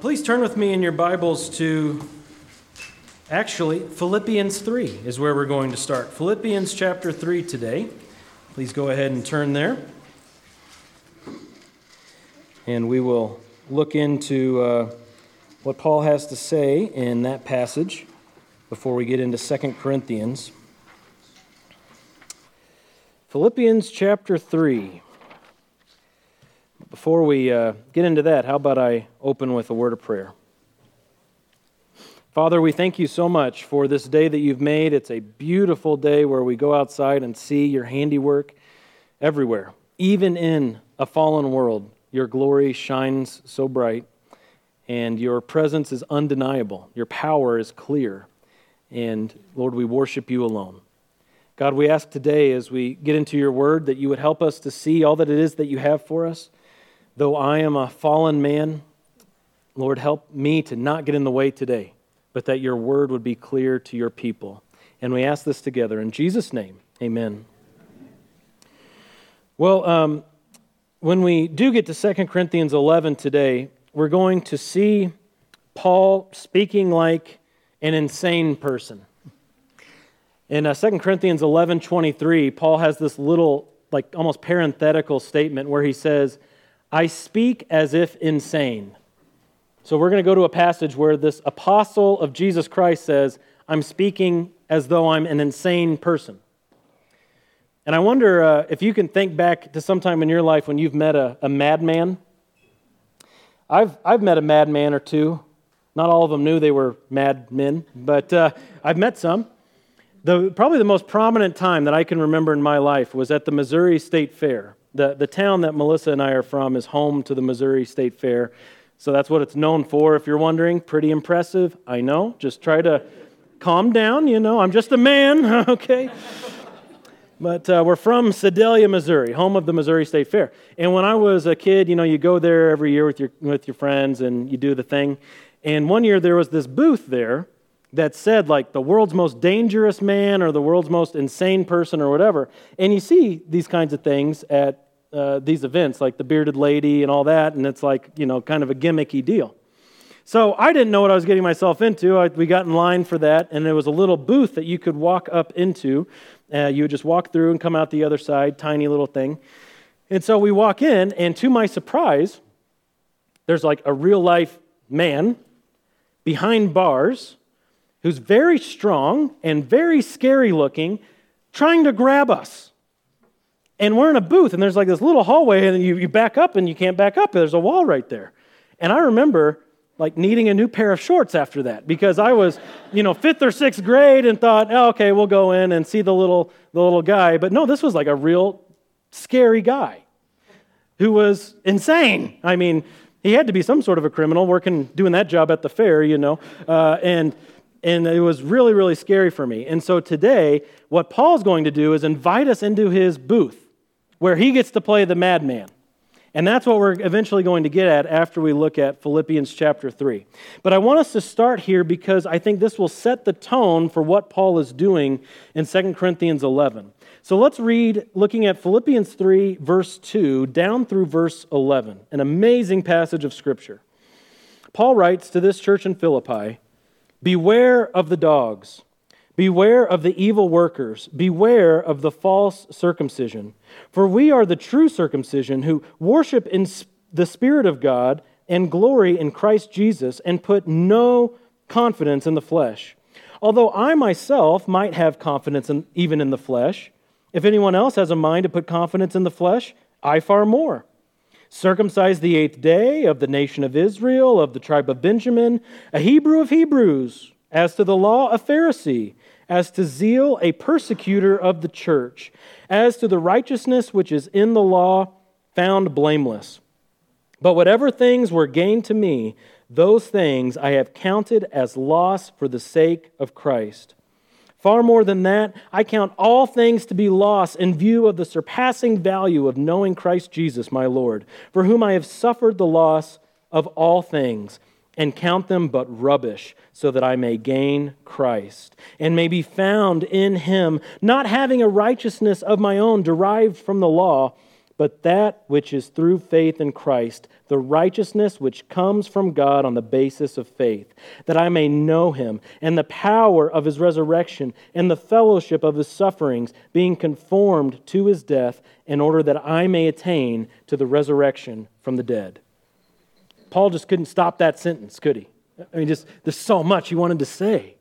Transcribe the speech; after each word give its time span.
Please 0.00 0.22
turn 0.22 0.40
with 0.40 0.56
me 0.56 0.72
in 0.72 0.80
your 0.80 0.92
Bibles 0.92 1.50
to 1.58 2.00
actually 3.30 3.80
Philippians 3.80 4.58
3 4.58 4.86
is 5.04 5.20
where 5.20 5.34
we're 5.34 5.44
going 5.44 5.70
to 5.72 5.76
start. 5.76 6.10
Philippians 6.10 6.72
chapter 6.72 7.12
3 7.12 7.42
today. 7.42 7.86
Please 8.54 8.72
go 8.72 8.88
ahead 8.88 9.12
and 9.12 9.26
turn 9.26 9.52
there. 9.52 9.76
And 12.66 12.88
we 12.88 13.00
will 13.00 13.40
look 13.68 13.94
into 13.94 14.62
uh, 14.62 14.94
what 15.64 15.76
Paul 15.76 16.00
has 16.00 16.26
to 16.28 16.36
say 16.36 16.84
in 16.84 17.20
that 17.24 17.44
passage 17.44 18.06
before 18.70 18.94
we 18.94 19.04
get 19.04 19.20
into 19.20 19.36
2 19.36 19.74
Corinthians. 19.82 20.50
Philippians 23.28 23.90
chapter 23.90 24.38
3. 24.38 25.02
Before 26.88 27.22
we 27.22 27.52
uh, 27.52 27.74
get 27.92 28.04
into 28.04 28.22
that, 28.22 28.44
how 28.44 28.56
about 28.56 28.78
I 28.78 29.06
open 29.20 29.54
with 29.54 29.70
a 29.70 29.74
word 29.74 29.92
of 29.92 30.00
prayer? 30.00 30.32
Father, 32.32 32.60
we 32.60 32.72
thank 32.72 32.98
you 32.98 33.06
so 33.06 33.28
much 33.28 33.64
for 33.64 33.86
this 33.86 34.04
day 34.04 34.28
that 34.28 34.38
you've 34.38 34.60
made. 34.60 34.92
It's 34.92 35.10
a 35.10 35.20
beautiful 35.20 35.96
day 35.96 36.24
where 36.24 36.42
we 36.42 36.56
go 36.56 36.74
outside 36.74 37.22
and 37.22 37.36
see 37.36 37.66
your 37.66 37.84
handiwork 37.84 38.54
everywhere. 39.20 39.72
Even 39.98 40.36
in 40.36 40.80
a 40.98 41.06
fallen 41.06 41.50
world, 41.50 41.90
your 42.12 42.26
glory 42.26 42.72
shines 42.72 43.42
so 43.44 43.68
bright, 43.68 44.06
and 44.88 45.20
your 45.20 45.40
presence 45.40 45.92
is 45.92 46.02
undeniable. 46.08 46.88
Your 46.94 47.06
power 47.06 47.58
is 47.58 47.72
clear. 47.72 48.26
And 48.90 49.32
Lord, 49.54 49.74
we 49.74 49.84
worship 49.84 50.30
you 50.30 50.44
alone. 50.44 50.80
God, 51.56 51.74
we 51.74 51.88
ask 51.88 52.10
today 52.10 52.52
as 52.52 52.70
we 52.70 52.94
get 52.94 53.16
into 53.16 53.36
your 53.36 53.52
word 53.52 53.86
that 53.86 53.98
you 53.98 54.08
would 54.08 54.18
help 54.18 54.42
us 54.42 54.58
to 54.60 54.70
see 54.70 55.04
all 55.04 55.16
that 55.16 55.28
it 55.28 55.38
is 55.38 55.56
that 55.56 55.66
you 55.66 55.78
have 55.78 56.06
for 56.06 56.26
us 56.26 56.50
Though 57.20 57.36
I 57.36 57.58
am 57.58 57.76
a 57.76 57.86
fallen 57.86 58.40
man, 58.40 58.80
Lord, 59.76 59.98
help 59.98 60.32
me 60.32 60.62
to 60.62 60.74
not 60.74 61.04
get 61.04 61.14
in 61.14 61.22
the 61.22 61.30
way 61.30 61.50
today, 61.50 61.92
but 62.32 62.46
that 62.46 62.60
your 62.60 62.76
word 62.76 63.10
would 63.10 63.22
be 63.22 63.34
clear 63.34 63.78
to 63.78 63.96
your 63.98 64.08
people. 64.08 64.62
And 65.02 65.12
we 65.12 65.22
ask 65.22 65.44
this 65.44 65.60
together. 65.60 66.00
In 66.00 66.12
Jesus' 66.12 66.50
name, 66.50 66.78
amen. 67.02 67.44
Well, 69.58 69.84
um, 69.84 70.24
when 71.00 71.20
we 71.20 71.46
do 71.46 71.70
get 71.72 71.84
to 71.92 72.14
2 72.14 72.24
Corinthians 72.24 72.72
11 72.72 73.16
today, 73.16 73.68
we're 73.92 74.08
going 74.08 74.40
to 74.40 74.56
see 74.56 75.12
Paul 75.74 76.30
speaking 76.32 76.90
like 76.90 77.38
an 77.82 77.92
insane 77.92 78.56
person. 78.56 79.04
In 80.48 80.64
uh, 80.64 80.72
2 80.72 80.98
Corinthians 81.00 81.42
11 81.42 81.80
23, 81.80 82.50
Paul 82.50 82.78
has 82.78 82.96
this 82.96 83.18
little, 83.18 83.68
like 83.92 84.06
almost 84.16 84.40
parenthetical 84.40 85.20
statement 85.20 85.68
where 85.68 85.82
he 85.82 85.92
says, 85.92 86.38
I 86.92 87.06
speak 87.06 87.66
as 87.70 87.94
if 87.94 88.16
insane. 88.16 88.96
So 89.82 89.96
we're 89.96 90.10
going 90.10 90.22
to 90.22 90.28
go 90.28 90.34
to 90.34 90.44
a 90.44 90.48
passage 90.48 90.96
where 90.96 91.16
this 91.16 91.40
apostle 91.46 92.20
of 92.20 92.32
Jesus 92.32 92.68
Christ 92.68 93.04
says, 93.04 93.38
I'm 93.68 93.82
speaking 93.82 94.52
as 94.68 94.88
though 94.88 95.10
I'm 95.10 95.26
an 95.26 95.40
insane 95.40 95.96
person. 95.96 96.40
And 97.86 97.96
I 97.96 97.98
wonder 97.98 98.44
uh, 98.44 98.66
if 98.68 98.82
you 98.82 98.92
can 98.92 99.08
think 99.08 99.36
back 99.36 99.72
to 99.72 99.80
some 99.80 100.00
time 100.00 100.22
in 100.22 100.28
your 100.28 100.42
life 100.42 100.68
when 100.68 100.78
you've 100.78 100.94
met 100.94 101.16
a, 101.16 101.38
a 101.42 101.48
madman. 101.48 102.18
I've, 103.68 103.96
I've 104.04 104.22
met 104.22 104.36
a 104.38 104.42
madman 104.42 104.92
or 104.92 105.00
two. 105.00 105.40
Not 105.94 106.10
all 106.10 106.24
of 106.24 106.30
them 106.30 106.44
knew 106.44 106.60
they 106.60 106.70
were 106.70 106.96
madmen, 107.08 107.84
but 107.94 108.32
uh, 108.32 108.50
I've 108.84 108.96
met 108.96 109.16
some. 109.18 109.46
The, 110.22 110.50
probably 110.50 110.78
the 110.78 110.84
most 110.84 111.08
prominent 111.08 111.56
time 111.56 111.84
that 111.84 111.94
I 111.94 112.04
can 112.04 112.20
remember 112.20 112.52
in 112.52 112.62
my 112.62 112.78
life 112.78 113.14
was 113.14 113.30
at 113.30 113.44
the 113.44 113.52
Missouri 113.52 113.98
State 113.98 114.34
Fair. 114.34 114.76
The, 114.94 115.14
the 115.14 115.26
town 115.26 115.60
that 115.60 115.74
Melissa 115.74 116.10
and 116.10 116.22
I 116.22 116.32
are 116.32 116.42
from 116.42 116.76
is 116.76 116.86
home 116.86 117.22
to 117.24 117.34
the 117.34 117.42
Missouri 117.42 117.84
State 117.84 118.18
Fair. 118.18 118.52
So 118.98 119.12
that's 119.12 119.30
what 119.30 119.40
it's 119.40 119.56
known 119.56 119.84
for, 119.84 120.16
if 120.16 120.26
you're 120.26 120.38
wondering. 120.38 120.80
Pretty 120.80 121.10
impressive, 121.10 121.76
I 121.86 122.00
know. 122.00 122.34
Just 122.38 122.60
try 122.60 122.82
to 122.82 123.02
calm 123.60 123.92
down, 123.92 124.26
you 124.26 124.40
know. 124.40 124.60
I'm 124.60 124.72
just 124.72 124.92
a 124.92 124.96
man, 124.96 125.44
okay? 125.68 126.10
But 127.40 127.70
uh, 127.70 127.82
we're 127.86 127.96
from 127.96 128.32
Sedalia, 128.32 128.88
Missouri, 128.88 129.32
home 129.32 129.56
of 129.56 129.64
the 129.64 129.72
Missouri 129.72 130.04
State 130.04 130.28
Fair. 130.28 130.52
And 130.76 130.92
when 130.92 131.04
I 131.04 131.14
was 131.14 131.46
a 131.46 131.56
kid, 131.56 131.88
you 131.88 131.96
know, 131.96 132.02
you 132.02 132.18
go 132.18 132.38
there 132.38 132.70
every 132.70 132.92
year 132.92 133.06
with 133.06 133.18
your, 133.18 133.30
with 133.40 133.66
your 133.66 133.74
friends 133.74 134.20
and 134.20 134.50
you 134.50 134.58
do 134.58 134.74
the 134.74 134.82
thing. 134.82 135.16
And 135.64 135.88
one 135.88 136.04
year 136.04 136.20
there 136.20 136.36
was 136.36 136.50
this 136.50 136.66
booth 136.66 137.06
there 137.06 137.48
that 137.92 138.14
said 138.14 138.48
like 138.48 138.72
the 138.72 138.80
world's 138.80 139.14
most 139.14 139.40
dangerous 139.40 140.00
man 140.00 140.42
or 140.42 140.52
the 140.52 140.62
world's 140.62 140.90
most 140.90 141.14
insane 141.14 141.64
person 141.64 142.00
or 142.00 142.10
whatever. 142.10 142.48
And 142.78 142.92
you 142.92 143.00
see 143.00 143.42
these 143.48 143.66
kinds 143.66 143.92
of 143.92 144.02
things 144.02 144.44
at 144.48 144.86
uh, 145.12 145.40
these 145.40 145.64
events, 145.64 146.00
like 146.00 146.16
the 146.16 146.24
bearded 146.24 146.56
lady 146.56 147.02
and 147.02 147.10
all 147.10 147.24
that, 147.24 147.54
and 147.54 147.66
it's 147.66 147.82
like, 147.82 148.10
you 148.16 148.26
know, 148.26 148.40
kind 148.40 148.62
of 148.62 148.70
a 148.70 148.74
gimmicky 148.74 149.24
deal. 149.24 149.56
So 150.24 150.54
I 150.54 150.72
didn't 150.72 150.92
know 150.92 151.00
what 151.00 151.10
I 151.10 151.16
was 151.16 151.24
getting 151.24 151.42
myself 151.42 151.82
into. 151.82 152.16
I, 152.16 152.28
we 152.28 152.46
got 152.46 152.64
in 152.64 152.74
line 152.74 153.02
for 153.04 153.18
that, 153.18 153.48
and 153.50 153.66
there 153.66 153.74
was 153.74 153.86
a 153.86 153.90
little 153.90 154.16
booth 154.16 154.54
that 154.54 154.64
you 154.64 154.78
could 154.78 154.94
walk 154.94 155.28
up 155.32 155.52
into. 155.56 156.06
Uh, 156.54 156.66
you 156.66 156.84
would 156.84 156.90
just 156.90 157.04
walk 157.04 157.32
through 157.32 157.50
and 157.50 157.60
come 157.60 157.74
out 157.74 157.90
the 157.90 158.04
other 158.04 158.18
side, 158.18 158.56
tiny 158.56 158.86
little 158.86 159.06
thing. 159.06 159.38
And 160.08 160.22
so 160.22 160.38
we 160.38 160.52
walk 160.52 160.82
in, 160.82 161.12
and 161.14 161.36
to 161.38 161.50
my 161.50 161.66
surprise, 161.66 162.40
there's 163.46 163.64
like 163.64 163.82
a 163.84 163.92
real 163.92 164.20
life 164.20 164.58
man 164.88 165.36
behind 166.22 166.72
bars 166.72 167.36
who's 168.02 168.18
very 168.18 168.58
strong 168.58 169.34
and 169.42 169.64
very 169.64 170.02
scary 170.02 170.52
looking, 170.52 170.98
trying 171.52 171.84
to 171.84 171.92
grab 171.92 172.30
us. 172.30 172.72
And 173.78 173.96
we're 173.96 174.10
in 174.10 174.16
a 174.16 174.20
booth, 174.20 174.52
and 174.52 174.62
there's 174.62 174.76
like 174.76 174.88
this 174.88 175.00
little 175.00 175.24
hallway, 175.24 175.66
and 175.66 175.82
you, 175.82 175.96
you 175.96 176.08
back 176.08 176.36
up, 176.36 176.56
and 176.56 176.68
you 176.68 176.74
can't 176.74 176.96
back 176.96 177.16
up. 177.16 177.32
There's 177.32 177.54
a 177.54 177.58
wall 177.58 177.84
right 177.84 178.08
there. 178.08 178.32
And 178.78 178.92
I 178.92 178.98
remember 178.98 179.60
like 180.00 180.16
needing 180.16 180.48
a 180.48 180.54
new 180.54 180.66
pair 180.66 180.92
of 180.92 181.00
shorts 181.00 181.34
after 181.34 181.62
that 181.64 181.86
because 181.86 182.18
I 182.18 182.32
was, 182.32 182.58
you 182.90 183.02
know, 183.02 183.12
fifth 183.12 183.42
or 183.42 183.50
sixth 183.50 183.84
grade 183.84 184.24
and 184.24 184.40
thought, 184.40 184.72
oh, 184.72 184.88
okay, 184.88 185.12
we'll 185.12 185.26
go 185.26 185.52
in 185.52 185.72
and 185.72 185.86
see 185.86 186.00
the 186.00 186.14
little, 186.14 186.50
the 186.72 186.82
little 186.82 187.02
guy. 187.02 187.36
But 187.36 187.52
no, 187.52 187.66
this 187.66 187.82
was 187.82 187.94
like 187.94 188.06
a 188.06 188.14
real 188.14 188.62
scary 189.10 189.60
guy 189.60 190.02
who 190.98 191.12
was 191.12 191.54
insane. 191.66 192.38
I 192.42 192.56
mean, 192.56 192.82
he 193.22 193.34
had 193.34 193.46
to 193.48 193.52
be 193.52 193.60
some 193.60 193.82
sort 193.82 193.98
of 193.98 194.06
a 194.06 194.10
criminal 194.10 194.46
working, 194.46 194.84
doing 194.94 195.12
that 195.12 195.28
job 195.28 195.50
at 195.50 195.60
the 195.60 195.68
fair, 195.68 196.02
you 196.02 196.16
know. 196.16 196.38
Uh, 196.66 196.96
and 197.02 197.34
and 197.82 198.06
it 198.06 198.20
was 198.20 198.42
really, 198.42 198.74
really 198.74 198.94
scary 198.94 199.30
for 199.30 199.46
me. 199.46 199.66
And 199.66 199.82
so 199.82 200.00
today, 200.00 200.62
what 200.88 201.10
Paul's 201.10 201.42
going 201.42 201.64
to 201.64 201.70
do 201.70 201.94
is 201.94 202.04
invite 202.04 202.48
us 202.48 202.62
into 202.62 202.90
his 202.90 203.18
booth 203.18 203.66
where 204.18 204.36
he 204.36 204.52
gets 204.52 204.70
to 204.72 204.80
play 204.80 205.04
the 205.04 205.14
madman. 205.14 205.68
And 206.32 206.46
that's 206.46 206.64
what 206.64 206.78
we're 206.78 207.00
eventually 207.00 207.42
going 207.42 207.64
to 207.64 207.68
get 207.68 207.88
at 207.88 208.06
after 208.06 208.40
we 208.40 208.52
look 208.52 208.78
at 208.78 209.02
Philippians 209.02 209.52
chapter 209.52 209.90
3. 209.90 210.26
But 210.62 210.72
I 210.72 210.78
want 210.78 211.00
us 211.00 211.12
to 211.12 211.20
start 211.20 211.60
here 211.60 211.82
because 211.82 212.24
I 212.24 212.38
think 212.38 212.60
this 212.60 212.78
will 212.78 212.88
set 212.88 213.24
the 213.24 213.32
tone 213.32 213.88
for 213.88 214.00
what 214.00 214.30
Paul 214.30 214.60
is 214.60 214.72
doing 214.72 215.20
in 215.54 215.66
2 215.66 215.94
Corinthians 215.94 216.44
11. 216.44 216.92
So 217.22 217.36
let's 217.36 217.58
read, 217.58 218.08
looking 218.14 218.46
at 218.46 218.62
Philippians 218.62 219.14
3, 219.14 219.56
verse 219.56 219.98
2, 219.98 220.46
down 220.46 220.86
through 220.86 221.06
verse 221.06 221.46
11, 221.50 222.00
an 222.12 222.20
amazing 222.20 222.82
passage 222.82 223.24
of 223.24 223.34
Scripture. 223.34 223.80
Paul 224.72 224.94
writes 224.94 225.30
to 225.30 225.40
this 225.40 225.58
church 225.58 225.84
in 225.84 225.96
Philippi 225.96 226.60
Beware 227.22 227.94
of 227.96 228.08
the 228.08 228.16
dogs. 228.16 228.82
Beware 229.36 229.86
of 229.86 230.02
the 230.02 230.22
evil 230.22 230.48
workers. 230.48 231.08
Beware 231.08 231.80
of 231.80 232.00
the 232.00 232.10
false 232.10 232.66
circumcision. 232.70 233.54
For 233.90 234.06
we 234.06 234.30
are 234.30 234.46
the 234.46 234.56
true 234.56 234.88
circumcision 234.88 235.62
who 235.62 235.82
worship 235.98 236.46
in 236.46 236.66
the 237.12 237.26
Spirit 237.26 237.66
of 237.66 237.80
God 237.80 238.22
and 238.48 238.70
glory 238.70 239.18
in 239.18 239.30
Christ 239.30 239.72
Jesus 239.72 240.20
and 240.20 240.42
put 240.42 240.66
no 240.66 241.36
confidence 241.68 242.26
in 242.26 242.34
the 242.34 242.42
flesh. 242.42 242.96
Although 243.42 243.70
I 243.70 243.94
myself 243.94 244.68
might 244.68 244.94
have 244.94 245.18
confidence 245.18 245.70
in, 245.70 245.86
even 245.94 246.20
in 246.20 246.30
the 246.30 246.38
flesh, 246.38 246.90
if 247.32 247.44
anyone 247.44 247.74
else 247.74 247.94
has 247.94 248.10
a 248.10 248.16
mind 248.16 248.42
to 248.42 248.48
put 248.48 248.66
confidence 248.66 249.14
in 249.14 249.22
the 249.22 249.30
flesh, 249.30 249.74
I 250.02 250.20
far 250.20 250.44
more 250.44 250.84
circumcised 251.50 252.22
the 252.22 252.36
eighth 252.36 252.60
day, 252.60 253.04
of 253.04 253.18
the 253.18 253.26
nation 253.26 253.64
of 253.64 253.76
Israel, 253.76 254.40
of 254.40 254.54
the 254.54 254.60
tribe 254.60 254.88
of 254.88 255.02
Benjamin, 255.02 255.60
a 255.92 255.98
Hebrew 255.98 256.40
of 256.40 256.48
Hebrews, 256.48 257.32
as 257.50 257.74
to 257.74 257.84
the 257.84 257.96
law, 257.96 258.30
a 258.30 258.38
Pharisee, 258.38 259.14
as 259.48 259.70
to 259.72 259.84
zeal, 259.84 260.38
a 260.40 260.52
persecutor 260.52 261.36
of 261.36 261.60
the 261.60 261.68
church, 261.68 262.32
as 262.70 262.96
to 262.98 263.08
the 263.08 263.18
righteousness 263.18 263.92
which 263.92 264.12
is 264.12 264.28
in 264.28 264.54
the 264.54 264.62
law, 264.62 265.12
found 265.54 265.92
blameless. 265.94 266.60
But 267.42 267.54
whatever 267.54 267.90
things 267.90 268.30
were 268.30 268.46
gained 268.46 268.84
to 268.84 268.94
me, 268.94 269.34
those 269.68 270.06
things 270.06 270.56
I 270.56 270.70
have 270.70 270.94
counted 270.94 271.44
as 271.52 271.76
loss 271.76 272.30
for 272.30 272.46
the 272.46 272.60
sake 272.60 273.10
of 273.18 273.34
Christ. 273.34 273.94
Far 274.60 274.82
more 274.82 275.04
than 275.04 275.22
that, 275.22 275.54
I 275.72 275.84
count 275.84 276.12
all 276.18 276.46
things 276.46 276.84
to 276.86 276.94
be 276.94 277.08
lost 277.08 277.56
in 277.56 277.74
view 277.74 278.06
of 278.06 278.16
the 278.16 278.26
surpassing 278.26 279.02
value 279.02 279.48
of 279.48 279.56
knowing 279.56 279.94
Christ 279.94 280.30
Jesus, 280.30 280.70
my 280.70 280.84
Lord, 280.84 281.24
for 281.50 281.64
whom 281.64 281.82
I 281.82 281.94
have 281.94 282.04
suffered 282.04 282.58
the 282.58 282.66
loss 282.66 283.18
of 283.50 283.66
all 283.68 284.02
things, 284.02 284.60
and 284.98 285.16
count 285.16 285.48
them 285.48 285.68
but 285.68 285.86
rubbish, 285.88 286.54
so 286.74 286.90
that 286.90 287.02
I 287.02 287.16
may 287.16 287.38
gain 287.38 287.94
Christ, 288.04 288.76
and 288.98 289.16
may 289.16 289.28
be 289.28 289.40
found 289.40 290.04
in 290.04 290.36
him, 290.36 290.80
not 291.00 291.26
having 291.26 291.62
a 291.62 291.68
righteousness 291.68 292.42
of 292.42 292.60
my 292.60 292.76
own 292.76 293.02
derived 293.02 293.56
from 293.56 293.80
the 293.80 293.88
law 293.88 294.34
but 294.80 295.02
that 295.02 295.44
which 295.46 295.74
is 295.74 295.88
through 295.88 296.18
faith 296.18 296.58
in 296.58 296.72
Christ, 296.72 297.28
the 297.48 297.58
righteousness 297.58 298.40
which 298.40 298.66
comes 298.70 299.06
from 299.06 299.34
God 299.34 299.66
on 299.66 299.74
the 299.74 299.82
basis 299.82 300.38
of 300.38 300.48
faith, 300.48 300.94
that 301.26 301.36
I 301.36 301.50
may 301.50 301.68
know 301.68 302.12
him, 302.12 302.40
and 302.62 302.78
the 302.78 302.84
power 302.84 303.46
of 303.46 303.66
his 303.66 303.78
resurrection, 303.78 304.54
and 304.74 304.90
the 304.90 304.96
fellowship 304.96 305.62
of 305.62 305.74
his 305.74 305.86
sufferings, 305.86 306.54
being 306.72 306.96
conformed 306.96 307.84
to 307.88 308.06
his 308.06 308.22
death, 308.22 308.62
in 308.86 309.02
order 309.02 309.22
that 309.22 309.46
I 309.46 309.66
may 309.66 309.86
attain 309.86 310.48
to 310.68 310.78
the 310.78 310.86
resurrection 310.86 311.68
from 311.82 311.96
the 311.96 312.02
dead. 312.02 312.40
Paul 313.50 313.68
just 313.68 313.86
couldn't 313.86 314.06
stop 314.06 314.38
that 314.38 314.58
sentence, 314.58 314.98
could 314.98 315.16
he? 315.16 315.28
I 315.74 315.76
mean, 315.76 315.88
just 315.88 316.06
there's 316.24 316.38
so 316.38 316.64
much 316.64 316.88
he 316.88 316.94
wanted 316.94 317.18
to 317.18 317.26
say. 317.26 317.74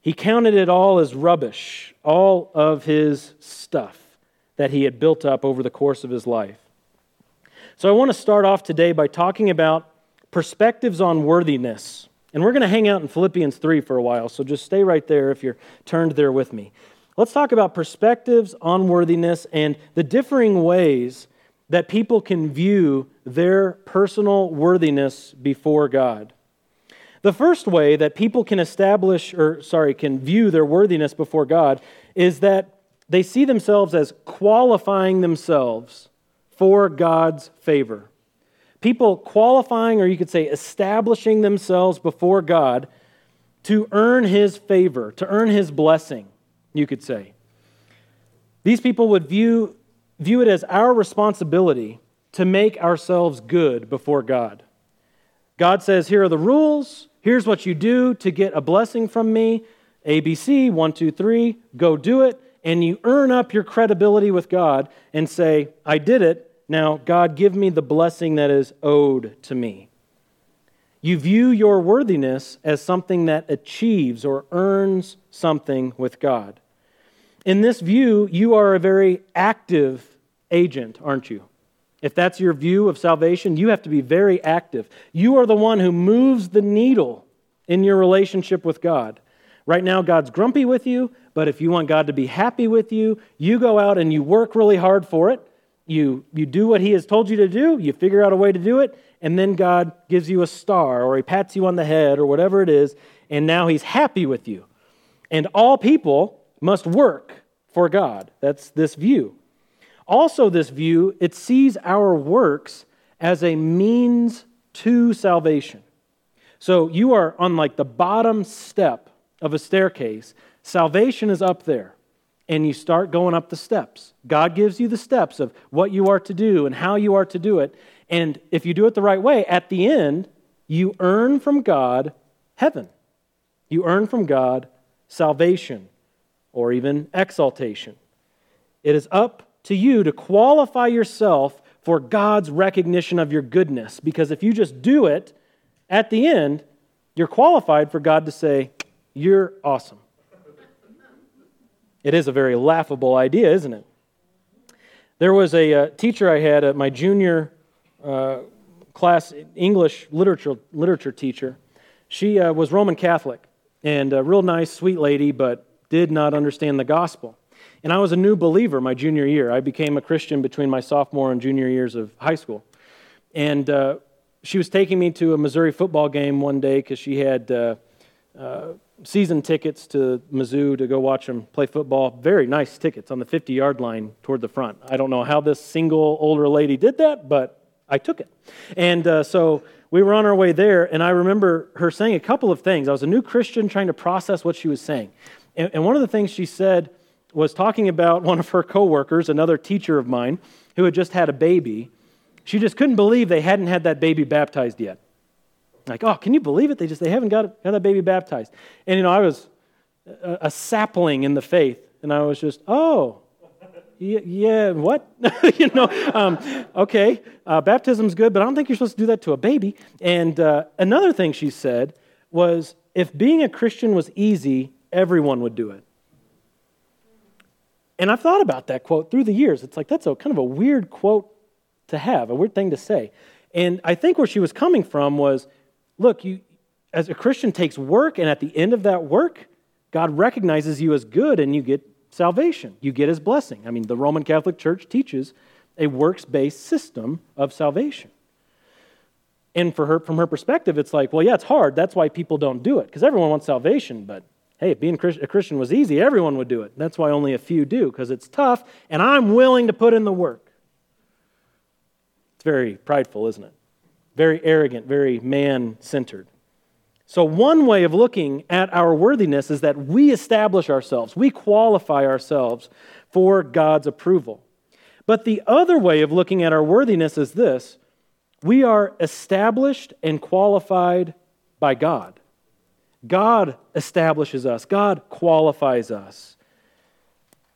He 0.00 0.14
counted 0.14 0.54
it 0.54 0.70
all 0.70 1.00
as 1.00 1.14
rubbish, 1.14 1.94
all 2.02 2.50
of 2.54 2.86
his 2.86 3.34
stuff 3.40 4.01
that 4.62 4.70
he 4.70 4.84
had 4.84 5.00
built 5.00 5.24
up 5.24 5.44
over 5.44 5.60
the 5.60 5.70
course 5.70 6.04
of 6.04 6.10
his 6.10 6.24
life. 6.24 6.58
So 7.76 7.88
I 7.88 7.92
want 7.92 8.10
to 8.10 8.14
start 8.14 8.44
off 8.44 8.62
today 8.62 8.92
by 8.92 9.08
talking 9.08 9.50
about 9.50 9.90
perspectives 10.30 11.00
on 11.00 11.24
worthiness. 11.24 12.08
And 12.32 12.44
we're 12.44 12.52
going 12.52 12.62
to 12.62 12.68
hang 12.68 12.86
out 12.86 13.02
in 13.02 13.08
Philippians 13.08 13.56
3 13.56 13.80
for 13.80 13.96
a 13.96 14.02
while, 14.02 14.28
so 14.28 14.44
just 14.44 14.64
stay 14.64 14.84
right 14.84 15.04
there 15.04 15.32
if 15.32 15.42
you're 15.42 15.56
turned 15.84 16.12
there 16.12 16.30
with 16.30 16.52
me. 16.52 16.70
Let's 17.16 17.32
talk 17.32 17.50
about 17.50 17.74
perspectives 17.74 18.54
on 18.62 18.86
worthiness 18.86 19.48
and 19.52 19.76
the 19.96 20.04
differing 20.04 20.62
ways 20.62 21.26
that 21.68 21.88
people 21.88 22.20
can 22.20 22.52
view 22.52 23.10
their 23.26 23.72
personal 23.84 24.48
worthiness 24.48 25.34
before 25.34 25.88
God. 25.88 26.34
The 27.22 27.32
first 27.32 27.66
way 27.66 27.96
that 27.96 28.14
people 28.14 28.44
can 28.44 28.60
establish, 28.60 29.34
or 29.34 29.60
sorry, 29.60 29.92
can 29.92 30.20
view 30.20 30.52
their 30.52 30.64
worthiness 30.64 31.14
before 31.14 31.46
God 31.46 31.80
is 32.14 32.38
that 32.40 32.71
they 33.12 33.22
see 33.22 33.44
themselves 33.44 33.94
as 33.94 34.14
qualifying 34.24 35.20
themselves 35.20 36.08
for 36.56 36.88
God's 36.88 37.50
favor. 37.60 38.08
People 38.80 39.18
qualifying, 39.18 40.00
or 40.00 40.06
you 40.06 40.16
could 40.16 40.30
say 40.30 40.44
establishing 40.44 41.42
themselves 41.42 41.98
before 41.98 42.40
God 42.40 42.88
to 43.64 43.86
earn 43.92 44.24
His 44.24 44.56
favor, 44.56 45.12
to 45.12 45.26
earn 45.26 45.50
His 45.50 45.70
blessing, 45.70 46.26
you 46.72 46.86
could 46.86 47.02
say. 47.02 47.34
These 48.64 48.80
people 48.80 49.08
would 49.08 49.28
view, 49.28 49.76
view 50.18 50.40
it 50.40 50.48
as 50.48 50.64
our 50.64 50.94
responsibility 50.94 52.00
to 52.32 52.46
make 52.46 52.78
ourselves 52.78 53.40
good 53.40 53.90
before 53.90 54.22
God. 54.22 54.62
God 55.58 55.82
says, 55.82 56.08
Here 56.08 56.22
are 56.22 56.30
the 56.30 56.38
rules. 56.38 57.08
Here's 57.20 57.46
what 57.46 57.66
you 57.66 57.74
do 57.74 58.14
to 58.14 58.30
get 58.30 58.54
a 58.54 58.62
blessing 58.62 59.06
from 59.06 59.34
me. 59.34 59.64
ABC, 60.06 60.72
one, 60.72 60.94
two, 60.94 61.10
three, 61.10 61.58
go 61.76 61.98
do 61.98 62.22
it 62.22 62.40
and 62.64 62.84
you 62.84 62.98
earn 63.04 63.30
up 63.30 63.52
your 63.52 63.64
credibility 63.64 64.30
with 64.30 64.48
God 64.48 64.88
and 65.12 65.28
say, 65.28 65.68
I 65.84 65.98
did 65.98 66.22
it. 66.22 66.48
Now, 66.68 67.00
God, 67.04 67.34
give 67.34 67.54
me 67.54 67.70
the 67.70 67.82
blessing 67.82 68.36
that 68.36 68.50
is 68.50 68.72
owed 68.82 69.42
to 69.42 69.54
me. 69.54 69.88
You 71.00 71.18
view 71.18 71.48
your 71.48 71.80
worthiness 71.80 72.58
as 72.62 72.80
something 72.80 73.26
that 73.26 73.50
achieves 73.50 74.24
or 74.24 74.44
earns 74.52 75.16
something 75.30 75.92
with 75.96 76.20
God. 76.20 76.60
In 77.44 77.60
this 77.60 77.80
view, 77.80 78.28
you 78.30 78.54
are 78.54 78.74
a 78.74 78.78
very 78.78 79.22
active 79.34 80.16
agent, 80.52 81.00
aren't 81.02 81.28
you? 81.28 81.42
If 82.00 82.14
that's 82.14 82.38
your 82.38 82.52
view 82.52 82.88
of 82.88 82.98
salvation, 82.98 83.56
you 83.56 83.68
have 83.68 83.82
to 83.82 83.88
be 83.88 84.00
very 84.00 84.42
active. 84.44 84.88
You 85.12 85.36
are 85.38 85.46
the 85.46 85.56
one 85.56 85.80
who 85.80 85.90
moves 85.90 86.50
the 86.50 86.62
needle 86.62 87.26
in 87.66 87.82
your 87.82 87.96
relationship 87.96 88.64
with 88.64 88.80
God. 88.80 89.20
Right 89.66 89.84
now, 89.84 90.02
God's 90.02 90.30
grumpy 90.30 90.64
with 90.64 90.86
you, 90.86 91.12
but 91.34 91.48
if 91.48 91.60
you 91.60 91.70
want 91.70 91.88
God 91.88 92.08
to 92.08 92.12
be 92.12 92.26
happy 92.26 92.66
with 92.66 92.92
you, 92.92 93.20
you 93.38 93.58
go 93.58 93.78
out 93.78 93.98
and 93.98 94.12
you 94.12 94.22
work 94.22 94.54
really 94.54 94.76
hard 94.76 95.06
for 95.06 95.30
it. 95.30 95.40
You, 95.86 96.24
you 96.32 96.46
do 96.46 96.66
what 96.66 96.80
He 96.80 96.92
has 96.92 97.06
told 97.06 97.28
you 97.28 97.36
to 97.36 97.48
do, 97.48 97.78
you 97.78 97.92
figure 97.92 98.24
out 98.24 98.32
a 98.32 98.36
way 98.36 98.52
to 98.52 98.58
do 98.58 98.80
it, 98.80 98.98
and 99.20 99.38
then 99.38 99.54
God 99.54 99.92
gives 100.08 100.28
you 100.28 100.42
a 100.42 100.46
star 100.46 101.02
or 101.02 101.16
He 101.16 101.22
pats 101.22 101.54
you 101.54 101.66
on 101.66 101.76
the 101.76 101.84
head 101.84 102.18
or 102.18 102.26
whatever 102.26 102.62
it 102.62 102.68
is, 102.68 102.96
and 103.30 103.46
now 103.46 103.68
He's 103.68 103.82
happy 103.82 104.26
with 104.26 104.48
you. 104.48 104.66
And 105.30 105.46
all 105.54 105.78
people 105.78 106.40
must 106.60 106.86
work 106.86 107.32
for 107.72 107.88
God. 107.88 108.30
That's 108.40 108.70
this 108.70 108.94
view. 108.94 109.36
Also, 110.06 110.50
this 110.50 110.70
view, 110.70 111.16
it 111.20 111.34
sees 111.34 111.76
our 111.84 112.14
works 112.14 112.84
as 113.20 113.42
a 113.42 113.56
means 113.56 114.44
to 114.72 115.14
salvation. 115.14 115.82
So 116.58 116.88
you 116.88 117.14
are 117.14 117.34
on 117.38 117.56
like 117.56 117.76
the 117.76 117.84
bottom 117.84 118.44
step 118.44 119.10
of 119.42 119.52
a 119.52 119.58
staircase. 119.58 120.32
Salvation 120.62 121.28
is 121.28 121.42
up 121.42 121.64
there, 121.64 121.94
and 122.48 122.66
you 122.66 122.72
start 122.72 123.10
going 123.10 123.34
up 123.34 123.50
the 123.50 123.56
steps. 123.56 124.14
God 124.26 124.54
gives 124.54 124.80
you 124.80 124.88
the 124.88 124.96
steps 124.96 125.40
of 125.40 125.52
what 125.70 125.90
you 125.90 126.06
are 126.06 126.20
to 126.20 126.32
do 126.32 126.64
and 126.64 126.74
how 126.74 126.94
you 126.94 127.14
are 127.14 127.26
to 127.26 127.38
do 127.38 127.58
it. 127.58 127.74
And 128.08 128.40
if 128.50 128.64
you 128.64 128.72
do 128.72 128.86
it 128.86 128.94
the 128.94 129.02
right 129.02 129.20
way, 129.20 129.44
at 129.44 129.68
the 129.68 129.86
end, 129.86 130.28
you 130.66 130.94
earn 131.00 131.40
from 131.40 131.62
God 131.62 132.12
heaven. 132.54 132.88
You 133.68 133.84
earn 133.84 134.06
from 134.06 134.26
God 134.26 134.68
salvation 135.08 135.88
or 136.52 136.72
even 136.72 137.08
exaltation. 137.12 137.96
It 138.82 138.94
is 138.94 139.08
up 139.10 139.48
to 139.64 139.74
you 139.74 140.02
to 140.02 140.12
qualify 140.12 140.86
yourself 140.86 141.60
for 141.82 141.98
God's 141.98 142.50
recognition 142.50 143.18
of 143.18 143.32
your 143.32 143.42
goodness. 143.42 143.98
Because 144.00 144.30
if 144.30 144.42
you 144.42 144.52
just 144.52 144.82
do 144.82 145.06
it, 145.06 145.36
at 145.88 146.10
the 146.10 146.26
end, 146.26 146.64
you're 147.14 147.26
qualified 147.26 147.90
for 147.90 148.00
God 148.00 148.26
to 148.26 148.32
say, 148.32 148.70
You're 149.14 149.54
awesome. 149.62 149.98
It 152.02 152.14
is 152.14 152.28
a 152.28 152.32
very 152.32 152.56
laughable 152.56 153.14
idea, 153.14 153.52
isn't 153.52 153.72
it? 153.72 153.86
There 155.18 155.32
was 155.32 155.54
a 155.54 155.72
uh, 155.72 155.86
teacher 155.96 156.28
I 156.28 156.40
had 156.40 156.64
at 156.64 156.74
my 156.74 156.90
junior 156.90 157.52
uh, 158.02 158.38
class, 158.92 159.32
English 159.54 160.08
literature, 160.10 160.56
literature 160.72 161.12
teacher. 161.12 161.56
She 162.08 162.40
uh, 162.40 162.52
was 162.52 162.72
Roman 162.72 162.96
Catholic 162.96 163.40
and 163.84 164.12
a 164.12 164.22
real 164.22 164.42
nice, 164.42 164.72
sweet 164.72 164.98
lady, 164.98 165.30
but 165.30 165.66
did 165.90 166.10
not 166.10 166.34
understand 166.34 166.80
the 166.80 166.84
gospel. 166.84 167.38
And 167.84 167.92
I 167.92 167.98
was 167.98 168.12
a 168.12 168.16
new 168.16 168.34
believer 168.34 168.80
my 168.80 168.94
junior 168.94 169.26
year. 169.26 169.50
I 169.52 169.60
became 169.60 169.96
a 169.96 170.00
Christian 170.00 170.42
between 170.42 170.70
my 170.70 170.80
sophomore 170.80 171.30
and 171.30 171.40
junior 171.40 171.68
years 171.68 171.94
of 171.94 172.10
high 172.16 172.34
school. 172.34 172.64
And 173.34 173.68
uh, 173.70 173.96
she 174.42 174.58
was 174.58 174.68
taking 174.68 174.98
me 174.98 175.10
to 175.12 175.34
a 175.34 175.38
Missouri 175.38 175.70
football 175.70 176.08
game 176.08 176.40
one 176.40 176.60
day 176.60 176.78
because 176.78 176.98
she 176.98 177.18
had 177.18 177.50
uh, 177.50 177.76
uh, 178.38 178.68
season 179.04 179.42
tickets 179.42 179.86
to 179.88 180.22
Mizzou 180.32 180.78
to 180.78 180.86
go 180.86 181.00
watch 181.00 181.26
them 181.26 181.46
play 181.52 181.66
football. 181.66 182.18
Very 182.20 182.46
nice 182.46 182.78
tickets 182.78 183.10
on 183.10 183.18
the 183.18 183.24
50 183.24 183.52
yard 183.52 183.80
line 183.80 184.12
toward 184.22 184.40
the 184.40 184.48
front. 184.48 184.78
I 184.88 184.96
don't 184.96 185.10
know 185.10 185.24
how 185.24 185.40
this 185.40 185.60
single 185.60 186.16
older 186.20 186.48
lady 186.48 186.76
did 186.76 186.98
that, 186.98 187.28
but 187.28 187.60
I 187.88 187.98
took 187.98 188.20
it. 188.20 188.32
And 188.76 189.06
uh, 189.06 189.22
so 189.22 189.62
we 189.90 190.02
were 190.02 190.14
on 190.14 190.24
our 190.24 190.34
way 190.34 190.52
there, 190.52 190.84
and 190.92 191.02
I 191.02 191.10
remember 191.10 191.68
her 191.76 191.90
saying 191.90 192.14
a 192.14 192.20
couple 192.20 192.50
of 192.50 192.62
things. 192.62 192.88
I 192.88 192.92
was 192.92 193.02
a 193.02 193.06
new 193.06 193.22
Christian 193.22 193.68
trying 193.68 193.88
to 193.88 193.94
process 193.94 194.44
what 194.44 194.56
she 194.56 194.68
was 194.68 194.80
saying. 194.80 195.12
And, 195.56 195.70
and 195.74 195.84
one 195.84 195.94
of 195.94 196.00
the 196.00 196.08
things 196.08 196.30
she 196.30 196.46
said 196.46 196.90
was 197.34 197.52
talking 197.52 197.88
about 197.88 198.22
one 198.22 198.38
of 198.38 198.48
her 198.50 198.62
coworkers, 198.62 199.28
another 199.28 199.58
teacher 199.58 199.98
of 199.98 200.06
mine, 200.06 200.38
who 200.76 200.84
had 200.84 200.94
just 200.94 201.12
had 201.12 201.28
a 201.28 201.32
baby. 201.32 201.90
She 202.44 202.58
just 202.58 202.76
couldn't 202.76 202.96
believe 202.96 203.28
they 203.28 203.40
hadn't 203.40 203.66
had 203.66 203.84
that 203.84 204.00
baby 204.00 204.24
baptized 204.24 204.80
yet. 204.80 204.98
Like, 205.86 206.04
oh, 206.04 206.14
can 206.14 206.34
you 206.34 206.40
believe 206.40 206.70
it? 206.70 206.78
They 206.78 206.86
just 206.86 207.00
they 207.00 207.10
haven't 207.10 207.30
got, 207.30 207.62
got 207.62 207.72
that 207.72 207.82
baby 207.82 208.00
baptized. 208.00 208.52
And 208.86 208.96
you 208.96 209.02
know, 209.02 209.10
I 209.10 209.20
was 209.20 209.48
a, 210.06 210.38
a 210.42 210.50
sapling 210.50 211.24
in 211.24 211.34
the 211.34 211.42
faith, 211.42 211.78
and 212.02 212.12
I 212.12 212.22
was 212.22 212.40
just, 212.40 212.60
oh, 212.68 213.22
yeah, 213.98 214.72
what? 214.72 215.08
you 215.56 215.68
know, 215.74 215.88
um, 216.12 216.38
okay, 216.74 217.22
uh, 217.46 217.60
baptism's 217.60 218.14
good, 218.14 218.32
but 218.32 218.42
I 218.42 218.44
don't 218.44 218.54
think 218.54 218.68
you're 218.68 218.76
supposed 218.76 218.96
to 218.96 219.02
do 219.02 219.06
that 219.06 219.22
to 219.22 219.32
a 219.32 219.36
baby. 219.36 219.76
And 220.00 220.38
uh, 220.40 220.64
another 220.78 221.12
thing 221.12 221.32
she 221.32 221.50
said 221.50 221.94
was, 222.30 222.74
if 222.94 223.16
being 223.16 223.42
a 223.42 223.48
Christian 223.48 223.94
was 223.94 224.10
easy, 224.16 224.72
everyone 224.92 225.40
would 225.40 225.54
do 225.54 225.70
it. 225.70 225.84
And 227.98 228.10
I've 228.10 228.20
thought 228.20 228.40
about 228.40 228.66
that 228.66 228.82
quote 228.82 229.10
through 229.10 229.24
the 229.24 229.32
years. 229.32 229.62
It's 229.62 229.76
like 229.76 229.86
that's 229.86 230.06
a 230.06 230.14
kind 230.16 230.32
of 230.32 230.38
a 230.38 230.44
weird 230.44 230.90
quote 230.90 231.30
to 231.88 231.98
have, 231.98 232.30
a 232.30 232.34
weird 232.34 232.54
thing 232.54 232.70
to 232.70 232.76
say. 232.76 233.12
And 233.54 233.80
I 233.84 233.94
think 233.94 234.18
where 234.18 234.26
she 234.26 234.40
was 234.40 234.52
coming 234.52 234.82
from 234.82 235.18
was 235.18 235.46
look, 236.02 236.24
you, 236.24 236.40
as 236.92 237.08
a 237.08 237.14
Christian 237.14 237.52
takes 237.52 237.78
work, 237.78 238.18
and 238.18 238.28
at 238.28 238.40
the 238.40 238.54
end 238.56 238.72
of 238.72 238.82
that 238.82 239.04
work, 239.04 239.46
God 239.90 240.16
recognizes 240.16 240.80
you 240.80 240.92
as 240.92 241.04
good 241.04 241.40
and 241.40 241.54
you 241.54 241.62
get 241.62 241.88
salvation. 242.10 242.76
You 242.80 242.92
get 242.92 243.08
his 243.08 243.20
blessing. 243.20 243.62
I 243.66 243.70
mean, 243.70 243.84
the 243.84 243.96
Roman 243.96 244.22
Catholic 244.22 244.58
Church 244.58 244.88
teaches 244.88 245.32
a 245.78 245.86
works 245.86 246.24
based 246.24 246.60
system 246.60 247.20
of 247.36 247.52
salvation. 247.52 248.10
And 249.54 249.74
for 249.74 249.86
her, 249.86 250.00
from 250.00 250.16
her 250.16 250.26
perspective, 250.26 250.78
it's 250.78 250.94
like, 250.94 251.12
well, 251.12 251.22
yeah, 251.22 251.34
it's 251.34 251.44
hard. 251.44 251.76
That's 251.76 251.94
why 251.94 252.08
people 252.08 252.38
don't 252.38 252.62
do 252.62 252.78
it, 252.78 252.86
because 252.86 253.02
everyone 253.02 253.30
wants 253.30 253.46
salvation. 253.46 254.04
But 254.04 254.24
hey, 254.58 254.74
being 254.74 254.94
a 254.94 255.26
Christian 255.26 255.58
was 255.58 255.72
easy, 255.72 256.00
everyone 256.00 256.36
would 256.38 256.48
do 256.48 256.62
it. 256.62 256.72
That's 256.76 256.96
why 256.96 257.10
only 257.10 257.34
a 257.34 257.38
few 257.38 257.64
do, 257.64 257.90
because 257.90 258.10
it's 258.10 258.28
tough, 258.28 258.64
and 258.88 259.02
I'm 259.02 259.34
willing 259.34 259.66
to 259.66 259.72
put 259.72 259.92
in 259.92 260.04
the 260.04 260.12
work. 260.12 260.52
It's 262.36 262.44
very 262.44 262.76
prideful, 262.76 263.26
isn't 263.26 263.44
it? 263.44 263.52
Very 264.16 264.40
arrogant, 264.44 264.86
very 264.86 265.20
man 265.20 265.76
centered. 265.80 266.26
So, 267.06 267.24
one 267.24 267.66
way 267.66 267.84
of 267.84 267.92
looking 267.92 268.44
at 268.48 268.72
our 268.72 268.94
worthiness 268.94 269.50
is 269.50 269.60
that 269.60 269.76
we 269.76 270.12
establish 270.12 270.70
ourselves, 270.70 271.14
we 271.14 271.30
qualify 271.30 272.06
ourselves 272.06 272.70
for 273.10 273.42
God's 273.42 273.86
approval. 273.86 274.42
But 275.04 275.24
the 275.24 275.42
other 275.46 275.78
way 275.78 276.00
of 276.02 276.12
looking 276.12 276.42
at 276.42 276.52
our 276.52 276.62
worthiness 276.62 277.18
is 277.18 277.32
this 277.32 277.78
we 278.42 278.62
are 278.62 278.94
established 278.98 279.92
and 280.02 280.20
qualified 280.20 281.14
by 281.60 281.74
God. 281.74 282.18
God 283.06 283.56
establishes 283.74 284.46
us, 284.46 284.64
God 284.64 285.02
qualifies 285.08 285.90
us. 285.90 286.36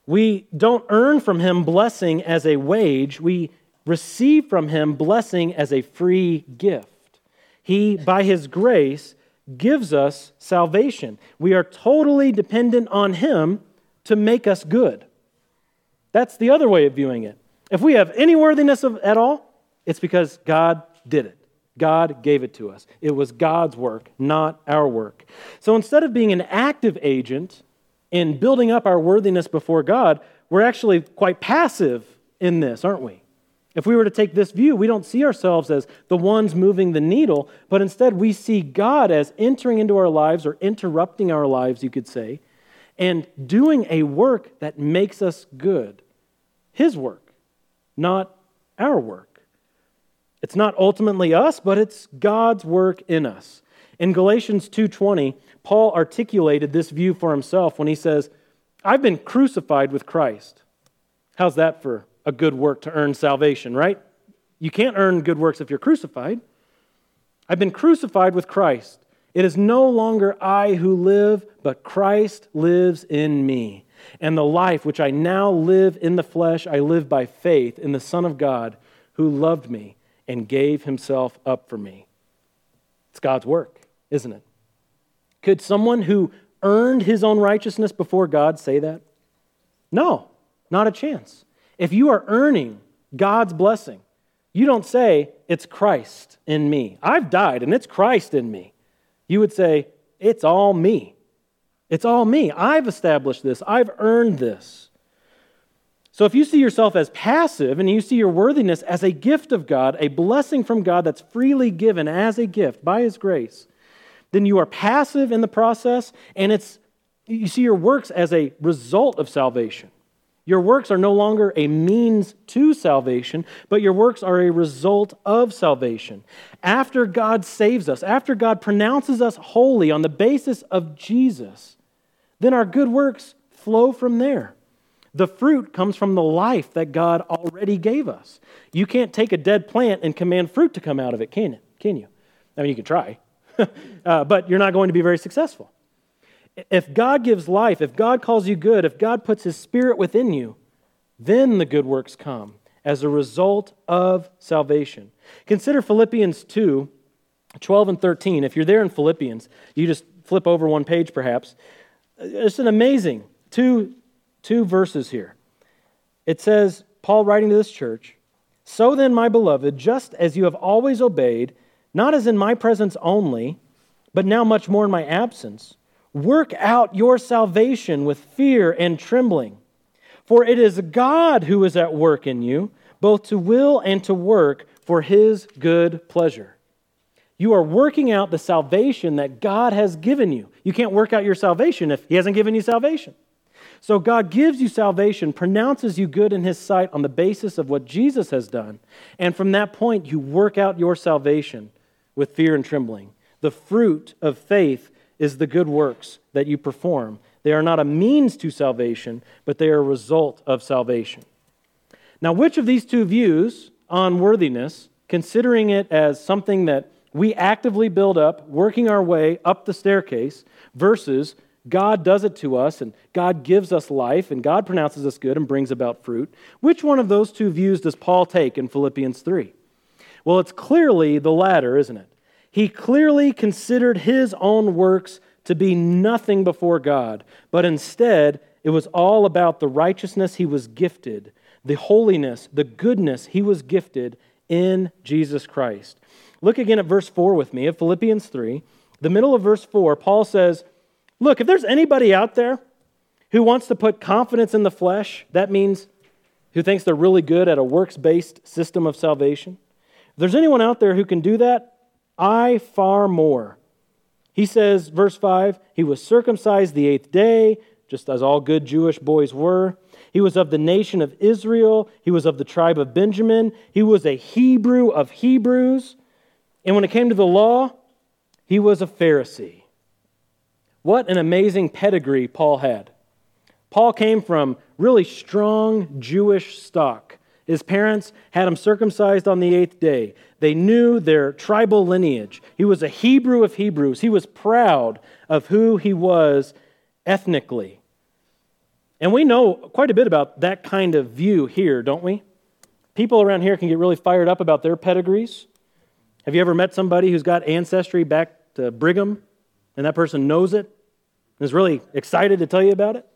We 0.06 0.46
don't 0.56 0.84
earn 0.88 1.20
from 1.20 1.40
Him 1.40 1.64
blessing 1.64 2.22
as 2.22 2.46
a 2.46 2.56
wage, 2.56 3.20
we 3.20 3.50
receive 3.86 4.46
from 4.46 4.68
Him 4.68 4.94
blessing 4.94 5.54
as 5.54 5.72
a 5.72 5.82
free 5.82 6.44
gift. 6.58 7.20
He, 7.62 7.96
by 7.96 8.22
His 8.22 8.46
grace, 8.46 9.14
gives 9.56 9.94
us 9.94 10.32
salvation. 10.38 11.18
We 11.38 11.54
are 11.54 11.64
totally 11.64 12.32
dependent 12.32 12.88
on 12.88 13.14
Him 13.14 13.60
to 14.04 14.16
make 14.16 14.46
us 14.46 14.64
good. 14.64 15.06
That's 16.12 16.36
the 16.36 16.50
other 16.50 16.68
way 16.68 16.86
of 16.86 16.94
viewing 16.94 17.24
it. 17.24 17.38
If 17.70 17.80
we 17.80 17.94
have 17.94 18.12
any 18.16 18.36
worthiness 18.36 18.84
of, 18.84 18.96
at 18.98 19.16
all, 19.16 19.52
it's 19.84 20.00
because 20.00 20.38
God 20.44 20.82
did 21.06 21.26
it. 21.26 21.38
God 21.78 22.22
gave 22.22 22.42
it 22.42 22.54
to 22.54 22.70
us. 22.70 22.86
It 23.00 23.10
was 23.10 23.32
God's 23.32 23.76
work, 23.76 24.10
not 24.18 24.60
our 24.66 24.88
work. 24.88 25.26
So 25.60 25.76
instead 25.76 26.02
of 26.02 26.12
being 26.12 26.32
an 26.32 26.40
active 26.42 26.96
agent 27.02 27.62
in 28.10 28.38
building 28.38 28.70
up 28.70 28.86
our 28.86 28.98
worthiness 28.98 29.46
before 29.46 29.82
God, 29.82 30.20
we're 30.48 30.62
actually 30.62 31.02
quite 31.02 31.40
passive 31.40 32.04
in 32.40 32.60
this, 32.60 32.84
aren't 32.84 33.02
we? 33.02 33.22
If 33.76 33.86
we 33.86 33.94
were 33.94 34.04
to 34.04 34.10
take 34.10 34.34
this 34.34 34.52
view, 34.52 34.74
we 34.74 34.86
don't 34.86 35.04
see 35.04 35.22
ourselves 35.22 35.70
as 35.70 35.86
the 36.08 36.16
ones 36.16 36.54
moving 36.54 36.92
the 36.92 37.00
needle, 37.00 37.50
but 37.68 37.82
instead 37.82 38.14
we 38.14 38.32
see 38.32 38.62
God 38.62 39.10
as 39.10 39.34
entering 39.36 39.78
into 39.78 39.98
our 39.98 40.08
lives 40.08 40.46
or 40.46 40.56
interrupting 40.62 41.30
our 41.30 41.46
lives, 41.46 41.84
you 41.84 41.90
could 41.90 42.08
say, 42.08 42.40
and 42.98 43.26
doing 43.46 43.86
a 43.90 44.02
work 44.02 44.58
that 44.60 44.78
makes 44.78 45.20
us 45.20 45.46
good. 45.58 46.00
His 46.72 46.96
work, 46.96 47.34
not 47.98 48.34
our 48.78 48.98
work. 48.98 49.42
It's 50.42 50.56
not 50.56 50.74
ultimately 50.78 51.34
us, 51.34 51.60
but 51.60 51.76
it's 51.76 52.06
God's 52.18 52.64
work 52.64 53.02
in 53.08 53.26
us. 53.26 53.60
In 53.98 54.14
Galatians 54.14 54.70
2:20, 54.70 55.34
Paul 55.62 55.92
articulated 55.92 56.72
this 56.72 56.90
view 56.90 57.12
for 57.12 57.30
himself 57.30 57.78
when 57.78 57.88
he 57.88 57.94
says, 57.94 58.30
"I've 58.84 59.02
been 59.02 59.18
crucified 59.18 59.92
with 59.92 60.06
Christ." 60.06 60.62
How's 61.36 61.56
that 61.56 61.82
for 61.82 62.06
a 62.26 62.32
good 62.32 62.52
work 62.52 62.82
to 62.82 62.92
earn 62.92 63.14
salvation, 63.14 63.74
right? 63.74 63.98
You 64.58 64.70
can't 64.70 64.98
earn 64.98 65.22
good 65.22 65.38
works 65.38 65.60
if 65.60 65.70
you're 65.70 65.78
crucified. 65.78 66.40
I've 67.48 67.58
been 67.58 67.70
crucified 67.70 68.34
with 68.34 68.48
Christ. 68.48 69.04
It 69.32 69.44
is 69.44 69.56
no 69.56 69.88
longer 69.88 70.36
I 70.42 70.74
who 70.74 70.94
live, 70.94 71.46
but 71.62 71.84
Christ 71.84 72.48
lives 72.52 73.04
in 73.04 73.46
me. 73.46 73.84
And 74.20 74.36
the 74.36 74.44
life 74.44 74.84
which 74.84 75.00
I 75.00 75.10
now 75.10 75.50
live 75.50 75.96
in 76.02 76.16
the 76.16 76.22
flesh, 76.22 76.66
I 76.66 76.80
live 76.80 77.08
by 77.08 77.26
faith 77.26 77.78
in 77.78 77.92
the 77.92 78.00
Son 78.00 78.24
of 78.24 78.38
God 78.38 78.76
who 79.14 79.28
loved 79.28 79.70
me 79.70 79.96
and 80.28 80.48
gave 80.48 80.84
himself 80.84 81.38
up 81.46 81.68
for 81.68 81.78
me. 81.78 82.06
It's 83.10 83.20
God's 83.20 83.46
work, 83.46 83.80
isn't 84.10 84.32
it? 84.32 84.42
Could 85.42 85.60
someone 85.60 86.02
who 86.02 86.32
earned 86.62 87.02
his 87.02 87.22
own 87.22 87.38
righteousness 87.38 87.92
before 87.92 88.26
God 88.26 88.58
say 88.58 88.78
that? 88.80 89.00
No, 89.92 90.28
not 90.70 90.86
a 90.86 90.90
chance. 90.90 91.45
If 91.78 91.92
you 91.92 92.10
are 92.10 92.24
earning 92.26 92.80
God's 93.14 93.52
blessing, 93.52 94.00
you 94.52 94.66
don't 94.66 94.86
say, 94.86 95.30
It's 95.48 95.66
Christ 95.66 96.38
in 96.46 96.70
me. 96.70 96.98
I've 97.02 97.30
died 97.30 97.62
and 97.62 97.74
it's 97.74 97.86
Christ 97.86 98.34
in 98.34 98.50
me. 98.50 98.72
You 99.28 99.40
would 99.40 99.52
say, 99.52 99.88
It's 100.18 100.44
all 100.44 100.72
me. 100.72 101.14
It's 101.88 102.04
all 102.04 102.24
me. 102.24 102.50
I've 102.50 102.88
established 102.88 103.42
this, 103.42 103.62
I've 103.66 103.90
earned 103.98 104.38
this. 104.38 104.88
So 106.10 106.24
if 106.24 106.34
you 106.34 106.46
see 106.46 106.58
yourself 106.58 106.96
as 106.96 107.10
passive 107.10 107.78
and 107.78 107.90
you 107.90 108.00
see 108.00 108.16
your 108.16 108.30
worthiness 108.30 108.80
as 108.80 109.02
a 109.02 109.10
gift 109.10 109.52
of 109.52 109.66
God, 109.66 109.98
a 110.00 110.08
blessing 110.08 110.64
from 110.64 110.82
God 110.82 111.04
that's 111.04 111.20
freely 111.20 111.70
given 111.70 112.08
as 112.08 112.38
a 112.38 112.46
gift 112.46 112.82
by 112.82 113.02
His 113.02 113.18
grace, 113.18 113.68
then 114.32 114.46
you 114.46 114.56
are 114.56 114.64
passive 114.64 115.30
in 115.30 115.42
the 115.42 115.48
process 115.48 116.14
and 116.34 116.52
it's 116.52 116.78
you 117.26 117.48
see 117.48 117.62
your 117.62 117.74
works 117.74 118.10
as 118.10 118.32
a 118.32 118.54
result 118.60 119.18
of 119.18 119.28
salvation. 119.28 119.90
Your 120.46 120.60
works 120.60 120.92
are 120.92 120.96
no 120.96 121.12
longer 121.12 121.52
a 121.56 121.66
means 121.66 122.36
to 122.48 122.72
salvation, 122.72 123.44
but 123.68 123.82
your 123.82 123.92
works 123.92 124.22
are 124.22 124.40
a 124.40 124.50
result 124.50 125.18
of 125.26 125.52
salvation. 125.52 126.22
After 126.62 127.04
God 127.04 127.44
saves 127.44 127.88
us, 127.88 128.04
after 128.04 128.36
God 128.36 128.60
pronounces 128.60 129.20
us 129.20 129.36
holy 129.36 129.90
on 129.90 130.02
the 130.02 130.08
basis 130.08 130.62
of 130.62 130.94
Jesus, 130.94 131.76
then 132.38 132.54
our 132.54 132.64
good 132.64 132.88
works 132.88 133.34
flow 133.50 133.90
from 133.90 134.18
there. 134.18 134.54
The 135.12 135.26
fruit 135.26 135.72
comes 135.72 135.96
from 135.96 136.14
the 136.14 136.22
life 136.22 136.72
that 136.74 136.92
God 136.92 137.22
already 137.22 137.76
gave 137.76 138.08
us. 138.08 138.38
You 138.72 138.86
can't 138.86 139.12
take 139.12 139.32
a 139.32 139.36
dead 139.36 139.66
plant 139.66 140.02
and 140.04 140.14
command 140.14 140.52
fruit 140.52 140.74
to 140.74 140.80
come 140.80 141.00
out 141.00 141.12
of 141.12 141.20
it, 141.20 141.32
can? 141.32 141.58
You? 141.82 142.06
I 142.56 142.62
mean, 142.62 142.68
you 142.68 142.74
can 142.74 142.84
try, 142.84 143.18
uh, 144.04 144.24
but 144.24 144.48
you're 144.48 144.58
not 144.58 144.72
going 144.72 144.88
to 144.88 144.92
be 144.92 145.02
very 145.02 145.18
successful. 145.18 145.72
If 146.70 146.92
God 146.92 147.22
gives 147.22 147.48
life, 147.48 147.80
if 147.80 147.94
God 147.94 148.22
calls 148.22 148.48
you 148.48 148.56
good, 148.56 148.84
if 148.84 148.98
God 148.98 149.24
puts 149.24 149.44
His 149.44 149.56
Spirit 149.56 149.98
within 149.98 150.32
you, 150.32 150.56
then 151.18 151.58
the 151.58 151.66
good 151.66 151.86
works 151.86 152.16
come 152.16 152.54
as 152.84 153.02
a 153.02 153.08
result 153.08 153.72
of 153.88 154.30
salvation. 154.38 155.10
Consider 155.46 155.82
Philippians 155.82 156.44
2 156.44 156.90
12 157.60 157.88
and 157.88 158.00
13. 158.00 158.44
If 158.44 158.54
you're 158.54 158.66
there 158.66 158.82
in 158.82 158.90
Philippians, 158.90 159.48
you 159.74 159.86
just 159.86 160.04
flip 160.24 160.46
over 160.46 160.68
one 160.68 160.84
page 160.84 161.14
perhaps. 161.14 161.56
It's 162.18 162.58
an 162.58 162.66
amazing 162.66 163.24
two, 163.50 163.94
two 164.42 164.64
verses 164.64 165.10
here. 165.10 165.36
It 166.26 166.40
says, 166.40 166.84
Paul 167.02 167.24
writing 167.24 167.48
to 167.50 167.56
this 167.56 167.70
church, 167.70 168.16
So 168.64 168.94
then, 168.94 169.14
my 169.14 169.28
beloved, 169.28 169.78
just 169.78 170.12
as 170.14 170.36
you 170.36 170.44
have 170.44 170.54
always 170.54 171.00
obeyed, 171.00 171.54
not 171.94 172.14
as 172.14 172.26
in 172.26 172.36
my 172.36 172.54
presence 172.54 172.96
only, 173.00 173.58
but 174.12 174.26
now 174.26 174.44
much 174.44 174.68
more 174.68 174.84
in 174.84 174.90
my 174.90 175.04
absence, 175.04 175.76
Work 176.16 176.54
out 176.54 176.94
your 176.94 177.18
salvation 177.18 178.06
with 178.06 178.18
fear 178.18 178.72
and 178.72 178.98
trembling. 178.98 179.58
For 180.24 180.42
it 180.42 180.58
is 180.58 180.80
God 180.80 181.44
who 181.44 181.62
is 181.64 181.76
at 181.76 181.92
work 181.92 182.26
in 182.26 182.40
you, 182.40 182.70
both 183.02 183.24
to 183.24 183.36
will 183.36 183.80
and 183.80 184.02
to 184.04 184.14
work 184.14 184.66
for 184.80 185.02
his 185.02 185.46
good 185.58 186.08
pleasure. 186.08 186.56
You 187.36 187.52
are 187.52 187.62
working 187.62 188.10
out 188.10 188.30
the 188.30 188.38
salvation 188.38 189.16
that 189.16 189.42
God 189.42 189.74
has 189.74 189.96
given 189.96 190.32
you. 190.32 190.48
You 190.64 190.72
can't 190.72 190.92
work 190.92 191.12
out 191.12 191.22
your 191.22 191.34
salvation 191.34 191.90
if 191.90 192.08
he 192.08 192.14
hasn't 192.14 192.34
given 192.34 192.54
you 192.54 192.62
salvation. 192.62 193.14
So 193.82 193.98
God 193.98 194.30
gives 194.30 194.58
you 194.58 194.68
salvation, 194.68 195.34
pronounces 195.34 195.98
you 195.98 196.08
good 196.08 196.32
in 196.32 196.44
his 196.44 196.58
sight 196.58 196.88
on 196.94 197.02
the 197.02 197.10
basis 197.10 197.58
of 197.58 197.68
what 197.68 197.84
Jesus 197.84 198.30
has 198.30 198.48
done. 198.48 198.78
And 199.18 199.36
from 199.36 199.52
that 199.52 199.74
point, 199.74 200.06
you 200.06 200.18
work 200.18 200.56
out 200.56 200.78
your 200.78 200.96
salvation 200.96 201.72
with 202.14 202.34
fear 202.34 202.54
and 202.54 202.64
trembling. 202.64 203.10
The 203.42 203.50
fruit 203.50 204.14
of 204.22 204.38
faith 204.38 204.90
is 205.18 205.38
the 205.38 205.46
good 205.46 205.68
works 205.68 206.18
that 206.32 206.46
you 206.46 206.58
perform. 206.58 207.18
They 207.42 207.52
are 207.52 207.62
not 207.62 207.80
a 207.80 207.84
means 207.84 208.36
to 208.38 208.50
salvation, 208.50 209.22
but 209.44 209.58
they 209.58 209.68
are 209.68 209.78
a 209.78 209.82
result 209.82 210.42
of 210.46 210.62
salvation. 210.62 211.22
Now, 212.20 212.32
which 212.32 212.58
of 212.58 212.66
these 212.66 212.84
two 212.84 213.04
views 213.04 213.70
on 213.88 214.18
worthiness, 214.18 214.88
considering 215.08 215.70
it 215.70 215.90
as 215.90 216.22
something 216.22 216.64
that 216.64 216.90
we 217.12 217.34
actively 217.34 217.88
build 217.88 218.18
up, 218.18 218.48
working 218.48 218.88
our 218.88 219.02
way 219.02 219.38
up 219.44 219.64
the 219.64 219.72
staircase, 219.72 220.44
versus 220.74 221.34
God 221.68 222.04
does 222.04 222.24
it 222.24 222.36
to 222.36 222.56
us 222.56 222.80
and 222.80 222.92
God 223.12 223.42
gives 223.42 223.72
us 223.72 223.90
life 223.90 224.30
and 224.30 224.42
God 224.42 224.66
pronounces 224.66 225.06
us 225.06 225.18
good 225.18 225.36
and 225.36 225.48
brings 225.48 225.70
about 225.70 226.04
fruit, 226.04 226.32
which 226.60 226.84
one 226.84 226.98
of 226.98 227.08
those 227.08 227.32
two 227.32 227.50
views 227.50 227.80
does 227.80 227.94
Paul 227.94 228.26
take 228.26 228.58
in 228.58 228.68
Philippians 228.68 229.22
3? 229.22 229.52
Well, 230.24 230.38
it's 230.38 230.52
clearly 230.52 231.18
the 231.18 231.32
latter, 231.32 231.76
isn't 231.76 231.96
it? 231.96 232.08
He 232.56 232.70
clearly 232.70 233.34
considered 233.34 233.98
his 233.98 234.34
own 234.40 234.76
works 234.76 235.20
to 235.44 235.54
be 235.54 235.74
nothing 235.74 236.42
before 236.42 236.78
God, 236.78 237.22
but 237.50 237.66
instead 237.66 238.40
it 238.62 238.70
was 238.70 238.86
all 238.94 239.26
about 239.26 239.60
the 239.60 239.68
righteousness 239.68 240.36
he 240.36 240.46
was 240.46 240.66
gifted, 240.66 241.34
the 241.62 241.74
holiness, 241.74 242.48
the 242.50 242.64
goodness 242.64 243.26
he 243.26 243.42
was 243.42 243.60
gifted 243.60 244.16
in 244.48 244.90
Jesus 245.04 245.46
Christ. 245.46 246.00
Look 246.40 246.56
again 246.56 246.78
at 246.78 246.86
verse 246.86 247.10
4 247.10 247.34
with 247.34 247.52
me 247.52 247.66
of 247.66 247.76
Philippians 247.76 248.28
3. 248.28 248.62
The 249.02 249.10
middle 249.10 249.34
of 249.34 249.42
verse 249.42 249.66
4, 249.66 249.94
Paul 249.94 250.24
says, 250.24 250.64
Look, 251.20 251.42
if 251.42 251.46
there's 251.46 251.62
anybody 251.62 252.14
out 252.14 252.36
there 252.36 252.58
who 253.32 253.42
wants 253.42 253.66
to 253.66 253.74
put 253.74 254.00
confidence 254.00 254.54
in 254.54 254.62
the 254.62 254.70
flesh, 254.70 255.26
that 255.32 255.50
means 255.50 255.88
who 256.54 256.62
thinks 256.62 256.84
they're 256.84 256.94
really 256.94 257.20
good 257.20 257.48
at 257.48 257.58
a 257.58 257.62
works 257.62 257.98
based 257.98 258.48
system 258.48 258.86
of 258.86 258.96
salvation. 258.96 259.58
If 260.12 260.16
there's 260.16 260.34
anyone 260.34 260.62
out 260.62 260.80
there 260.80 260.94
who 260.94 261.04
can 261.04 261.20
do 261.20 261.36
that, 261.36 261.74
I 262.18 262.58
far 262.58 263.08
more. 263.08 263.58
He 264.32 264.46
says, 264.46 264.88
verse 264.88 265.16
5, 265.16 265.58
he 265.74 265.84
was 265.84 266.02
circumcised 266.02 266.74
the 266.74 266.86
eighth 266.86 267.10
day, 267.10 267.58
just 267.88 268.08
as 268.08 268.22
all 268.22 268.40
good 268.40 268.64
Jewish 268.64 268.98
boys 268.98 269.32
were. 269.32 269.78
He 270.12 270.20
was 270.20 270.36
of 270.36 270.50
the 270.50 270.58
nation 270.58 271.02
of 271.02 271.14
Israel. 271.20 271.88
He 272.02 272.10
was 272.10 272.26
of 272.26 272.38
the 272.38 272.44
tribe 272.44 272.78
of 272.78 272.94
Benjamin. 272.94 273.52
He 273.72 273.82
was 273.82 274.04
a 274.04 274.16
Hebrew 274.16 274.88
of 274.88 275.10
Hebrews. 275.10 275.96
And 276.64 276.74
when 276.74 276.84
it 276.84 276.90
came 276.90 277.08
to 277.08 277.14
the 277.14 277.26
law, 277.26 277.74
he 278.44 278.58
was 278.58 278.82
a 278.82 278.86
Pharisee. 278.86 279.62
What 280.82 281.08
an 281.08 281.18
amazing 281.18 281.70
pedigree 281.70 282.28
Paul 282.28 282.58
had. 282.58 282.90
Paul 283.70 283.92
came 283.92 284.22
from 284.22 284.56
really 284.78 285.04
strong 285.04 286.00
Jewish 286.00 286.60
stock. 286.60 287.18
His 287.46 287.62
parents 287.62 288.12
had 288.32 288.48
him 288.48 288.56
circumcised 288.56 289.28
on 289.28 289.38
the 289.38 289.54
eighth 289.54 289.78
day. 289.78 290.14
They 290.40 290.52
knew 290.52 290.98
their 290.98 291.32
tribal 291.32 291.86
lineage. 291.86 292.42
He 292.56 292.64
was 292.64 292.82
a 292.82 292.88
Hebrew 292.88 293.44
of 293.44 293.54
Hebrews. 293.54 294.00
He 294.00 294.08
was 294.08 294.26
proud 294.26 294.98
of 295.28 295.46
who 295.46 295.76
he 295.76 295.92
was 295.92 296.54
ethnically. 297.06 297.80
And 299.00 299.12
we 299.12 299.24
know 299.24 299.54
quite 299.54 299.90
a 299.90 299.94
bit 299.94 300.08
about 300.08 300.40
that 300.40 300.64
kind 300.64 300.94
of 300.94 301.10
view 301.10 301.46
here, 301.46 301.82
don't 301.82 302.02
we? 302.02 302.22
People 302.94 303.22
around 303.22 303.42
here 303.42 303.56
can 303.56 303.68
get 303.68 303.78
really 303.78 303.96
fired 303.96 304.26
up 304.26 304.40
about 304.40 304.62
their 304.62 304.76
pedigrees. 304.76 305.46
Have 306.24 306.34
you 306.34 306.40
ever 306.40 306.54
met 306.54 306.74
somebody 306.74 307.12
who's 307.12 307.22
got 307.22 307.46
ancestry 307.46 308.02
back 308.02 308.54
to 308.54 308.72
Brigham 308.72 309.22
and 309.76 309.86
that 309.86 309.94
person 309.94 310.26
knows 310.26 310.52
it 310.52 310.66
and 311.38 311.44
is 311.44 311.54
really 311.54 311.80
excited 311.94 312.40
to 312.40 312.46
tell 312.46 312.62
you 312.62 312.72
about 312.72 312.96
it? 312.96 313.06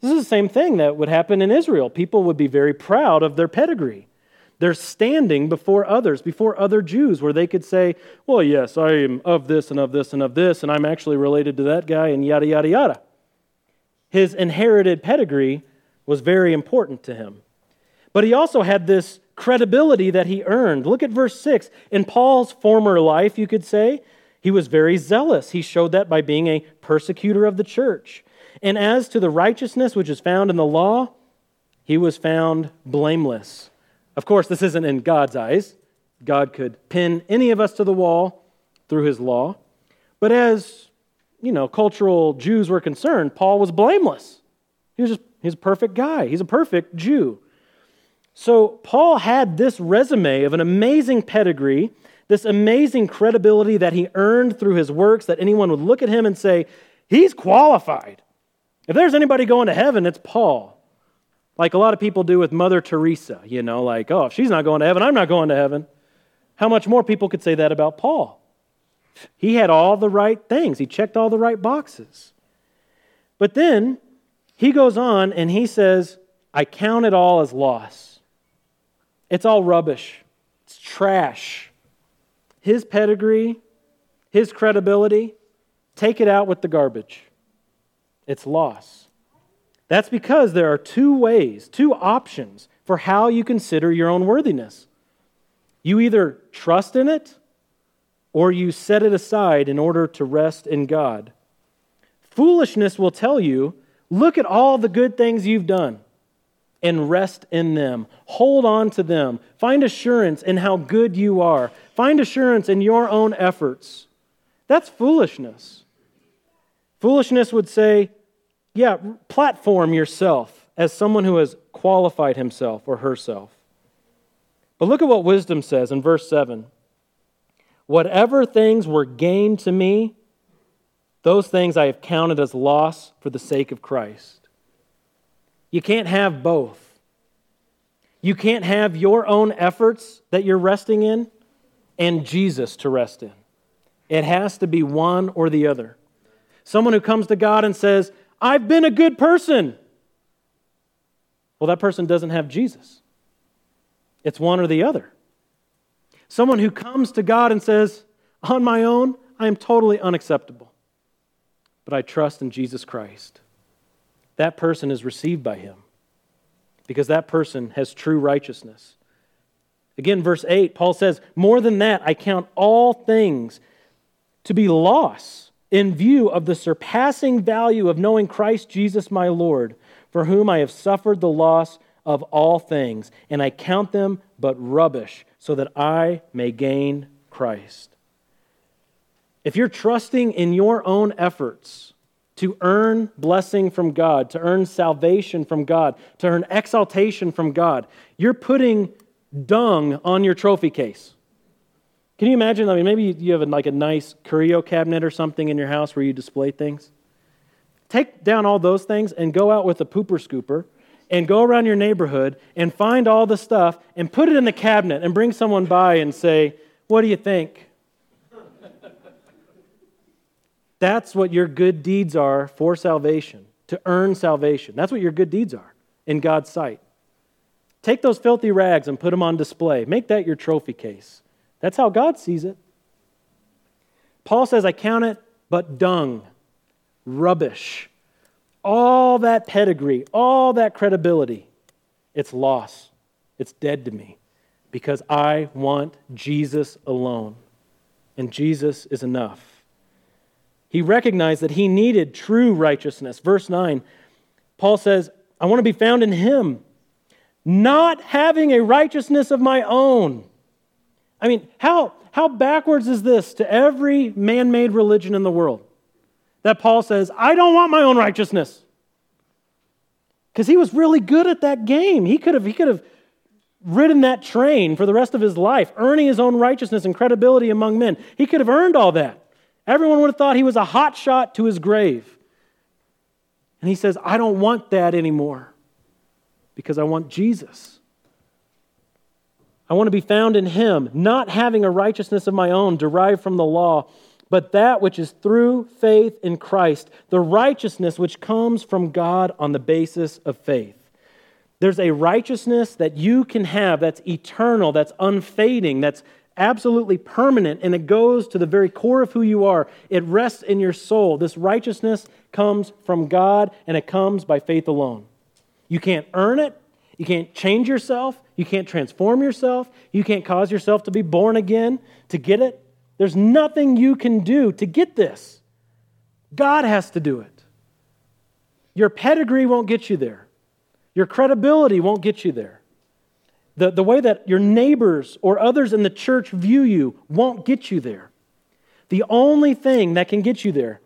This 0.00 0.12
is 0.12 0.24
the 0.24 0.28
same 0.28 0.48
thing 0.48 0.76
that 0.76 0.96
would 0.96 1.08
happen 1.08 1.42
in 1.42 1.50
Israel. 1.50 1.90
People 1.90 2.22
would 2.24 2.36
be 2.36 2.46
very 2.46 2.74
proud 2.74 3.22
of 3.22 3.36
their 3.36 3.48
pedigree. 3.48 4.06
They're 4.58 4.74
standing 4.74 5.48
before 5.48 5.86
others, 5.86 6.22
before 6.22 6.58
other 6.58 6.80
Jews, 6.80 7.20
where 7.20 7.32
they 7.32 7.46
could 7.46 7.64
say, 7.64 7.96
Well, 8.26 8.42
yes, 8.42 8.78
I 8.78 8.92
am 8.92 9.20
of 9.24 9.48
this 9.48 9.70
and 9.70 9.78
of 9.78 9.92
this 9.92 10.12
and 10.12 10.22
of 10.22 10.34
this, 10.34 10.62
and 10.62 10.72
I'm 10.72 10.84
actually 10.84 11.16
related 11.16 11.56
to 11.58 11.62
that 11.64 11.86
guy, 11.86 12.08
and 12.08 12.24
yada, 12.24 12.46
yada, 12.46 12.68
yada. 12.68 13.00
His 14.08 14.32
inherited 14.32 15.02
pedigree 15.02 15.62
was 16.06 16.20
very 16.20 16.52
important 16.52 17.02
to 17.04 17.14
him. 17.14 17.42
But 18.12 18.24
he 18.24 18.32
also 18.32 18.62
had 18.62 18.86
this 18.86 19.20
credibility 19.34 20.10
that 20.10 20.26
he 20.26 20.42
earned. 20.44 20.86
Look 20.86 21.02
at 21.02 21.10
verse 21.10 21.38
6. 21.40 21.68
In 21.90 22.04
Paul's 22.04 22.52
former 22.52 22.98
life, 22.98 23.36
you 23.36 23.46
could 23.46 23.64
say, 23.64 24.02
he 24.40 24.50
was 24.50 24.68
very 24.68 24.96
zealous. 24.96 25.50
He 25.50 25.60
showed 25.60 25.92
that 25.92 26.08
by 26.08 26.22
being 26.22 26.46
a 26.46 26.60
persecutor 26.80 27.44
of 27.44 27.56
the 27.56 27.64
church. 27.64 28.24
And 28.62 28.78
as 28.78 29.08
to 29.10 29.20
the 29.20 29.30
righteousness 29.30 29.94
which 29.94 30.08
is 30.08 30.20
found 30.20 30.50
in 30.50 30.56
the 30.56 30.64
law, 30.64 31.12
he 31.84 31.96
was 31.96 32.16
found 32.16 32.70
blameless. 32.84 33.70
Of 34.16 34.24
course, 34.24 34.48
this 34.48 34.62
isn't 34.62 34.84
in 34.84 35.00
God's 35.00 35.36
eyes. 35.36 35.74
God 36.24 36.52
could 36.52 36.88
pin 36.88 37.22
any 37.28 37.50
of 37.50 37.60
us 37.60 37.72
to 37.74 37.84
the 37.84 37.92
wall 37.92 38.44
through 38.88 39.04
his 39.04 39.20
law. 39.20 39.56
But 40.18 40.32
as, 40.32 40.88
you 41.42 41.52
know, 41.52 41.68
cultural 41.68 42.32
Jews 42.32 42.70
were 42.70 42.80
concerned, 42.80 43.34
Paul 43.34 43.60
was 43.60 43.70
blameless. 43.70 44.40
He 44.96 45.02
was 45.02 45.10
just, 45.12 45.20
he's 45.42 45.54
a 45.54 45.58
perfect 45.58 45.94
guy. 45.94 46.26
He's 46.26 46.40
a 46.40 46.46
perfect 46.46 46.96
Jew. 46.96 47.38
So 48.32 48.68
Paul 48.68 49.18
had 49.18 49.56
this 49.56 49.78
resume 49.78 50.44
of 50.44 50.54
an 50.54 50.60
amazing 50.60 51.22
pedigree, 51.22 51.90
this 52.28 52.44
amazing 52.44 53.06
credibility 53.06 53.76
that 53.76 53.92
he 53.92 54.08
earned 54.14 54.58
through 54.58 54.74
his 54.74 54.90
works, 54.90 55.26
that 55.26 55.40
anyone 55.40 55.70
would 55.70 55.80
look 55.80 56.02
at 56.02 56.08
him 56.08 56.26
and 56.26 56.36
say, 56.36 56.66
he's 57.08 57.32
qualified. 57.32 58.22
If 58.86 58.94
there's 58.94 59.14
anybody 59.14 59.44
going 59.44 59.66
to 59.66 59.74
heaven, 59.74 60.06
it's 60.06 60.20
Paul. 60.22 60.76
Like 61.58 61.74
a 61.74 61.78
lot 61.78 61.94
of 61.94 62.00
people 62.00 62.22
do 62.22 62.38
with 62.38 62.52
Mother 62.52 62.80
Teresa, 62.80 63.40
you 63.44 63.62
know, 63.62 63.82
like, 63.82 64.10
oh, 64.10 64.26
if 64.26 64.32
she's 64.32 64.50
not 64.50 64.64
going 64.64 64.80
to 64.80 64.86
heaven, 64.86 65.02
I'm 65.02 65.14
not 65.14 65.28
going 65.28 65.48
to 65.48 65.54
heaven. 65.54 65.86
How 66.56 66.68
much 66.68 66.86
more 66.86 67.02
people 67.02 67.28
could 67.28 67.42
say 67.42 67.54
that 67.54 67.72
about 67.72 67.98
Paul? 67.98 68.40
He 69.36 69.54
had 69.54 69.70
all 69.70 69.96
the 69.96 70.10
right 70.10 70.40
things, 70.48 70.78
he 70.78 70.86
checked 70.86 71.16
all 71.16 71.30
the 71.30 71.38
right 71.38 71.60
boxes. 71.60 72.32
But 73.38 73.54
then 73.54 73.98
he 74.56 74.72
goes 74.72 74.96
on 74.96 75.32
and 75.32 75.50
he 75.50 75.66
says, 75.66 76.18
I 76.52 76.64
count 76.64 77.06
it 77.06 77.14
all 77.14 77.40
as 77.40 77.52
loss. 77.52 78.20
It's 79.30 79.44
all 79.44 79.64
rubbish, 79.64 80.22
it's 80.64 80.78
trash. 80.78 81.70
His 82.60 82.84
pedigree, 82.84 83.60
his 84.30 84.52
credibility, 84.52 85.34
take 85.94 86.20
it 86.20 86.28
out 86.28 86.46
with 86.46 86.62
the 86.62 86.68
garbage. 86.68 87.25
It's 88.26 88.46
loss. 88.46 89.06
That's 89.88 90.08
because 90.08 90.52
there 90.52 90.72
are 90.72 90.78
two 90.78 91.16
ways, 91.16 91.68
two 91.68 91.94
options 91.94 92.68
for 92.84 92.98
how 92.98 93.28
you 93.28 93.44
consider 93.44 93.92
your 93.92 94.08
own 94.08 94.26
worthiness. 94.26 94.86
You 95.82 96.00
either 96.00 96.38
trust 96.50 96.96
in 96.96 97.08
it 97.08 97.36
or 98.32 98.50
you 98.50 98.72
set 98.72 99.02
it 99.02 99.12
aside 99.12 99.68
in 99.68 99.78
order 99.78 100.06
to 100.08 100.24
rest 100.24 100.66
in 100.66 100.86
God. 100.86 101.32
Foolishness 102.30 102.98
will 102.98 103.10
tell 103.10 103.38
you 103.38 103.74
look 104.10 104.36
at 104.36 104.46
all 104.46 104.78
the 104.78 104.88
good 104.88 105.16
things 105.16 105.46
you've 105.46 105.66
done 105.66 106.00
and 106.82 107.08
rest 107.08 107.46
in 107.50 107.74
them. 107.74 108.06
Hold 108.26 108.64
on 108.64 108.90
to 108.90 109.02
them. 109.02 109.40
Find 109.58 109.82
assurance 109.82 110.42
in 110.42 110.58
how 110.58 110.76
good 110.76 111.16
you 111.16 111.40
are. 111.40 111.70
Find 111.94 112.20
assurance 112.20 112.68
in 112.68 112.80
your 112.80 113.08
own 113.08 113.34
efforts. 113.34 114.06
That's 114.68 114.88
foolishness. 114.88 115.84
Foolishness 117.00 117.52
would 117.52 117.68
say, 117.68 118.10
yeah, 118.76 118.96
platform 119.28 119.92
yourself 119.92 120.66
as 120.76 120.92
someone 120.92 121.24
who 121.24 121.36
has 121.36 121.56
qualified 121.72 122.36
himself 122.36 122.82
or 122.86 122.98
herself. 122.98 123.50
But 124.78 124.88
look 124.88 125.02
at 125.02 125.08
what 125.08 125.24
wisdom 125.24 125.62
says 125.62 125.90
in 125.90 126.02
verse 126.02 126.28
7 126.28 126.66
Whatever 127.86 128.44
things 128.44 128.86
were 128.86 129.04
gained 129.04 129.60
to 129.60 129.72
me, 129.72 130.16
those 131.22 131.48
things 131.48 131.76
I 131.76 131.86
have 131.86 132.00
counted 132.00 132.40
as 132.40 132.54
loss 132.54 133.12
for 133.20 133.30
the 133.30 133.38
sake 133.38 133.72
of 133.72 133.80
Christ. 133.80 134.48
You 135.70 135.80
can't 135.80 136.08
have 136.08 136.42
both. 136.42 137.00
You 138.20 138.34
can't 138.34 138.64
have 138.64 138.96
your 138.96 139.26
own 139.26 139.52
efforts 139.52 140.22
that 140.30 140.44
you're 140.44 140.58
resting 140.58 141.02
in 141.02 141.30
and 141.98 142.26
Jesus 142.26 142.76
to 142.78 142.88
rest 142.88 143.22
in. 143.22 143.32
It 144.08 144.24
has 144.24 144.58
to 144.58 144.66
be 144.66 144.82
one 144.82 145.28
or 145.30 145.50
the 145.50 145.66
other. 145.66 145.96
Someone 146.64 146.92
who 146.92 147.00
comes 147.00 147.28
to 147.28 147.36
God 147.36 147.64
and 147.64 147.74
says, 147.74 148.10
I've 148.40 148.68
been 148.68 148.84
a 148.84 148.90
good 148.90 149.18
person. 149.18 149.76
Well, 151.58 151.68
that 151.68 151.78
person 151.78 152.06
doesn't 152.06 152.30
have 152.30 152.48
Jesus. 152.48 153.00
It's 154.24 154.40
one 154.40 154.60
or 154.60 154.66
the 154.66 154.82
other. 154.82 155.12
Someone 156.28 156.58
who 156.58 156.70
comes 156.70 157.12
to 157.12 157.22
God 157.22 157.52
and 157.52 157.62
says, 157.62 158.04
On 158.42 158.62
my 158.62 158.84
own, 158.84 159.14
I 159.38 159.46
am 159.46 159.56
totally 159.56 160.00
unacceptable, 160.00 160.72
but 161.84 161.94
I 161.94 162.02
trust 162.02 162.42
in 162.42 162.50
Jesus 162.50 162.84
Christ. 162.84 163.40
That 164.36 164.56
person 164.56 164.90
is 164.90 165.04
received 165.04 165.42
by 165.42 165.56
Him 165.56 165.76
because 166.86 167.06
that 167.06 167.28
person 167.28 167.70
has 167.70 167.94
true 167.94 168.18
righteousness. 168.18 168.96
Again, 169.98 170.22
verse 170.22 170.44
8, 170.46 170.74
Paul 170.74 170.92
says, 170.92 171.20
More 171.34 171.60
than 171.60 171.78
that, 171.78 172.02
I 172.04 172.12
count 172.14 172.48
all 172.54 172.92
things 172.92 173.60
to 174.44 174.54
be 174.54 174.68
loss 174.68 175.45
in 175.70 175.94
view 175.94 176.28
of 176.28 176.46
the 176.46 176.54
surpassing 176.54 177.42
value 177.42 177.88
of 177.88 177.98
knowing 177.98 178.26
Christ 178.28 178.68
Jesus 178.68 179.10
my 179.10 179.28
Lord, 179.28 179.74
for 180.10 180.26
whom 180.26 180.48
I 180.48 180.58
have 180.58 180.70
suffered 180.70 181.20
the 181.20 181.28
loss 181.28 181.78
of 182.04 182.22
all 182.24 182.58
things, 182.58 183.10
and 183.28 183.42
I 183.42 183.50
count 183.50 183.92
them 183.92 184.22
but 184.38 184.54
rubbish, 184.58 185.26
so 185.38 185.54
that 185.56 185.72
I 185.76 186.22
may 186.32 186.52
gain 186.52 187.08
Christ. 187.30 187.96
If 189.42 189.56
you're 189.56 189.68
trusting 189.68 190.32
in 190.32 190.52
your 190.52 190.86
own 190.86 191.12
efforts 191.18 191.94
to 192.36 192.56
earn 192.60 193.10
blessing 193.18 193.70
from 193.70 193.92
God, 193.92 194.30
to 194.30 194.38
earn 194.38 194.66
salvation 194.66 195.44
from 195.44 195.64
God, 195.64 195.96
to 196.18 196.28
earn 196.28 196.46
exaltation 196.50 197.32
from 197.32 197.52
God, 197.52 197.86
you're 198.16 198.34
putting 198.34 198.92
dung 199.44 200.00
on 200.04 200.22
your 200.22 200.34
trophy 200.34 200.70
case. 200.70 201.15
Can 202.18 202.28
you 202.28 202.34
imagine? 202.34 202.68
I 202.68 202.76
mean, 202.76 202.84
maybe 202.84 203.04
you 203.04 203.32
have 203.32 203.42
a, 203.42 203.46
like 203.46 203.66
a 203.66 203.70
nice 203.70 204.14
curio 204.24 204.62
cabinet 204.62 205.04
or 205.04 205.10
something 205.10 205.48
in 205.48 205.58
your 205.58 205.68
house 205.68 205.94
where 205.94 206.04
you 206.04 206.12
display 206.12 206.50
things. 206.50 206.90
Take 207.88 208.24
down 208.24 208.46
all 208.46 208.58
those 208.58 208.84
things 208.84 209.12
and 209.12 209.32
go 209.32 209.50
out 209.50 209.64
with 209.64 209.80
a 209.80 209.84
pooper 209.84 210.18
scooper 210.18 210.64
and 211.10 211.28
go 211.28 211.42
around 211.42 211.66
your 211.66 211.76
neighborhood 211.76 212.36
and 212.56 212.72
find 212.74 213.06
all 213.06 213.26
the 213.26 213.36
stuff 213.36 213.78
and 213.94 214.10
put 214.10 214.28
it 214.28 214.36
in 214.36 214.44
the 214.44 214.52
cabinet 214.52 215.02
and 215.04 215.14
bring 215.14 215.32
someone 215.32 215.66
by 215.66 215.96
and 215.96 216.14
say, 216.14 216.56
What 216.88 217.02
do 217.02 217.08
you 217.08 217.16
think? 217.16 217.68
That's 220.78 221.14
what 221.14 221.32
your 221.32 221.46
good 221.46 221.82
deeds 221.82 222.16
are 222.16 222.48
for 222.48 222.76
salvation, 222.76 223.46
to 223.68 223.80
earn 223.84 224.14
salvation. 224.14 224.74
That's 224.74 224.90
what 224.90 225.00
your 225.00 225.12
good 225.12 225.30
deeds 225.30 225.54
are 225.54 225.74
in 226.06 226.20
God's 226.20 226.50
sight. 226.50 226.80
Take 227.82 228.02
those 228.02 228.18
filthy 228.18 228.50
rags 228.50 228.88
and 228.88 228.98
put 228.98 229.10
them 229.10 229.22
on 229.22 229.36
display. 229.36 229.84
Make 229.84 230.08
that 230.08 230.26
your 230.26 230.34
trophy 230.34 230.72
case. 230.72 231.22
That's 231.60 231.76
how 231.76 231.88
God 231.88 232.18
sees 232.18 232.44
it. 232.44 232.56
Paul 234.24 234.46
says, 234.46 234.64
I 234.64 234.72
count 234.72 235.04
it 235.04 235.18
but 235.48 235.78
dung, 235.78 236.22
rubbish. 237.04 237.88
All 238.64 239.20
that 239.20 239.46
pedigree, 239.46 240.04
all 240.12 240.54
that 240.54 240.74
credibility, 240.74 241.46
it's 242.14 242.32
loss. 242.32 242.90
It's 243.38 243.52
dead 243.52 243.84
to 243.84 243.90
me 243.90 244.18
because 244.70 245.02
I 245.08 245.48
want 245.54 245.96
Jesus 246.14 246.78
alone. 246.86 247.36
And 248.16 248.32
Jesus 248.32 248.86
is 248.86 249.02
enough. 249.02 249.62
He 250.68 250.82
recognized 250.82 251.42
that 251.42 251.52
he 251.52 251.68
needed 251.68 252.14
true 252.14 252.52
righteousness. 252.52 253.20
Verse 253.20 253.48
9, 253.48 253.82
Paul 254.58 254.76
says, 254.78 255.10
I 255.40 255.46
want 255.46 255.58
to 255.58 255.62
be 255.62 255.72
found 255.72 256.02
in 256.02 256.12
him, 256.12 256.64
not 257.44 258.00
having 258.00 258.52
a 258.52 258.62
righteousness 258.62 259.30
of 259.30 259.40
my 259.40 259.62
own 259.62 260.24
I 261.20 261.28
mean, 261.28 261.48
how, 261.58 261.92
how 262.12 262.28
backwards 262.28 262.88
is 262.88 263.02
this 263.02 263.34
to 263.34 263.50
every 263.50 264.10
man 264.10 264.50
made 264.50 264.72
religion 264.72 265.14
in 265.14 265.22
the 265.22 265.30
world? 265.30 265.64
That 266.42 266.60
Paul 266.60 266.82
says, 266.82 267.10
I 267.16 267.34
don't 267.34 267.54
want 267.54 267.70
my 267.70 267.82
own 267.82 267.96
righteousness. 267.96 268.62
Because 270.32 270.46
he 270.46 270.56
was 270.56 270.74
really 270.74 271.00
good 271.00 271.26
at 271.26 271.40
that 271.40 271.64
game. 271.64 272.04
He 272.04 272.18
could 272.18 272.34
have, 272.34 272.44
he 272.44 272.52
could 272.52 272.68
have 272.68 272.82
ridden 273.64 274.02
that 274.02 274.22
train 274.22 274.76
for 274.76 274.86
the 274.86 274.94
rest 274.94 275.14
of 275.14 275.20
his 275.20 275.36
life, 275.36 275.72
earning 275.76 276.06
his 276.06 276.20
own 276.20 276.36
righteousness 276.36 276.84
and 276.84 276.94
credibility 276.94 277.50
among 277.50 277.78
men. 277.78 277.96
He 278.16 278.26
could 278.26 278.40
have 278.40 278.48
earned 278.48 278.76
all 278.76 278.92
that. 278.92 279.18
Everyone 279.66 280.00
would 280.00 280.08
have 280.08 280.16
thought 280.16 280.36
he 280.36 280.44
was 280.44 280.56
a 280.56 280.64
hot 280.64 280.96
shot 280.96 281.34
to 281.36 281.44
his 281.44 281.58
grave. 281.58 282.16
And 283.60 283.68
he 283.68 283.74
says, 283.74 283.98
I 284.04 284.16
don't 284.16 284.38
want 284.38 284.70
that 284.70 284.94
anymore 284.94 285.52
because 286.54 286.78
I 286.78 286.84
want 286.84 287.08
Jesus. 287.08 287.75
I 289.68 289.74
want 289.74 289.88
to 289.88 289.92
be 289.92 290.00
found 290.00 290.36
in 290.36 290.46
him, 290.46 290.90
not 290.92 291.28
having 291.28 291.64
a 291.64 291.70
righteousness 291.70 292.26
of 292.26 292.34
my 292.34 292.50
own 292.50 292.76
derived 292.76 293.22
from 293.22 293.36
the 293.36 293.44
law, 293.44 293.88
but 294.28 294.52
that 294.52 294.80
which 294.80 294.98
is 294.98 295.12
through 295.22 295.68
faith 295.80 296.18
in 296.22 296.36
Christ, 296.36 296.90
the 297.10 297.20
righteousness 297.20 297.98
which 297.98 298.20
comes 298.20 298.62
from 298.62 298.90
God 298.90 299.32
on 299.38 299.52
the 299.52 299.58
basis 299.58 300.18
of 300.18 300.38
faith. 300.38 300.76
There's 301.58 301.80
a 301.80 301.92
righteousness 301.92 302.74
that 302.74 302.96
you 302.96 303.24
can 303.24 303.44
have 303.44 303.80
that's 303.80 304.02
eternal, 304.06 304.72
that's 304.72 304.92
unfading, 305.00 305.80
that's 305.80 306.02
absolutely 306.36 306.98
permanent, 306.98 307.60
and 307.62 307.74
it 307.74 307.86
goes 307.86 308.28
to 308.28 308.38
the 308.38 308.46
very 308.46 308.68
core 308.68 309.02
of 309.02 309.12
who 309.12 309.22
you 309.22 309.44
are. 309.44 309.66
It 309.88 310.04
rests 310.04 310.42
in 310.42 310.60
your 310.60 310.74
soul. 310.74 311.16
This 311.16 311.36
righteousness 311.36 312.06
comes 312.30 312.72
from 312.84 313.08
God, 313.08 313.50
and 313.66 313.76
it 313.76 313.86
comes 313.86 314.24
by 314.24 314.40
faith 314.40 314.68
alone. 314.68 315.06
You 315.68 315.80
can't 315.80 316.06
earn 316.12 316.38
it, 316.38 316.60
you 316.96 317.04
can't 317.04 317.34
change 317.34 317.68
yourself, 317.68 318.20
you 318.36 318.44
can't 318.44 318.66
transform 318.66 319.22
yourself, 319.22 319.68
you 319.92 320.04
can't 320.04 320.24
cause 320.24 320.50
yourself 320.50 320.84
to 320.84 320.90
be 320.90 321.02
born 321.02 321.36
again 321.36 321.78
to 322.08 322.18
get 322.18 322.40
it. 322.40 322.62
There's 322.98 323.16
nothing 323.16 323.76
you 323.76 323.96
can 323.96 324.20
do 324.20 324.52
to 324.52 324.66
get 324.66 324.96
this. 324.96 325.40
God 326.34 326.64
has 326.64 326.90
to 326.90 327.00
do 327.00 327.20
it. 327.20 327.44
Your 328.74 328.90
pedigree 328.90 329.46
won't 329.46 329.68
get 329.68 329.88
you 329.90 329.96
there. 329.96 330.26
Your 330.94 331.06
credibility 331.06 331.80
won't 331.80 332.02
get 332.02 332.24
you 332.24 332.32
there. 332.32 332.60
The, 333.56 333.70
the 333.70 333.84
way 333.84 334.00
that 334.00 334.28
your 334.28 334.38
neighbors 334.38 335.16
or 335.22 335.38
others 335.38 335.72
in 335.72 335.82
the 335.82 335.90
church 335.90 336.30
view 336.30 336.62
you 336.62 336.98
won't 337.08 337.46
get 337.46 337.70
you 337.70 337.80
there. 337.80 338.10
The 338.88 339.04
only 339.08 339.54
thing 339.54 339.94
that 339.94 340.08
can 340.08 340.22
get 340.22 340.44
you 340.44 340.52
there, 340.52 340.80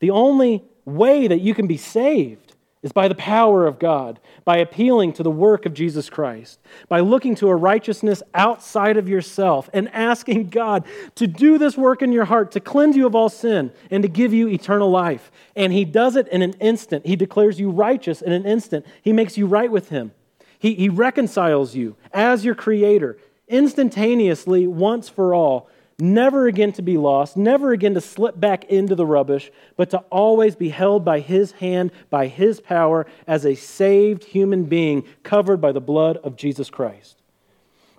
the 0.00 0.10
only 0.10 0.64
way 0.84 1.28
that 1.28 1.40
you 1.40 1.54
can 1.54 1.66
be 1.66 1.76
saved, 1.76 2.47
is 2.82 2.92
by 2.92 3.08
the 3.08 3.14
power 3.14 3.66
of 3.66 3.78
God, 3.78 4.20
by 4.44 4.58
appealing 4.58 5.12
to 5.14 5.22
the 5.22 5.30
work 5.30 5.66
of 5.66 5.74
Jesus 5.74 6.08
Christ, 6.08 6.60
by 6.88 7.00
looking 7.00 7.34
to 7.36 7.48
a 7.48 7.56
righteousness 7.56 8.22
outside 8.34 8.96
of 8.96 9.08
yourself 9.08 9.68
and 9.72 9.88
asking 9.92 10.50
God 10.50 10.84
to 11.16 11.26
do 11.26 11.58
this 11.58 11.76
work 11.76 12.02
in 12.02 12.12
your 12.12 12.24
heart, 12.26 12.52
to 12.52 12.60
cleanse 12.60 12.96
you 12.96 13.06
of 13.06 13.14
all 13.14 13.28
sin 13.28 13.72
and 13.90 14.02
to 14.02 14.08
give 14.08 14.32
you 14.32 14.48
eternal 14.48 14.90
life. 14.90 15.32
And 15.56 15.72
He 15.72 15.84
does 15.84 16.14
it 16.16 16.28
in 16.28 16.42
an 16.42 16.52
instant. 16.54 17.04
He 17.06 17.16
declares 17.16 17.58
you 17.58 17.70
righteous 17.70 18.22
in 18.22 18.32
an 18.32 18.46
instant. 18.46 18.86
He 19.02 19.12
makes 19.12 19.36
you 19.36 19.46
right 19.46 19.70
with 19.70 19.88
Him. 19.88 20.12
He, 20.58 20.74
he 20.74 20.88
reconciles 20.88 21.74
you 21.74 21.96
as 22.12 22.44
your 22.44 22.54
Creator 22.54 23.18
instantaneously, 23.48 24.66
once 24.66 25.08
for 25.08 25.34
all 25.34 25.68
never 25.98 26.46
again 26.46 26.72
to 26.72 26.82
be 26.82 26.96
lost, 26.96 27.36
never 27.36 27.72
again 27.72 27.94
to 27.94 28.00
slip 28.00 28.38
back 28.38 28.64
into 28.64 28.94
the 28.94 29.06
rubbish, 29.06 29.50
but 29.76 29.90
to 29.90 29.98
always 30.10 30.54
be 30.54 30.68
held 30.68 31.04
by 31.04 31.20
His 31.20 31.52
hand, 31.52 31.90
by 32.08 32.28
His 32.28 32.60
power, 32.60 33.06
as 33.26 33.44
a 33.44 33.56
saved 33.56 34.24
human 34.24 34.64
being 34.64 35.04
covered 35.22 35.60
by 35.60 35.72
the 35.72 35.80
blood 35.80 36.16
of 36.18 36.36
Jesus 36.36 36.70
Christ. 36.70 37.20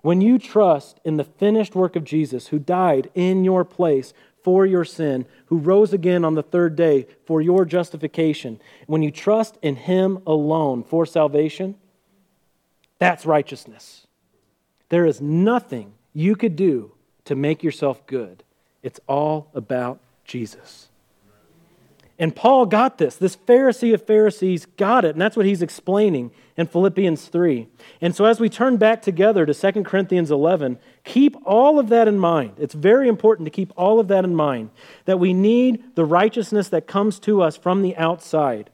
When 0.01 0.21
you 0.21 0.39
trust 0.39 1.01
in 1.03 1.17
the 1.17 1.25
finished 1.25 1.75
work 1.75 1.97
of 1.97 2.05
Jesus, 2.05 2.47
who 2.47 2.59
died 2.59 3.09
in 3.15 3.43
your 3.43 3.65
place 3.65 4.13
for 4.43 4.65
your 4.65 4.85
sin, 4.85 5.25
who 5.47 5.57
rose 5.57 5.91
again 5.91 6.23
on 6.23 6.35
the 6.35 6.43
third 6.43 6.77
day 6.77 7.05
for 7.25 7.41
your 7.41 7.65
justification, 7.65 8.61
when 8.87 9.03
you 9.03 9.11
trust 9.11 9.57
in 9.61 9.75
Him 9.75 10.19
alone 10.25 10.83
for 10.83 11.05
salvation, 11.05 11.75
that's 12.97 13.25
righteousness. 13.25 14.07
There 14.87 15.05
is 15.05 15.19
nothing 15.19 15.93
you 16.13 16.37
could 16.37 16.55
do 16.55 16.93
to 17.29 17.35
make 17.35 17.63
yourself 17.63 18.03
good. 18.07 18.41
It's 18.81 18.99
all 19.07 19.51
about 19.53 19.99
Jesus. 20.25 20.87
And 22.17 22.35
Paul 22.35 22.65
got 22.65 22.97
this. 22.97 23.17
This 23.17 23.35
Pharisee 23.35 23.93
of 23.93 24.03
Pharisees 24.03 24.65
got 24.77 25.05
it. 25.05 25.11
And 25.11 25.21
that's 25.21 25.37
what 25.37 25.45
he's 25.45 25.61
explaining 25.61 26.31
in 26.57 26.65
Philippians 26.65 27.27
3. 27.27 27.67
And 28.01 28.15
so 28.15 28.25
as 28.25 28.39
we 28.39 28.49
turn 28.49 28.77
back 28.77 29.03
together 29.03 29.45
to 29.45 29.53
2 29.53 29.83
Corinthians 29.83 30.31
11, 30.31 30.79
keep 31.03 31.37
all 31.45 31.77
of 31.77 31.89
that 31.89 32.07
in 32.07 32.17
mind. 32.17 32.53
It's 32.57 32.73
very 32.73 33.07
important 33.07 33.45
to 33.45 33.51
keep 33.51 33.71
all 33.77 33.99
of 33.99 34.07
that 34.07 34.25
in 34.25 34.35
mind 34.35 34.71
that 35.05 35.19
we 35.19 35.31
need 35.31 35.95
the 35.95 36.05
righteousness 36.05 36.67
that 36.69 36.87
comes 36.87 37.19
to 37.19 37.43
us 37.43 37.55
from 37.55 37.83
the 37.83 37.95
outside. 37.95 38.71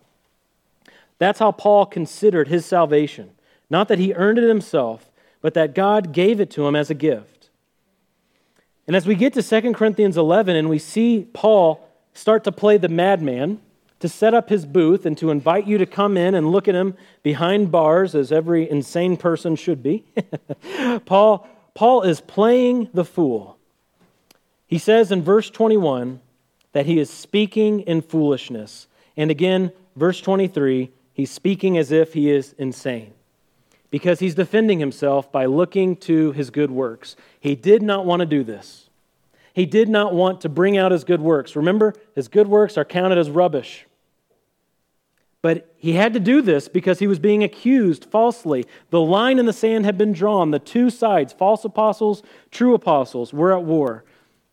That's 1.19 1.39
how 1.39 1.51
Paul 1.51 1.85
considered 1.85 2.47
his 2.47 2.65
salvation. 2.65 3.31
Not 3.69 3.89
that 3.89 3.99
he 3.99 4.13
earned 4.13 4.39
it 4.39 4.47
himself, 4.47 5.11
but 5.41 5.55
that 5.55 5.75
God 5.75 6.13
gave 6.13 6.39
it 6.39 6.49
to 6.51 6.65
him 6.65 6.75
as 6.77 6.89
a 6.89 6.95
gift. 6.95 7.34
And 8.87 8.95
as 8.95 9.07
we 9.07 9.15
get 9.15 9.33
to 9.33 9.43
2 9.43 9.73
Corinthians 9.73 10.17
11 10.17 10.55
and 10.55 10.69
we 10.69 10.79
see 10.79 11.27
Paul 11.33 11.87
start 12.13 12.43
to 12.43 12.51
play 12.51 12.77
the 12.77 12.89
madman, 12.89 13.59
to 13.99 14.09
set 14.09 14.35
up 14.35 14.49
his 14.49 14.67
booth 14.67 15.05
and 15.05 15.17
to 15.17 15.31
invite 15.31 15.65
you 15.65 15.79
to 15.79 15.85
come 15.87 16.15
in 16.15 16.35
and 16.35 16.51
look 16.51 16.67
at 16.67 16.75
him 16.75 16.95
behind 17.23 17.71
bars, 17.71 18.13
as 18.13 18.31
every 18.31 18.69
insane 18.69 19.17
person 19.17 19.55
should 19.55 19.81
be, 19.81 20.05
Paul, 21.05 21.47
Paul 21.73 22.03
is 22.03 22.21
playing 22.21 22.89
the 22.93 23.05
fool. 23.05 23.57
He 24.67 24.77
says 24.77 25.11
in 25.11 25.23
verse 25.23 25.49
21 25.49 26.19
that 26.73 26.85
he 26.85 26.99
is 26.99 27.09
speaking 27.09 27.79
in 27.81 28.01
foolishness. 28.01 28.85
And 29.17 29.31
again, 29.31 29.71
verse 29.95 30.21
23, 30.21 30.91
he's 31.13 31.31
speaking 31.31 31.77
as 31.77 31.91
if 31.91 32.13
he 32.13 32.29
is 32.29 32.53
insane 32.59 33.14
because 33.95 34.19
he's 34.19 34.35
defending 34.35 34.79
himself 34.79 35.31
by 35.31 35.45
looking 35.45 35.95
to 35.95 36.33
his 36.33 36.49
good 36.49 36.69
works. 36.69 37.15
He 37.39 37.55
did 37.55 37.81
not 37.81 38.05
want 38.05 38.19
to 38.19 38.25
do 38.25 38.43
this. 38.43 38.89
He 39.53 39.65
did 39.65 39.87
not 39.87 40.13
want 40.13 40.41
to 40.41 40.49
bring 40.49 40.77
out 40.77 40.91
his 40.91 41.05
good 41.05 41.21
works. 41.21 41.55
Remember, 41.55 41.93
his 42.13 42.27
good 42.27 42.47
works 42.49 42.77
are 42.77 42.83
counted 42.83 43.17
as 43.17 43.29
rubbish. 43.29 43.85
But 45.41 45.73
he 45.77 45.93
had 45.93 46.11
to 46.11 46.19
do 46.19 46.41
this 46.41 46.67
because 46.67 46.99
he 46.99 47.07
was 47.07 47.19
being 47.19 47.41
accused 47.41 48.03
falsely. 48.03 48.65
The 48.89 48.99
line 48.99 49.39
in 49.39 49.45
the 49.45 49.53
sand 49.53 49.85
had 49.85 49.97
been 49.97 50.11
drawn. 50.11 50.51
The 50.51 50.59
two 50.59 50.89
sides, 50.89 51.31
false 51.31 51.63
apostles, 51.63 52.21
true 52.51 52.73
apostles, 52.73 53.31
were 53.31 53.53
at 53.53 53.63
war. 53.63 54.03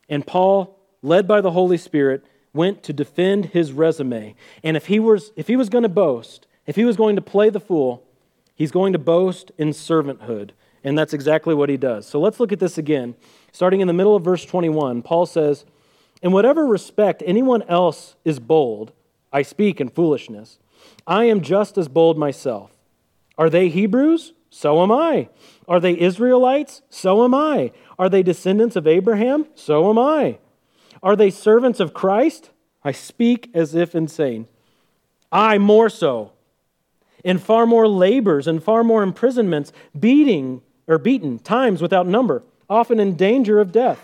And 0.08 0.24
Paul, 0.24 0.78
led 1.02 1.26
by 1.26 1.40
the 1.40 1.50
Holy 1.50 1.78
Spirit, 1.78 2.24
went 2.54 2.84
to 2.84 2.92
defend 2.92 3.46
his 3.46 3.72
resume. 3.72 4.36
And 4.62 4.76
if 4.76 4.86
he 4.86 5.00
was, 5.00 5.32
if 5.34 5.48
he 5.48 5.56
was 5.56 5.68
going 5.68 5.82
to 5.82 5.88
boast, 5.88 6.46
if 6.64 6.76
he 6.76 6.84
was 6.84 6.96
going 6.96 7.16
to 7.16 7.22
play 7.22 7.50
the 7.50 7.58
fool, 7.58 8.06
He's 8.54 8.70
going 8.70 8.92
to 8.92 8.98
boast 8.98 9.50
in 9.58 9.70
servanthood, 9.70 10.50
and 10.84 10.96
that's 10.96 11.12
exactly 11.12 11.54
what 11.54 11.68
he 11.68 11.76
does. 11.76 12.06
So 12.06 12.20
let's 12.20 12.38
look 12.38 12.52
at 12.52 12.60
this 12.60 12.78
again. 12.78 13.14
Starting 13.52 13.80
in 13.80 13.86
the 13.86 13.92
middle 13.92 14.14
of 14.16 14.24
verse 14.24 14.44
21, 14.44 15.02
Paul 15.02 15.26
says, 15.26 15.64
In 16.22 16.32
whatever 16.32 16.66
respect 16.66 17.22
anyone 17.24 17.62
else 17.62 18.16
is 18.24 18.40
bold, 18.40 18.92
I 19.32 19.42
speak 19.42 19.80
in 19.80 19.88
foolishness. 19.88 20.58
I 21.06 21.24
am 21.24 21.40
just 21.40 21.78
as 21.78 21.88
bold 21.88 22.18
myself. 22.18 22.70
Are 23.38 23.50
they 23.50 23.68
Hebrews? 23.68 24.32
So 24.50 24.82
am 24.82 24.92
I. 24.92 25.28
Are 25.66 25.80
they 25.80 25.98
Israelites? 25.98 26.82
So 26.90 27.24
am 27.24 27.34
I. 27.34 27.72
Are 27.98 28.10
they 28.10 28.22
descendants 28.22 28.76
of 28.76 28.86
Abraham? 28.86 29.46
So 29.54 29.88
am 29.88 29.98
I. 29.98 30.38
Are 31.02 31.16
they 31.16 31.30
servants 31.30 31.80
of 31.80 31.94
Christ? 31.94 32.50
I 32.84 32.92
speak 32.92 33.50
as 33.54 33.74
if 33.74 33.94
insane. 33.94 34.46
I 35.30 35.56
more 35.56 35.88
so 35.88 36.32
in 37.24 37.38
far 37.38 37.66
more 37.66 37.88
labors 37.88 38.46
and 38.46 38.62
far 38.62 38.82
more 38.82 39.02
imprisonments, 39.02 39.72
beating 39.98 40.62
or 40.86 40.98
beaten 40.98 41.38
times 41.38 41.80
without 41.80 42.06
number, 42.06 42.42
often 42.68 42.98
in 42.98 43.16
danger 43.16 43.60
of 43.60 43.72
death. 43.72 44.00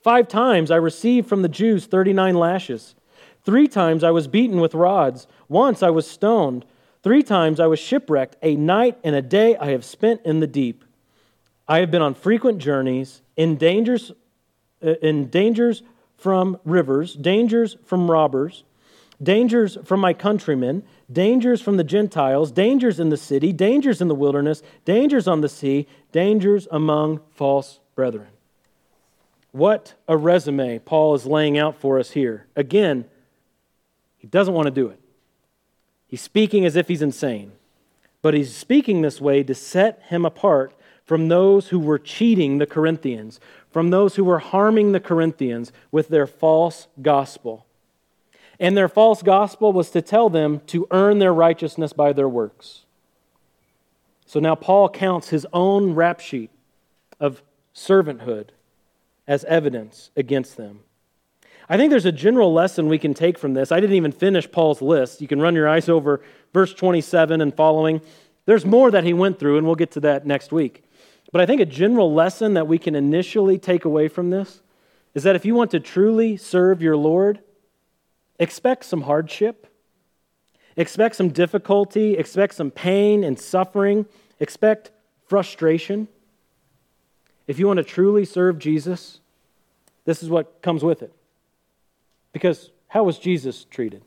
Five 0.00 0.28
times 0.28 0.70
I 0.70 0.76
received 0.76 1.28
from 1.28 1.42
the 1.42 1.48
Jews 1.48 1.86
39 1.86 2.34
lashes. 2.34 2.94
Three 3.44 3.68
times 3.68 4.04
I 4.04 4.10
was 4.10 4.28
beaten 4.28 4.60
with 4.60 4.74
rods. 4.74 5.26
Once 5.48 5.82
I 5.82 5.90
was 5.90 6.08
stoned. 6.08 6.64
Three 7.02 7.22
times 7.22 7.60
I 7.60 7.66
was 7.66 7.78
shipwrecked. 7.78 8.36
A 8.42 8.56
night 8.56 8.98
and 9.04 9.14
a 9.14 9.22
day 9.22 9.56
I 9.56 9.70
have 9.70 9.84
spent 9.84 10.20
in 10.24 10.40
the 10.40 10.46
deep. 10.46 10.84
I 11.68 11.80
have 11.80 11.90
been 11.90 12.02
on 12.02 12.14
frequent 12.14 12.58
journeys, 12.58 13.22
in 13.36 13.56
dangers, 13.56 14.12
uh, 14.84 14.94
in 15.02 15.28
dangers 15.28 15.82
from 16.16 16.58
rivers, 16.64 17.14
dangers 17.14 17.76
from 17.84 18.10
robbers, 18.10 18.64
dangers 19.22 19.76
from 19.84 20.00
my 20.00 20.12
countrymen 20.12 20.82
dangers 21.10 21.60
from 21.60 21.76
the 21.76 21.84
Gentiles, 21.84 22.50
dangers 22.50 22.98
in 22.98 23.08
the 23.10 23.16
city, 23.16 23.52
dangers 23.52 24.00
in 24.00 24.08
the 24.08 24.14
wilderness, 24.14 24.62
dangers 24.84 25.28
on 25.28 25.40
the 25.40 25.48
sea, 25.48 25.86
dangers 26.12 26.66
among 26.70 27.20
false 27.30 27.80
brethren. 27.94 28.28
What 29.52 29.94
a 30.06 30.16
resume 30.16 30.78
Paul 30.80 31.14
is 31.14 31.26
laying 31.26 31.56
out 31.56 31.76
for 31.76 31.98
us 31.98 32.10
here. 32.10 32.46
Again, 32.56 33.06
he 34.18 34.26
doesn't 34.26 34.54
want 34.54 34.66
to 34.66 34.72
do 34.72 34.88
it. 34.88 35.00
He's 36.08 36.20
speaking 36.20 36.64
as 36.64 36.76
if 36.76 36.88
he's 36.88 37.02
insane, 37.02 37.52
but 38.22 38.34
he's 38.34 38.54
speaking 38.54 39.02
this 39.02 39.20
way 39.20 39.42
to 39.42 39.54
set 39.54 40.02
him 40.08 40.24
apart 40.24 40.72
from 41.04 41.28
those 41.28 41.68
who 41.68 41.78
were 41.78 41.98
cheating 41.98 42.58
the 42.58 42.66
Corinthians, 42.66 43.38
from 43.70 43.90
those 43.90 44.16
who 44.16 44.24
were 44.24 44.40
harming 44.40 44.92
the 44.92 45.00
Corinthians 45.00 45.72
with 45.90 46.08
their 46.08 46.26
false 46.26 46.88
gospel. 47.00 47.65
And 48.58 48.76
their 48.76 48.88
false 48.88 49.22
gospel 49.22 49.72
was 49.72 49.90
to 49.90 50.02
tell 50.02 50.30
them 50.30 50.60
to 50.68 50.86
earn 50.90 51.18
their 51.18 51.34
righteousness 51.34 51.92
by 51.92 52.12
their 52.12 52.28
works. 52.28 52.84
So 54.24 54.40
now 54.40 54.54
Paul 54.54 54.88
counts 54.88 55.28
his 55.28 55.46
own 55.52 55.94
rap 55.94 56.20
sheet 56.20 56.50
of 57.20 57.42
servanthood 57.74 58.48
as 59.28 59.44
evidence 59.44 60.10
against 60.16 60.56
them. 60.56 60.80
I 61.68 61.76
think 61.76 61.90
there's 61.90 62.06
a 62.06 62.12
general 62.12 62.52
lesson 62.52 62.88
we 62.88 62.98
can 62.98 63.12
take 63.12 63.38
from 63.38 63.54
this. 63.54 63.72
I 63.72 63.80
didn't 63.80 63.96
even 63.96 64.12
finish 64.12 64.50
Paul's 64.50 64.80
list. 64.80 65.20
You 65.20 65.28
can 65.28 65.40
run 65.40 65.54
your 65.54 65.68
eyes 65.68 65.88
over 65.88 66.22
verse 66.52 66.72
27 66.72 67.40
and 67.40 67.54
following. 67.54 68.00
There's 68.46 68.64
more 68.64 68.90
that 68.92 69.04
he 69.04 69.12
went 69.12 69.38
through, 69.38 69.58
and 69.58 69.66
we'll 69.66 69.74
get 69.74 69.90
to 69.92 70.00
that 70.00 70.26
next 70.26 70.52
week. 70.52 70.84
But 71.32 71.40
I 71.40 71.46
think 71.46 71.60
a 71.60 71.66
general 71.66 72.14
lesson 72.14 72.54
that 72.54 72.68
we 72.68 72.78
can 72.78 72.94
initially 72.94 73.58
take 73.58 73.84
away 73.84 74.06
from 74.06 74.30
this 74.30 74.62
is 75.14 75.24
that 75.24 75.34
if 75.34 75.44
you 75.44 75.54
want 75.54 75.72
to 75.72 75.80
truly 75.80 76.36
serve 76.36 76.80
your 76.80 76.96
Lord, 76.96 77.40
expect 78.38 78.84
some 78.84 79.02
hardship, 79.02 79.66
expect 80.76 81.16
some 81.16 81.30
difficulty, 81.30 82.16
expect 82.16 82.54
some 82.54 82.70
pain 82.70 83.24
and 83.24 83.38
suffering, 83.38 84.06
expect 84.40 84.90
frustration. 85.26 86.08
If 87.46 87.58
you 87.58 87.66
want 87.66 87.78
to 87.78 87.84
truly 87.84 88.24
serve 88.24 88.58
Jesus, 88.58 89.20
this 90.04 90.22
is 90.22 90.28
what 90.28 90.62
comes 90.62 90.82
with 90.82 91.02
it. 91.02 91.12
Because 92.32 92.70
how 92.88 93.04
was 93.04 93.18
Jesus 93.18 93.64
treated? 93.64 94.02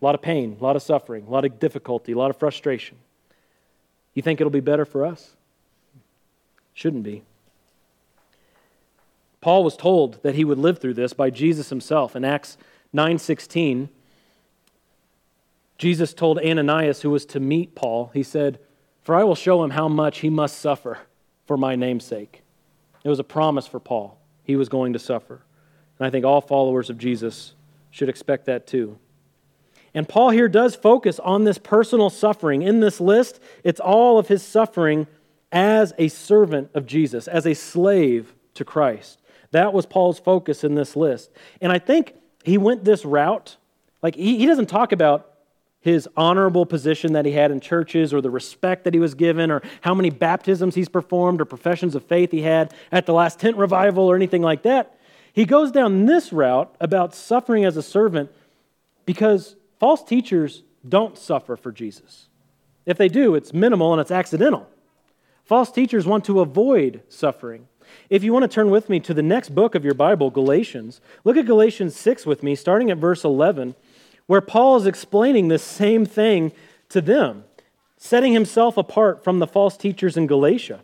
A 0.00 0.04
lot 0.04 0.14
of 0.14 0.22
pain, 0.22 0.56
a 0.60 0.62
lot 0.62 0.76
of 0.76 0.82
suffering, 0.82 1.26
a 1.26 1.30
lot 1.30 1.44
of 1.44 1.58
difficulty, 1.58 2.12
a 2.12 2.18
lot 2.18 2.30
of 2.30 2.36
frustration. 2.36 2.98
You 4.14 4.22
think 4.22 4.40
it'll 4.40 4.50
be 4.50 4.60
better 4.60 4.84
for 4.84 5.04
us? 5.06 5.36
Shouldn't 6.74 7.02
be. 7.02 7.22
Paul 9.46 9.62
was 9.62 9.76
told 9.76 10.20
that 10.24 10.34
he 10.34 10.44
would 10.44 10.58
live 10.58 10.80
through 10.80 10.94
this 10.94 11.12
by 11.12 11.30
Jesus 11.30 11.68
himself. 11.68 12.16
In 12.16 12.24
Acts 12.24 12.58
9:16, 12.92 13.90
Jesus 15.78 16.12
told 16.12 16.40
Ananias 16.40 17.02
who 17.02 17.10
was 17.10 17.24
to 17.26 17.38
meet 17.38 17.76
Paul, 17.76 18.10
he 18.12 18.24
said, 18.24 18.58
"For 19.02 19.14
I 19.14 19.22
will 19.22 19.36
show 19.36 19.62
him 19.62 19.70
how 19.70 19.86
much 19.86 20.18
he 20.18 20.30
must 20.30 20.58
suffer 20.58 20.98
for 21.44 21.56
my 21.56 21.76
name's 21.76 22.04
sake." 22.04 22.42
It 23.04 23.08
was 23.08 23.20
a 23.20 23.22
promise 23.22 23.68
for 23.68 23.78
Paul. 23.78 24.18
He 24.42 24.56
was 24.56 24.68
going 24.68 24.92
to 24.94 24.98
suffer. 24.98 25.42
And 26.00 26.08
I 26.08 26.10
think 26.10 26.24
all 26.24 26.40
followers 26.40 26.90
of 26.90 26.98
Jesus 26.98 27.54
should 27.92 28.08
expect 28.08 28.46
that 28.46 28.66
too. 28.66 28.98
And 29.94 30.08
Paul 30.08 30.30
here 30.30 30.48
does 30.48 30.74
focus 30.74 31.20
on 31.20 31.44
this 31.44 31.58
personal 31.58 32.10
suffering. 32.10 32.62
In 32.62 32.80
this 32.80 33.00
list, 33.00 33.38
it's 33.62 33.78
all 33.78 34.18
of 34.18 34.26
his 34.26 34.42
suffering 34.42 35.06
as 35.52 35.94
a 35.98 36.08
servant 36.08 36.68
of 36.74 36.84
Jesus, 36.84 37.28
as 37.28 37.46
a 37.46 37.54
slave 37.54 38.34
to 38.54 38.64
Christ. 38.64 39.20
That 39.50 39.72
was 39.72 39.86
Paul's 39.86 40.18
focus 40.18 40.64
in 40.64 40.74
this 40.74 40.96
list. 40.96 41.30
And 41.60 41.72
I 41.72 41.78
think 41.78 42.14
he 42.44 42.58
went 42.58 42.84
this 42.84 43.04
route. 43.04 43.56
Like, 44.02 44.14
he, 44.14 44.38
he 44.38 44.46
doesn't 44.46 44.66
talk 44.66 44.92
about 44.92 45.32
his 45.80 46.08
honorable 46.16 46.66
position 46.66 47.12
that 47.12 47.24
he 47.24 47.32
had 47.32 47.52
in 47.52 47.60
churches 47.60 48.12
or 48.12 48.20
the 48.20 48.30
respect 48.30 48.82
that 48.84 48.92
he 48.92 48.98
was 48.98 49.14
given 49.14 49.52
or 49.52 49.62
how 49.82 49.94
many 49.94 50.10
baptisms 50.10 50.74
he's 50.74 50.88
performed 50.88 51.40
or 51.40 51.44
professions 51.44 51.94
of 51.94 52.04
faith 52.04 52.32
he 52.32 52.42
had 52.42 52.74
at 52.90 53.06
the 53.06 53.12
last 53.12 53.38
tent 53.38 53.56
revival 53.56 54.04
or 54.04 54.16
anything 54.16 54.42
like 54.42 54.62
that. 54.62 54.98
He 55.32 55.44
goes 55.44 55.70
down 55.70 56.06
this 56.06 56.32
route 56.32 56.74
about 56.80 57.14
suffering 57.14 57.64
as 57.64 57.76
a 57.76 57.82
servant 57.82 58.30
because 59.04 59.54
false 59.78 60.02
teachers 60.02 60.64
don't 60.88 61.16
suffer 61.16 61.56
for 61.56 61.70
Jesus. 61.70 62.28
If 62.84 62.98
they 62.98 63.08
do, 63.08 63.34
it's 63.34 63.52
minimal 63.52 63.92
and 63.92 64.00
it's 64.00 64.10
accidental. 64.10 64.68
False 65.44 65.70
teachers 65.70 66.06
want 66.06 66.24
to 66.24 66.40
avoid 66.40 67.02
suffering. 67.08 67.68
If 68.08 68.22
you 68.22 68.32
want 68.32 68.44
to 68.44 68.48
turn 68.48 68.70
with 68.70 68.88
me 68.88 69.00
to 69.00 69.14
the 69.14 69.22
next 69.22 69.54
book 69.54 69.74
of 69.74 69.84
your 69.84 69.94
Bible, 69.94 70.30
Galatians, 70.30 71.00
look 71.24 71.36
at 71.36 71.46
Galatians 71.46 71.96
6 71.96 72.26
with 72.26 72.42
me, 72.42 72.54
starting 72.54 72.90
at 72.90 72.98
verse 72.98 73.24
11, 73.24 73.74
where 74.26 74.40
Paul 74.40 74.76
is 74.76 74.86
explaining 74.86 75.48
this 75.48 75.62
same 75.62 76.04
thing 76.06 76.52
to 76.88 77.00
them, 77.00 77.44
setting 77.96 78.32
himself 78.32 78.76
apart 78.76 79.22
from 79.24 79.38
the 79.38 79.46
false 79.46 79.76
teachers 79.76 80.16
in 80.16 80.26
Galatia. 80.26 80.80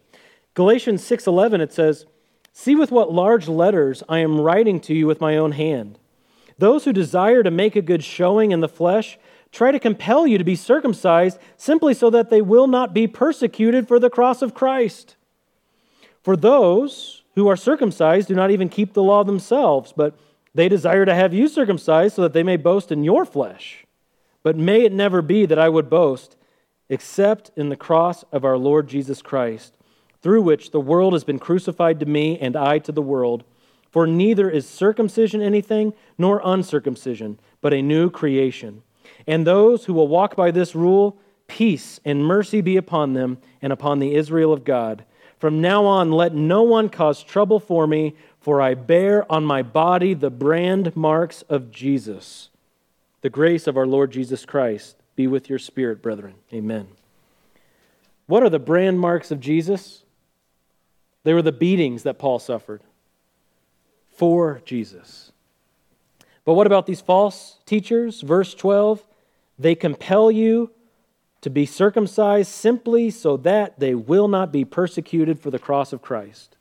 Galatians 0.55 1.03
6:11 1.03 1.61
it 1.61 1.73
says, 1.73 2.07
"See 2.53 2.75
with 2.75 2.91
what 2.91 3.13
large 3.13 3.49
letters 3.49 4.03
I 4.09 4.19
am 4.19 4.41
writing 4.41 4.81
to 4.81 4.95
you 4.95 5.07
with 5.07 5.21
my 5.21 5.37
own 5.37 5.53
hand. 5.53 5.99
Those 6.59 6.85
who 6.85 6.93
desire 6.93 7.43
to 7.43 7.51
make 7.51 7.75
a 7.75 7.83
good 7.83 8.05
showing 8.05 8.53
in 8.53 8.61
the 8.61 8.69
flesh 8.69 9.19
try 9.51 9.71
to 9.71 9.79
compel 9.79 10.27
you 10.27 10.39
to 10.39 10.45
be 10.45 10.57
circumcised 10.57 11.39
simply 11.57 11.95
so 11.95 12.11
that 12.11 12.31
they 12.31 12.43
will 12.43 12.67
not 12.67 12.95
be 12.95 13.07
persecuted 13.07 13.87
for 13.87 13.99
the 13.99 14.11
cross 14.11 14.43
of 14.43 14.55
Christ. 14.55 15.17
For 16.23 16.37
those 16.37 17.23
who 17.35 17.49
are 17.49 17.57
circumcised 17.57 18.29
do 18.29 18.35
not 18.35 18.51
even 18.51 18.69
keep 18.69 18.93
the 18.93 19.03
law 19.03 19.25
themselves, 19.25 19.93
but 19.97 20.19
they 20.55 20.69
desire 20.69 21.05
to 21.05 21.15
have 21.15 21.33
you 21.33 21.49
circumcised 21.49 22.17
so 22.17 22.23
that 22.23 22.33
they 22.33 22.43
may 22.43 22.57
boast 22.57 22.93
in 22.93 23.05
your 23.05 23.25
flesh. 23.25 23.85
But 24.43 24.57
may 24.57 24.83
it 24.83 24.93
never 24.93 25.23
be 25.23 25.47
that 25.47 25.59
I 25.59 25.69
would 25.69 25.89
boast 25.89 26.37
except 26.89 27.51
in 27.57 27.71
the 27.71 27.77
cross 27.77 28.23
of 28.33 28.45
our 28.45 28.59
Lord 28.59 28.87
Jesus 28.87 29.23
Christ, 29.23 29.75
through 30.21 30.43
which 30.43 30.71
the 30.71 30.81
world 30.81 31.15
has 31.15 31.25
been 31.25 31.39
crucified 31.39 31.99
to 32.01 32.07
me 32.07 32.39
and 32.39 32.55
I 32.55 32.79
to 32.81 32.93
the 32.93 33.01
world. 33.01 33.45
For 33.91 34.07
neither 34.07 34.51
is 34.51 34.69
circumcision 34.69 35.41
anything, 35.41 35.95
nor 36.19 36.43
uncircumcision, 36.45 37.39
but 37.61 37.73
a 37.73 37.83
new 37.83 38.11
creation. 38.11 38.83
And 39.27 39.47
those 39.47 39.87
who 39.87 39.95
will 39.95 40.09
walk 40.09 40.37
by 40.37 40.51
this 40.51 40.75
rule, 40.75 41.19
peace 41.47 41.99
and 42.05 42.25
mercy 42.25 42.61
be 42.61 42.77
upon 42.77 43.15
them 43.15 43.39
and 43.61 43.73
upon 43.73 43.99
the 43.99 44.15
Israel 44.15 44.53
of 44.53 44.65
God. 44.65 45.05
From 45.43 45.61
now 45.61 45.87
on, 45.87 46.13
let 46.13 46.37
no 46.37 46.63
one 46.63 46.89
cause 46.89 47.21
trouble 47.25 47.59
for 47.59 47.85
me, 47.89 48.15
for 48.39 48.63
I 48.63 48.75
bear 48.75 49.27
on 49.29 49.45
my 49.45 49.61
body 49.61 50.15
the 50.15 50.31
brand 50.31 50.95
marks 50.95 51.43
of 51.49 51.73
Jesus. 51.73 52.49
The 53.23 53.29
grace 53.29 53.67
of 53.67 53.77
our 53.77 53.85
Lord 53.85 54.13
Jesus 54.13 54.47
Christ 54.47 54.95
be 55.17 55.27
with 55.27 55.51
your 55.51 55.59
spirit, 55.59 56.01
brethren. 56.01 56.35
Amen. 56.53 56.87
What 58.27 58.45
are 58.45 58.51
the 58.51 58.61
brand 58.61 59.01
marks 59.01 59.33
of 59.33 59.41
Jesus? 59.41 60.05
They 61.25 61.35
were 61.35 61.43
the 61.43 61.51
beatings 61.51 62.05
that 62.05 62.21
Paul 62.21 62.39
suffered 62.39 62.83
for 64.13 64.63
Jesus. 64.65 65.33
But 66.45 66.55
what 66.55 66.69
about 66.69 66.87
these 66.87 67.01
false 67.01 67.59
teachers? 67.67 68.21
Verse 68.21 68.55
12 68.55 69.03
they 69.59 69.75
compel 69.75 70.31
you 70.31 70.71
to 71.43 71.51
be 71.51 71.67
circumcised 71.67 72.51
simply 72.51 73.11
so 73.11 73.37
that 73.37 73.79
they 73.79 73.95
will 73.95 74.29
not 74.29 74.53
be 74.53 74.65
persecuted 74.65 75.39
for 75.39 75.51
the 75.51 75.59
cross 75.59 75.93
of 75.93 76.01
Christ. 76.01 76.57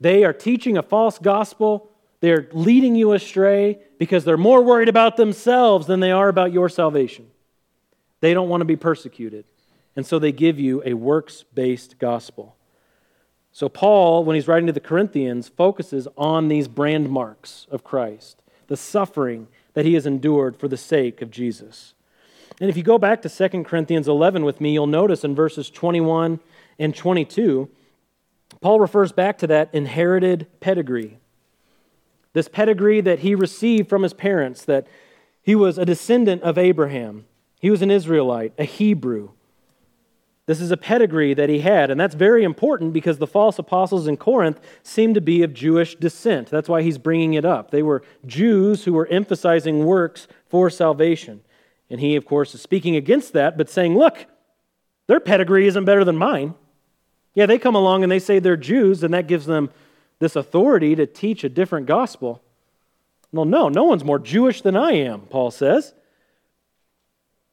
They 0.00 0.24
are 0.24 0.32
teaching 0.32 0.78
a 0.78 0.82
false 0.82 1.18
gospel. 1.18 1.90
They're 2.20 2.48
leading 2.52 2.94
you 2.94 3.12
astray 3.12 3.78
because 3.98 4.24
they're 4.24 4.36
more 4.36 4.62
worried 4.62 4.88
about 4.88 5.16
themselves 5.16 5.86
than 5.86 6.00
they 6.00 6.12
are 6.12 6.28
about 6.28 6.52
your 6.52 6.68
salvation. 6.68 7.28
They 8.20 8.32
don't 8.32 8.48
want 8.48 8.60
to 8.60 8.66
be 8.66 8.76
persecuted. 8.76 9.44
And 9.96 10.06
so 10.06 10.18
they 10.18 10.32
give 10.32 10.58
you 10.58 10.82
a 10.86 10.94
works 10.94 11.44
based 11.54 11.98
gospel. 11.98 12.56
So, 13.50 13.68
Paul, 13.68 14.24
when 14.24 14.34
he's 14.34 14.48
writing 14.48 14.68
to 14.68 14.72
the 14.72 14.80
Corinthians, 14.80 15.48
focuses 15.48 16.08
on 16.16 16.48
these 16.48 16.68
brand 16.68 17.10
marks 17.10 17.66
of 17.70 17.84
Christ, 17.84 18.40
the 18.68 18.78
suffering 18.78 19.48
that 19.74 19.84
he 19.84 19.94
has 19.94 20.06
endured 20.06 20.56
for 20.56 20.68
the 20.68 20.76
sake 20.76 21.20
of 21.20 21.30
Jesus. 21.30 21.92
And 22.62 22.70
if 22.70 22.76
you 22.76 22.84
go 22.84 22.96
back 22.96 23.22
to 23.22 23.28
2 23.28 23.64
Corinthians 23.64 24.06
11 24.06 24.44
with 24.44 24.60
me, 24.60 24.72
you'll 24.72 24.86
notice 24.86 25.24
in 25.24 25.34
verses 25.34 25.68
21 25.68 26.38
and 26.78 26.94
22, 26.94 27.68
Paul 28.60 28.78
refers 28.78 29.10
back 29.10 29.36
to 29.38 29.48
that 29.48 29.68
inherited 29.72 30.46
pedigree. 30.60 31.18
This 32.34 32.46
pedigree 32.46 33.00
that 33.00 33.18
he 33.18 33.34
received 33.34 33.88
from 33.88 34.04
his 34.04 34.14
parents, 34.14 34.64
that 34.66 34.86
he 35.42 35.56
was 35.56 35.76
a 35.76 35.84
descendant 35.84 36.42
of 36.42 36.56
Abraham, 36.56 37.24
he 37.58 37.68
was 37.68 37.82
an 37.82 37.90
Israelite, 37.90 38.52
a 38.56 38.64
Hebrew. 38.64 39.30
This 40.46 40.60
is 40.60 40.70
a 40.70 40.76
pedigree 40.76 41.34
that 41.34 41.48
he 41.48 41.58
had, 41.58 41.90
and 41.90 41.98
that's 41.98 42.14
very 42.14 42.44
important 42.44 42.92
because 42.92 43.18
the 43.18 43.26
false 43.26 43.58
apostles 43.58 44.06
in 44.06 44.16
Corinth 44.16 44.60
seem 44.84 45.14
to 45.14 45.20
be 45.20 45.42
of 45.42 45.52
Jewish 45.52 45.96
descent. 45.96 46.48
That's 46.48 46.68
why 46.68 46.82
he's 46.82 46.98
bringing 46.98 47.34
it 47.34 47.44
up. 47.44 47.72
They 47.72 47.82
were 47.82 48.04
Jews 48.24 48.84
who 48.84 48.92
were 48.92 49.08
emphasizing 49.08 49.84
works 49.84 50.28
for 50.46 50.70
salvation. 50.70 51.40
And 51.92 52.00
he, 52.00 52.16
of 52.16 52.24
course, 52.24 52.54
is 52.54 52.62
speaking 52.62 52.96
against 52.96 53.34
that, 53.34 53.58
but 53.58 53.68
saying, 53.68 53.96
look, 53.96 54.24
their 55.08 55.20
pedigree 55.20 55.66
isn't 55.66 55.84
better 55.84 56.04
than 56.04 56.16
mine. 56.16 56.54
Yeah, 57.34 57.44
they 57.44 57.58
come 57.58 57.74
along 57.74 58.02
and 58.02 58.10
they 58.10 58.18
say 58.18 58.38
they're 58.38 58.56
Jews, 58.56 59.02
and 59.02 59.12
that 59.12 59.26
gives 59.26 59.44
them 59.44 59.70
this 60.18 60.34
authority 60.34 60.96
to 60.96 61.06
teach 61.06 61.44
a 61.44 61.50
different 61.50 61.86
gospel. 61.86 62.42
Well, 63.30 63.44
no, 63.44 63.68
no 63.68 63.84
one's 63.84 64.04
more 64.04 64.18
Jewish 64.18 64.62
than 64.62 64.74
I 64.74 64.92
am, 64.92 65.22
Paul 65.22 65.50
says. 65.50 65.92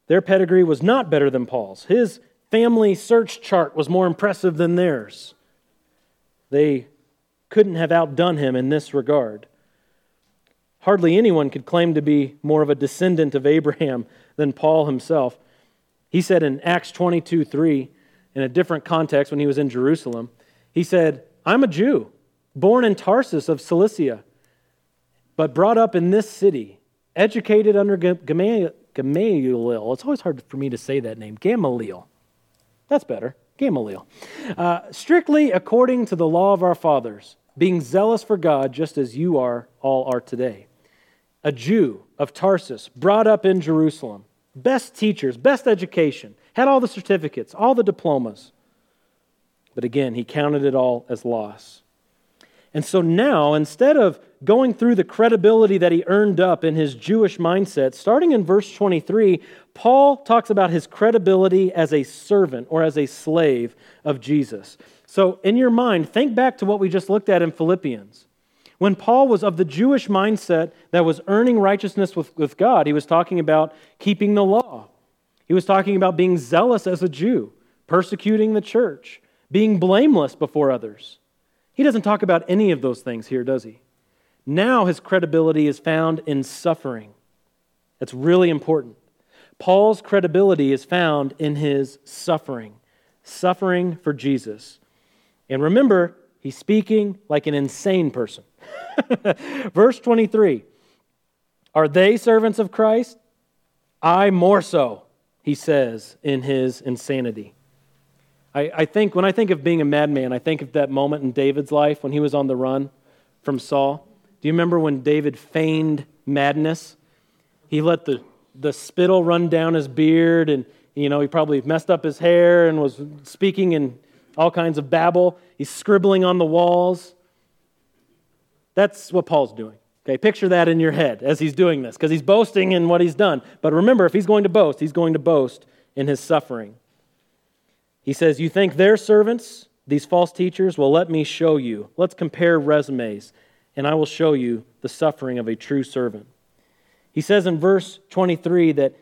Their 0.08 0.22
pedigree 0.22 0.64
was 0.64 0.82
not 0.82 1.10
better 1.10 1.30
than 1.30 1.46
Paul's. 1.46 1.84
His 1.86 2.22
family 2.50 2.96
search 2.96 3.42
chart 3.42 3.76
was 3.76 3.90
more 3.90 4.08
impressive 4.08 4.56
than 4.56 4.76
theirs. 4.76 5.34
They 6.50 6.88
couldn't 7.50 7.76
have 7.76 7.92
outdone 7.92 8.38
him 8.38 8.56
in 8.56 8.70
this 8.70 8.94
regard. 8.94 9.48
Hardly 10.84 11.18
anyone 11.18 11.50
could 11.50 11.66
claim 11.66 11.94
to 11.94 12.02
be 12.02 12.38
more 12.42 12.62
of 12.62 12.70
a 12.70 12.76
descendant 12.76 13.36
of 13.36 13.46
Abraham 13.46 14.06
than 14.40 14.54
Paul 14.54 14.86
himself. 14.86 15.38
He 16.10 16.22
said 16.22 16.42
in 16.42 16.62
Acts 16.62 16.92
22 16.92 17.44
3, 17.46 17.92
in 18.36 18.42
a 18.42 18.50
different 18.50 18.86
context 18.86 19.32
when 19.32 19.40
he 19.40 19.46
was 19.46 19.58
in 19.58 19.70
Jerusalem, 19.70 20.30
he 20.72 20.84
said, 20.84 21.24
I'm 21.46 21.64
a 21.64 21.68
Jew, 21.68 22.12
born 22.56 22.86
in 22.86 22.96
Tarsus 22.96 23.50
of 23.50 23.60
Cilicia, 23.60 24.24
but 25.36 25.54
brought 25.54 25.78
up 25.78 25.94
in 25.94 26.10
this 26.10 26.30
city, 26.30 26.80
educated 27.16 27.76
under 27.76 27.98
Gamaliel. 27.98 29.94
It's 29.94 30.04
always 30.04 30.22
hard 30.22 30.42
for 30.48 30.58
me 30.58 30.70
to 30.70 30.78
say 30.78 31.02
that 31.02 31.18
name. 31.18 31.36
Gamaliel. 31.36 32.08
That's 32.88 33.04
better. 33.04 33.36
Gamaliel. 33.58 34.08
Uh, 34.58 34.80
strictly 34.92 35.52
according 35.52 36.06
to 36.08 36.16
the 36.16 36.28
law 36.28 36.54
of 36.54 36.64
our 36.64 36.76
fathers, 36.76 37.36
being 37.58 37.82
zealous 37.82 38.24
for 38.24 38.38
God, 38.38 38.72
just 38.72 38.98
as 38.98 39.18
you 39.18 39.38
are, 39.38 39.68
all 39.82 40.06
are 40.06 40.22
today. 40.22 40.68
A 41.44 41.52
Jew 41.52 42.04
of 42.18 42.34
Tarsus, 42.34 42.90
brought 42.96 43.28
up 43.28 43.46
in 43.46 43.60
Jerusalem, 43.60 44.26
best 44.64 44.96
teachers, 44.96 45.38
best 45.38 45.68
education, 45.68 46.36
had 46.54 46.68
all 46.68 46.80
the 46.80 46.88
certificates, 46.88 47.54
all 47.54 47.76
the 47.76 47.84
diplomas. 47.84 48.52
But 49.76 49.84
again, 49.84 50.16
he 50.16 50.24
counted 50.24 50.64
it 50.64 50.76
all 50.76 51.06
as 51.10 51.26
loss. 51.26 51.82
And 52.74 52.86
so 52.86 53.02
now, 53.02 53.56
instead 53.56 53.98
of 53.98 54.20
going 54.44 54.74
through 54.74 54.96
the 54.96 55.04
credibility 55.04 55.78
that 55.80 55.92
he 55.92 56.04
earned 56.06 56.40
up 56.40 56.64
in 56.64 56.76
his 56.76 56.94
Jewish 56.94 57.38
mindset, 57.38 57.96
starting 57.96 58.32
in 58.32 58.44
verse 58.44 58.72
23, 58.74 59.42
Paul 59.74 60.18
talks 60.18 60.50
about 60.50 60.70
his 60.70 60.86
credibility 60.86 61.74
as 61.74 61.92
a 61.92 62.04
servant 62.04 62.68
or 62.70 62.84
as 62.84 62.98
a 62.98 63.08
slave 63.08 63.76
of 64.04 64.20
Jesus. 64.20 64.78
So, 65.08 65.40
in 65.44 65.58
your 65.58 65.72
mind, 65.72 66.10
think 66.10 66.36
back 66.36 66.60
to 66.60 66.66
what 66.66 66.80
we 66.80 66.90
just 66.90 67.10
looked 67.10 67.30
at 67.30 67.42
in 67.42 67.52
Philippians. 67.52 68.28
When 68.80 68.96
Paul 68.96 69.28
was 69.28 69.44
of 69.44 69.58
the 69.58 69.66
Jewish 69.66 70.08
mindset 70.08 70.72
that 70.92 71.06
was 71.06 71.22
earning 71.28 71.60
righteousness 71.60 72.16
with, 72.16 72.36
with 72.38 72.58
God, 72.58 72.88
he 72.88 72.94
was 72.94 73.06
talking 73.06 73.40
about 73.40 73.74
keeping 74.00 74.34
the 74.34 74.44
law. 74.44 74.88
He 75.46 75.54
was 75.54 75.66
talking 75.66 75.96
about 75.96 76.16
being 76.16 76.38
zealous 76.38 76.88
as 76.88 77.04
a 77.04 77.10
Jew, 77.10 77.52
persecuting 77.88 78.54
the 78.54 78.62
church, 78.62 79.22
being 79.52 79.80
blameless 79.80 80.34
before 80.34 80.72
others. 80.72 81.20
He 81.74 81.84
doesn't 81.84 82.04
talk 82.04 82.24
about 82.24 82.46
any 82.48 82.72
of 82.72 82.82
those 82.82 83.02
things 83.02 83.28
here, 83.28 83.44
does 83.44 83.64
he? 83.64 83.82
Now 84.46 84.86
his 84.86 85.00
credibility 85.02 85.68
is 85.68 85.78
found 85.78 86.22
in 86.26 86.44
suffering. 86.44 87.14
That's 88.00 88.14
really 88.14 88.50
important. 88.50 88.96
Paul's 89.58 90.02
credibility 90.02 90.72
is 90.72 90.86
found 90.86 91.34
in 91.38 91.58
his 91.58 92.00
suffering, 92.06 92.76
suffering 93.24 93.98
for 93.98 94.14
Jesus. 94.14 94.80
And 95.50 95.62
remember, 95.62 96.16
he's 96.40 96.58
speaking 96.58 97.18
like 97.30 97.48
an 97.48 97.54
insane 97.54 98.12
person. 98.12 98.44
Verse 99.74 100.00
23 100.00 100.64
Are 101.74 101.88
they 101.88 102.18
servants 102.18 102.60
of 102.60 102.72
Christ? 102.72 103.18
I 104.02 104.32
more 104.32 104.62
so, 104.62 105.04
he 105.44 105.56
says 105.56 106.18
in 106.24 106.42
his 106.44 106.82
insanity. 106.82 107.54
I, 108.54 108.72
I 108.74 108.86
think 108.86 109.14
when 109.14 109.26
I 109.26 109.32
think 109.32 109.52
of 109.52 109.64
being 109.64 109.82
a 109.82 109.86
madman, 109.86 110.34
I 110.34 110.40
think 110.40 110.62
of 110.62 110.72
that 110.74 110.90
moment 110.90 111.24
in 111.24 111.32
David's 111.32 111.72
life 111.72 112.04
when 112.04 112.12
he 112.12 112.20
was 112.20 112.34
on 112.34 112.48
the 112.48 112.56
run 112.56 112.90
from 113.42 113.60
Saul. 113.60 114.08
Do 114.42 114.48
you 114.48 114.54
remember 114.54 114.80
when 114.80 115.02
David 115.02 115.38
feigned 115.38 116.06
madness? 116.26 116.96
He 117.68 117.82
let 117.82 118.06
the, 118.06 118.24
the 118.56 118.74
spittle 118.74 119.24
run 119.24 119.50
down 119.50 119.74
his 119.74 119.88
beard, 119.88 120.50
and 120.50 120.66
you 120.96 121.10
know, 121.10 121.20
he 121.20 121.28
probably 121.28 121.62
messed 121.62 121.90
up 121.90 122.04
his 122.04 122.20
hair 122.20 122.68
and 122.68 122.82
was 122.82 123.02
speaking 123.24 123.74
in 123.74 124.00
all 124.40 124.50
kinds 124.50 124.78
of 124.78 124.90
babble. 124.90 125.38
He's 125.58 125.70
scribbling 125.70 126.24
on 126.24 126.38
the 126.38 126.46
walls. 126.46 127.14
That's 128.74 129.12
what 129.12 129.26
Paul's 129.26 129.54
doing. 129.54 129.76
Okay, 130.06 130.18
picture 130.18 130.48
that 130.48 130.70
in 130.70 130.80
your 130.80 130.94
head 130.94 131.22
as 131.22 131.40
he's 131.40 131.54
doing 131.54 131.82
this, 131.82 131.98
because 131.98 132.10
he's 132.10 132.22
boasting 132.22 132.72
in 132.72 132.88
what 132.88 133.02
he's 133.02 133.16
done. 133.16 133.42
But 133.62 133.74
remember, 133.74 134.06
if 134.06 134.14
he's 134.14 134.26
going 134.26 134.44
to 134.44 134.50
boast, 134.50 134.80
he's 134.80 134.94
going 134.94 135.12
to 135.12 135.20
boast 135.20 135.66
in 135.94 136.08
his 136.08 136.22
suffering. 136.22 136.76
He 138.02 138.14
says, 138.14 138.40
You 138.40 138.48
think 138.48 138.78
they're 138.78 138.96
servants, 138.96 139.68
these 139.86 140.06
false 140.06 140.32
teachers? 140.32 140.78
Well, 140.78 140.90
let 140.90 141.10
me 141.10 141.26
show 141.26 141.58
you. 141.58 141.90
Let's 141.98 142.14
compare 142.14 142.58
resumes, 142.58 143.34
and 143.76 143.86
I 143.86 143.94
will 143.94 144.06
show 144.06 144.32
you 144.32 144.64
the 144.80 144.90
suffering 144.90 145.38
of 145.38 145.50
a 145.50 145.56
true 145.58 145.84
servant. 145.84 146.28
He 147.12 147.22
says 147.22 147.46
in 147.46 147.60
verse 147.60 148.00
23 148.10 148.72
that 148.72 148.96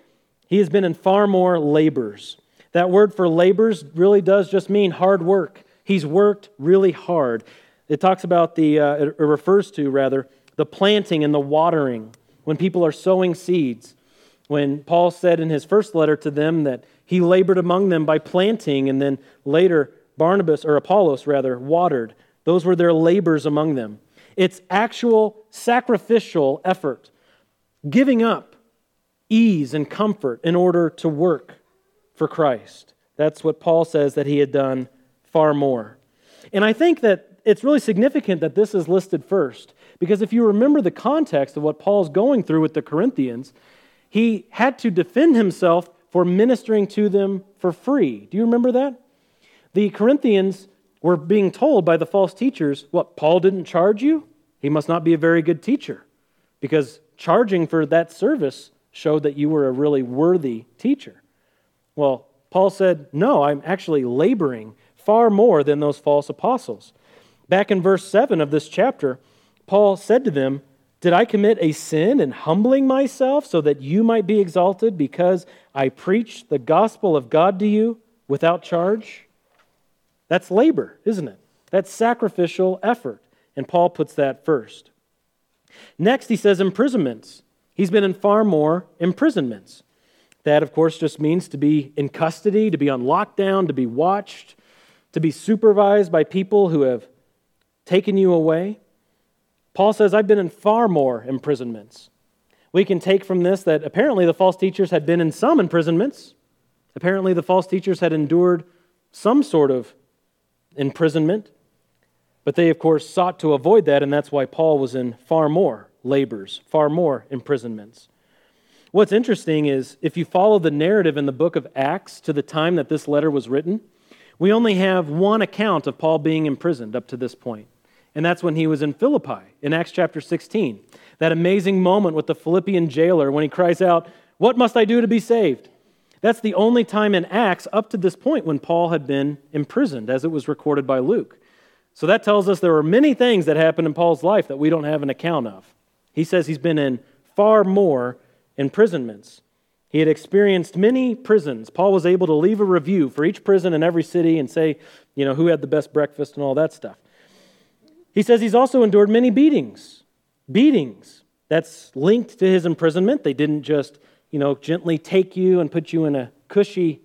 he 0.48 0.58
has 0.58 0.68
been 0.68 0.84
in 0.84 0.96
far 0.96 1.28
more 1.28 1.60
labors. 1.60 2.38
That 2.78 2.92
word 2.92 3.12
for 3.12 3.28
labors 3.28 3.84
really 3.96 4.22
does 4.22 4.52
just 4.52 4.70
mean 4.70 4.92
hard 4.92 5.24
work. 5.24 5.64
He's 5.84 6.06
worked 6.06 6.50
really 6.60 6.92
hard. 6.92 7.44
It 7.88 8.00
talks 8.00 8.24
about 8.24 8.54
the, 8.54 8.80
uh, 8.80 9.06
it 9.06 9.20
refers 9.20 9.72
to, 9.72 9.90
rather, 9.90 10.28
the 10.58 10.66
planting 10.68 11.24
and 11.24 11.34
the 11.34 11.40
watering 11.40 12.14
when 12.44 12.56
people 12.56 12.86
are 12.86 12.92
sowing 12.92 13.34
seeds. 13.34 13.96
When 14.48 14.84
Paul 14.84 15.10
said 15.10 15.40
in 15.40 15.50
his 15.50 15.66
first 15.66 15.96
letter 15.96 16.16
to 16.18 16.30
them 16.30 16.66
that 16.66 16.84
he 17.04 17.20
labored 17.20 17.58
among 17.58 17.90
them 17.90 18.06
by 18.06 18.20
planting, 18.20 18.90
and 18.90 19.02
then 19.02 19.18
later 19.44 19.92
Barnabas, 20.16 20.64
or 20.64 20.76
Apollos 20.76 21.26
rather, 21.26 21.58
watered. 21.58 22.14
Those 22.44 22.64
were 22.64 22.76
their 22.76 22.94
labors 22.94 23.48
among 23.48 23.74
them. 23.74 24.02
It's 24.36 24.62
actual 24.70 25.46
sacrificial 25.50 26.62
effort, 26.64 27.10
giving 27.90 28.22
up 28.22 28.56
ease 29.30 29.74
and 29.74 29.90
comfort 29.90 30.42
in 30.44 30.56
order 30.56 30.92
to 30.92 31.10
work 31.10 31.56
for 32.18 32.28
Christ. 32.28 32.94
That's 33.16 33.44
what 33.44 33.60
Paul 33.60 33.86
says 33.86 34.16
that 34.16 34.26
he 34.26 34.40
had 34.40 34.52
done 34.52 34.90
far 35.24 35.54
more. 35.54 35.98
And 36.52 36.66
I 36.66 36.74
think 36.74 37.02
that 37.02 37.40
it's 37.46 37.64
really 37.64 37.80
significant 37.80 38.42
that 38.42 38.56
this 38.56 38.76
is 38.76 38.88
listed 38.88 39.24
first, 39.24 39.74
because 40.00 40.22
if 40.22 40.34
you 40.34 40.46
remember 40.46 40.82
the 40.82 40.92
context 40.92 41.56
of 41.56 41.64
what 41.64 41.80
Paul's 41.80 42.10
going 42.10 42.44
through 42.44 42.62
with 42.62 42.74
the 42.74 42.82
Corinthians, 42.82 43.54
he 44.10 44.46
had 44.50 44.78
to 44.80 44.92
defend 44.92 45.36
himself 45.36 45.90
for 46.10 46.26
ministering 46.26 46.88
to 46.88 47.08
them 47.08 47.44
for 47.58 47.72
free. 47.72 48.28
Do 48.32 48.38
you 48.38 48.44
remember 48.44 48.72
that? 48.74 49.00
The 49.74 49.90
Corinthians 49.92 50.68
were 51.02 51.18
being 51.18 51.52
told 51.52 51.86
by 51.86 51.98
the 51.98 52.06
false 52.06 52.34
teachers, 52.34 52.86
What, 52.92 53.16
Paul 53.16 53.40
didn't 53.40 53.66
charge 53.66 54.02
you? 54.02 54.28
He 54.60 54.70
must 54.70 54.90
not 54.90 55.04
be 55.04 55.14
a 55.14 55.18
very 55.18 55.42
good 55.42 55.62
teacher. 55.62 56.06
Because 56.60 57.00
charging 57.16 57.68
for 57.68 57.86
that 57.86 58.12
service 58.12 58.72
showed 58.92 59.24
that 59.24 59.38
you 59.38 59.50
were 59.50 59.68
a 59.68 59.72
really 59.72 60.02
worthy 60.02 60.66
teacher. 60.78 61.22
Well, 61.98 62.28
Paul 62.50 62.70
said, 62.70 63.08
No, 63.12 63.44
I'm 63.44 63.62
actually 63.66 64.06
laboring 64.06 64.76
far 64.96 65.30
more 65.30 65.66
than 65.66 65.82
those 65.82 65.98
false 65.98 66.30
apostles. 66.30 66.94
Back 67.50 67.72
in 67.72 67.82
verse 67.82 68.08
7 68.08 68.40
of 68.40 68.52
this 68.52 68.70
chapter, 68.70 69.20
Paul 69.66 69.98
said 69.98 70.24
to 70.24 70.32
them, 70.32 70.62
did 71.00 71.14
I 71.14 71.26
commit 71.26 71.60
a 71.62 71.74
sin 71.74 72.20
in 72.20 72.32
humbling 72.32 72.88
myself 72.88 73.46
so 73.46 73.62
that 73.62 73.82
you 73.82 74.04
might 74.04 74.26
be 74.26 74.40
exalted 74.40 74.98
because 74.98 75.46
I 75.74 75.90
preached 75.90 76.50
the 76.50 76.58
gospel 76.58 77.16
of 77.16 77.30
God 77.30 77.60
to 77.60 77.68
you 77.68 78.00
without 78.28 78.64
charge? 78.64 79.28
That's 80.28 80.50
labor, 80.50 81.00
isn't 81.06 81.28
it? 81.28 81.40
That's 81.70 81.92
sacrificial 81.92 82.80
effort. 82.82 83.22
And 83.56 83.68
Paul 83.68 83.92
puts 83.92 84.14
that 84.16 84.44
first. 84.44 84.90
Next, 86.00 86.30
he 86.30 86.36
says 86.36 86.60
imprisonments. 86.60 87.44
He's 87.76 87.92
been 87.92 88.04
in 88.04 88.16
far 88.16 88.44
more 88.44 88.88
imprisonments. 89.00 89.84
That, 90.48 90.64
of 90.64 90.72
course, 90.72 90.98
just 90.98 91.20
means 91.20 91.50
to 91.50 91.58
be 91.58 91.92
in 91.98 92.08
custody, 92.08 92.72
to 92.72 92.78
be 92.78 92.90
on 92.90 93.04
lockdown, 93.04 93.68
to 93.68 93.74
be 93.74 93.86
watched, 93.86 94.56
to 95.12 95.20
be 95.20 95.30
supervised 95.30 96.10
by 96.10 96.24
people 96.24 96.70
who 96.70 96.84
have 96.84 97.06
taken 97.84 98.16
you 98.16 98.32
away. 98.32 98.80
Paul 99.74 99.92
says, 99.92 100.14
I've 100.14 100.26
been 100.26 100.40
in 100.40 100.48
far 100.50 100.88
more 100.88 101.26
imprisonments. 101.28 102.10
We 102.72 102.86
can 102.86 103.02
take 103.02 103.26
from 103.26 103.42
this 103.42 103.62
that 103.64 103.84
apparently 103.84 104.26
the 104.26 104.34
false 104.34 104.56
teachers 104.56 104.90
had 104.90 105.06
been 105.06 105.20
in 105.20 105.34
some 105.34 105.60
imprisonments. 105.60 106.34
Apparently, 106.96 107.34
the 107.34 107.44
false 107.44 107.68
teachers 107.68 108.00
had 108.00 108.14
endured 108.14 108.64
some 109.12 109.44
sort 109.44 109.70
of 109.70 109.94
imprisonment. 110.78 111.52
But 112.46 112.56
they, 112.56 112.70
of 112.70 112.80
course, 112.80 113.10
sought 113.10 113.38
to 113.40 113.52
avoid 113.52 113.84
that, 113.88 114.02
and 114.02 114.14
that's 114.14 114.32
why 114.32 114.46
Paul 114.46 114.80
was 114.80 114.96
in 114.96 115.18
far 115.26 115.50
more 115.50 115.90
labors, 116.06 116.62
far 116.70 116.88
more 116.88 117.26
imprisonments. 117.30 118.08
What's 118.98 119.12
interesting 119.12 119.68
is 119.68 119.96
if 120.02 120.18
you 120.18 120.26
follow 120.26 120.58
the 120.58 120.72
narrative 120.72 121.18
in 121.18 121.28
the 121.28 121.32
book 121.32 121.56
of 121.56 121.68
Acts 121.76 122.20
to 122.22 122.34
the 122.34 122.42
time 122.42 122.78
that 122.78 122.90
this 122.90 123.08
letter 123.08 123.30
was 123.30 123.48
written, 123.48 123.82
we 124.40 124.52
only 124.52 124.74
have 124.74 125.08
one 125.08 125.40
account 125.44 125.86
of 125.86 126.00
Paul 126.00 126.18
being 126.18 126.48
imprisoned 126.48 126.96
up 126.96 127.06
to 127.10 127.16
this 127.16 127.36
point 127.36 127.68
and 128.16 128.26
that's 128.26 128.42
when 128.42 128.56
he 128.56 128.66
was 128.66 128.82
in 128.82 128.96
Philippi 128.96 129.54
in 129.62 129.72
Acts 129.72 129.92
chapter 129.92 130.20
16. 130.20 130.80
That 131.20 131.32
amazing 131.32 131.84
moment 131.84 132.16
with 132.16 132.26
the 132.26 132.34
Philippian 132.34 132.90
jailer 132.90 133.32
when 133.32 133.44
he 133.44 133.50
cries 133.50 133.84
out, 133.84 134.08
What 134.40 134.58
must 134.58 134.76
I 134.76 134.84
do 134.84 135.00
to 135.00 135.08
be 135.08 135.20
saved? 135.20 135.70
That's 136.22 136.42
the 136.42 136.56
only 136.56 136.84
time 136.84 137.14
in 137.14 137.26
Acts 137.26 137.68
up 137.72 137.92
to 137.92 137.98
this 137.98 138.16
point 138.16 138.48
when 138.48 138.58
Paul 138.58 138.90
had 138.90 139.06
been 139.06 139.38
imprisoned, 139.54 140.10
as 140.10 140.24
it 140.24 140.32
was 140.32 140.48
recorded 140.48 140.88
by 140.88 140.98
Luke. 140.98 141.38
So 141.94 142.08
that 142.08 142.24
tells 142.24 142.50
us 142.50 142.62
there 142.62 142.74
were 142.74 142.82
many 142.82 143.14
things 143.14 143.46
that 143.46 143.58
happened 143.58 143.86
in 143.86 143.94
Paul's 143.94 144.24
life 144.24 144.48
that 144.48 144.58
we 144.58 144.72
don't 144.72 144.86
have 144.86 145.04
an 145.04 145.12
account 145.12 145.46
of. 145.46 145.72
He 146.14 146.24
says 146.24 146.48
he's 146.48 146.58
been 146.58 146.80
in 146.80 146.98
far 147.36 147.64
more 147.64 148.18
imprisonments. 148.58 149.42
He 149.90 150.00
had 150.00 150.08
experienced 150.08 150.76
many 150.76 151.16
prisons. 151.16 151.70
Paul 151.70 151.94
was 151.94 152.06
able 152.06 152.28
to 152.28 152.34
leave 152.34 152.60
a 152.60 152.66
review 152.66 153.10
for 153.10 153.24
each 153.24 153.44
prison 153.44 153.74
in 153.74 153.84
every 153.84 154.04
city 154.04 154.38
and 154.38 154.50
say, 154.50 154.80
you 155.16 155.24
know, 155.24 155.34
who 155.34 155.48
had 155.48 155.62
the 155.62 155.68
best 155.68 155.94
breakfast 155.94 156.36
and 156.36 156.44
all 156.44 156.56
that 156.56 156.74
stuff. 156.74 156.98
He 158.14 158.24
says 158.24 158.42
he's 158.42 158.56
also 158.56 158.84
endured 158.84 159.10
many 159.10 159.30
beatings. 159.30 160.04
Beatings. 160.52 161.24
That's 161.50 161.96
linked 161.96 162.40
to 162.40 162.46
his 162.46 162.66
imprisonment. 162.66 163.24
They 163.24 163.34
didn't 163.34 163.64
just, 163.64 164.00
you 164.32 164.40
know, 164.40 164.56
gently 164.56 164.98
take 164.98 165.38
you 165.38 165.60
and 165.60 165.72
put 165.72 165.94
you 165.94 166.06
in 166.06 166.16
a 166.16 166.32
cushy 166.50 167.02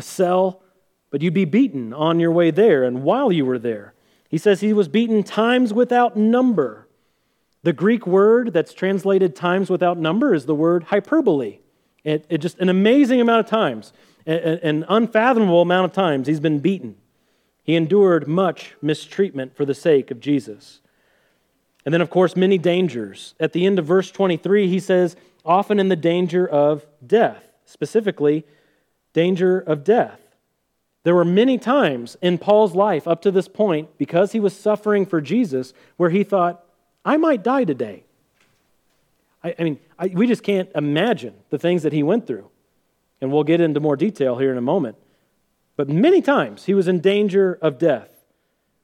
cell, 0.00 0.62
but 1.10 1.22
you'd 1.22 1.34
be 1.34 1.44
beaten 1.44 1.92
on 1.92 2.20
your 2.20 2.30
way 2.30 2.50
there 2.50 2.84
and 2.84 3.02
while 3.02 3.32
you 3.32 3.44
were 3.44 3.58
there. 3.58 3.94
He 4.28 4.38
says 4.38 4.60
he 4.60 4.72
was 4.72 4.88
beaten 4.88 5.22
times 5.22 5.72
without 5.72 6.16
number. 6.16 6.83
The 7.64 7.72
Greek 7.72 8.06
word 8.06 8.52
that's 8.52 8.74
translated 8.74 9.34
times 9.34 9.70
without 9.70 9.98
number 9.98 10.34
is 10.34 10.44
the 10.44 10.54
word 10.54 10.84
hyperbole, 10.84 11.60
It, 12.04 12.26
it 12.28 12.38
just 12.38 12.58
an 12.58 12.68
amazing 12.68 13.22
amount 13.22 13.40
of 13.40 13.46
times, 13.46 13.94
an 14.26 14.84
unfathomable 14.86 15.62
amount 15.62 15.86
of 15.86 15.92
times, 15.94 16.26
he's 16.26 16.40
been 16.40 16.58
beaten. 16.58 16.96
He 17.62 17.74
endured 17.74 18.28
much 18.28 18.74
mistreatment 18.82 19.56
for 19.56 19.64
the 19.64 19.74
sake 19.74 20.10
of 20.10 20.20
Jesus. 20.20 20.82
And 21.86 21.94
then, 21.94 22.02
of 22.02 22.10
course, 22.10 22.36
many 22.36 22.58
dangers. 22.58 23.34
At 23.40 23.54
the 23.54 23.64
end 23.64 23.78
of 23.78 23.86
verse 23.86 24.10
23, 24.10 24.68
he 24.68 24.78
says, 24.78 25.16
often 25.44 25.80
in 25.80 25.88
the 25.88 25.96
danger 25.96 26.46
of 26.46 26.86
death, 27.06 27.44
specifically, 27.64 28.44
danger 29.14 29.58
of 29.58 29.84
death. 29.84 30.20
There 31.04 31.14
were 31.14 31.24
many 31.24 31.56
times 31.56 32.18
in 32.20 32.36
Paul's 32.36 32.74
life 32.74 33.08
up 33.08 33.22
to 33.22 33.30
this 33.30 33.48
point, 33.48 33.96
because 33.96 34.32
he 34.32 34.40
was 34.40 34.54
suffering 34.54 35.06
for 35.06 35.22
Jesus, 35.22 35.72
where 35.96 36.10
he 36.10 36.24
thought, 36.24 36.63
I 37.04 37.16
might 37.16 37.42
die 37.42 37.64
today. 37.64 38.04
I, 39.42 39.54
I 39.58 39.62
mean, 39.64 39.78
I, 39.98 40.06
we 40.06 40.26
just 40.26 40.42
can't 40.42 40.70
imagine 40.74 41.34
the 41.50 41.58
things 41.58 41.82
that 41.82 41.92
he 41.92 42.02
went 42.02 42.26
through. 42.26 42.48
And 43.20 43.32
we'll 43.32 43.44
get 43.44 43.60
into 43.60 43.80
more 43.80 43.96
detail 43.96 44.36
here 44.38 44.50
in 44.50 44.58
a 44.58 44.62
moment. 44.62 44.96
But 45.76 45.88
many 45.88 46.22
times 46.22 46.64
he 46.64 46.74
was 46.74 46.88
in 46.88 47.00
danger 47.00 47.58
of 47.60 47.78
death. 47.78 48.10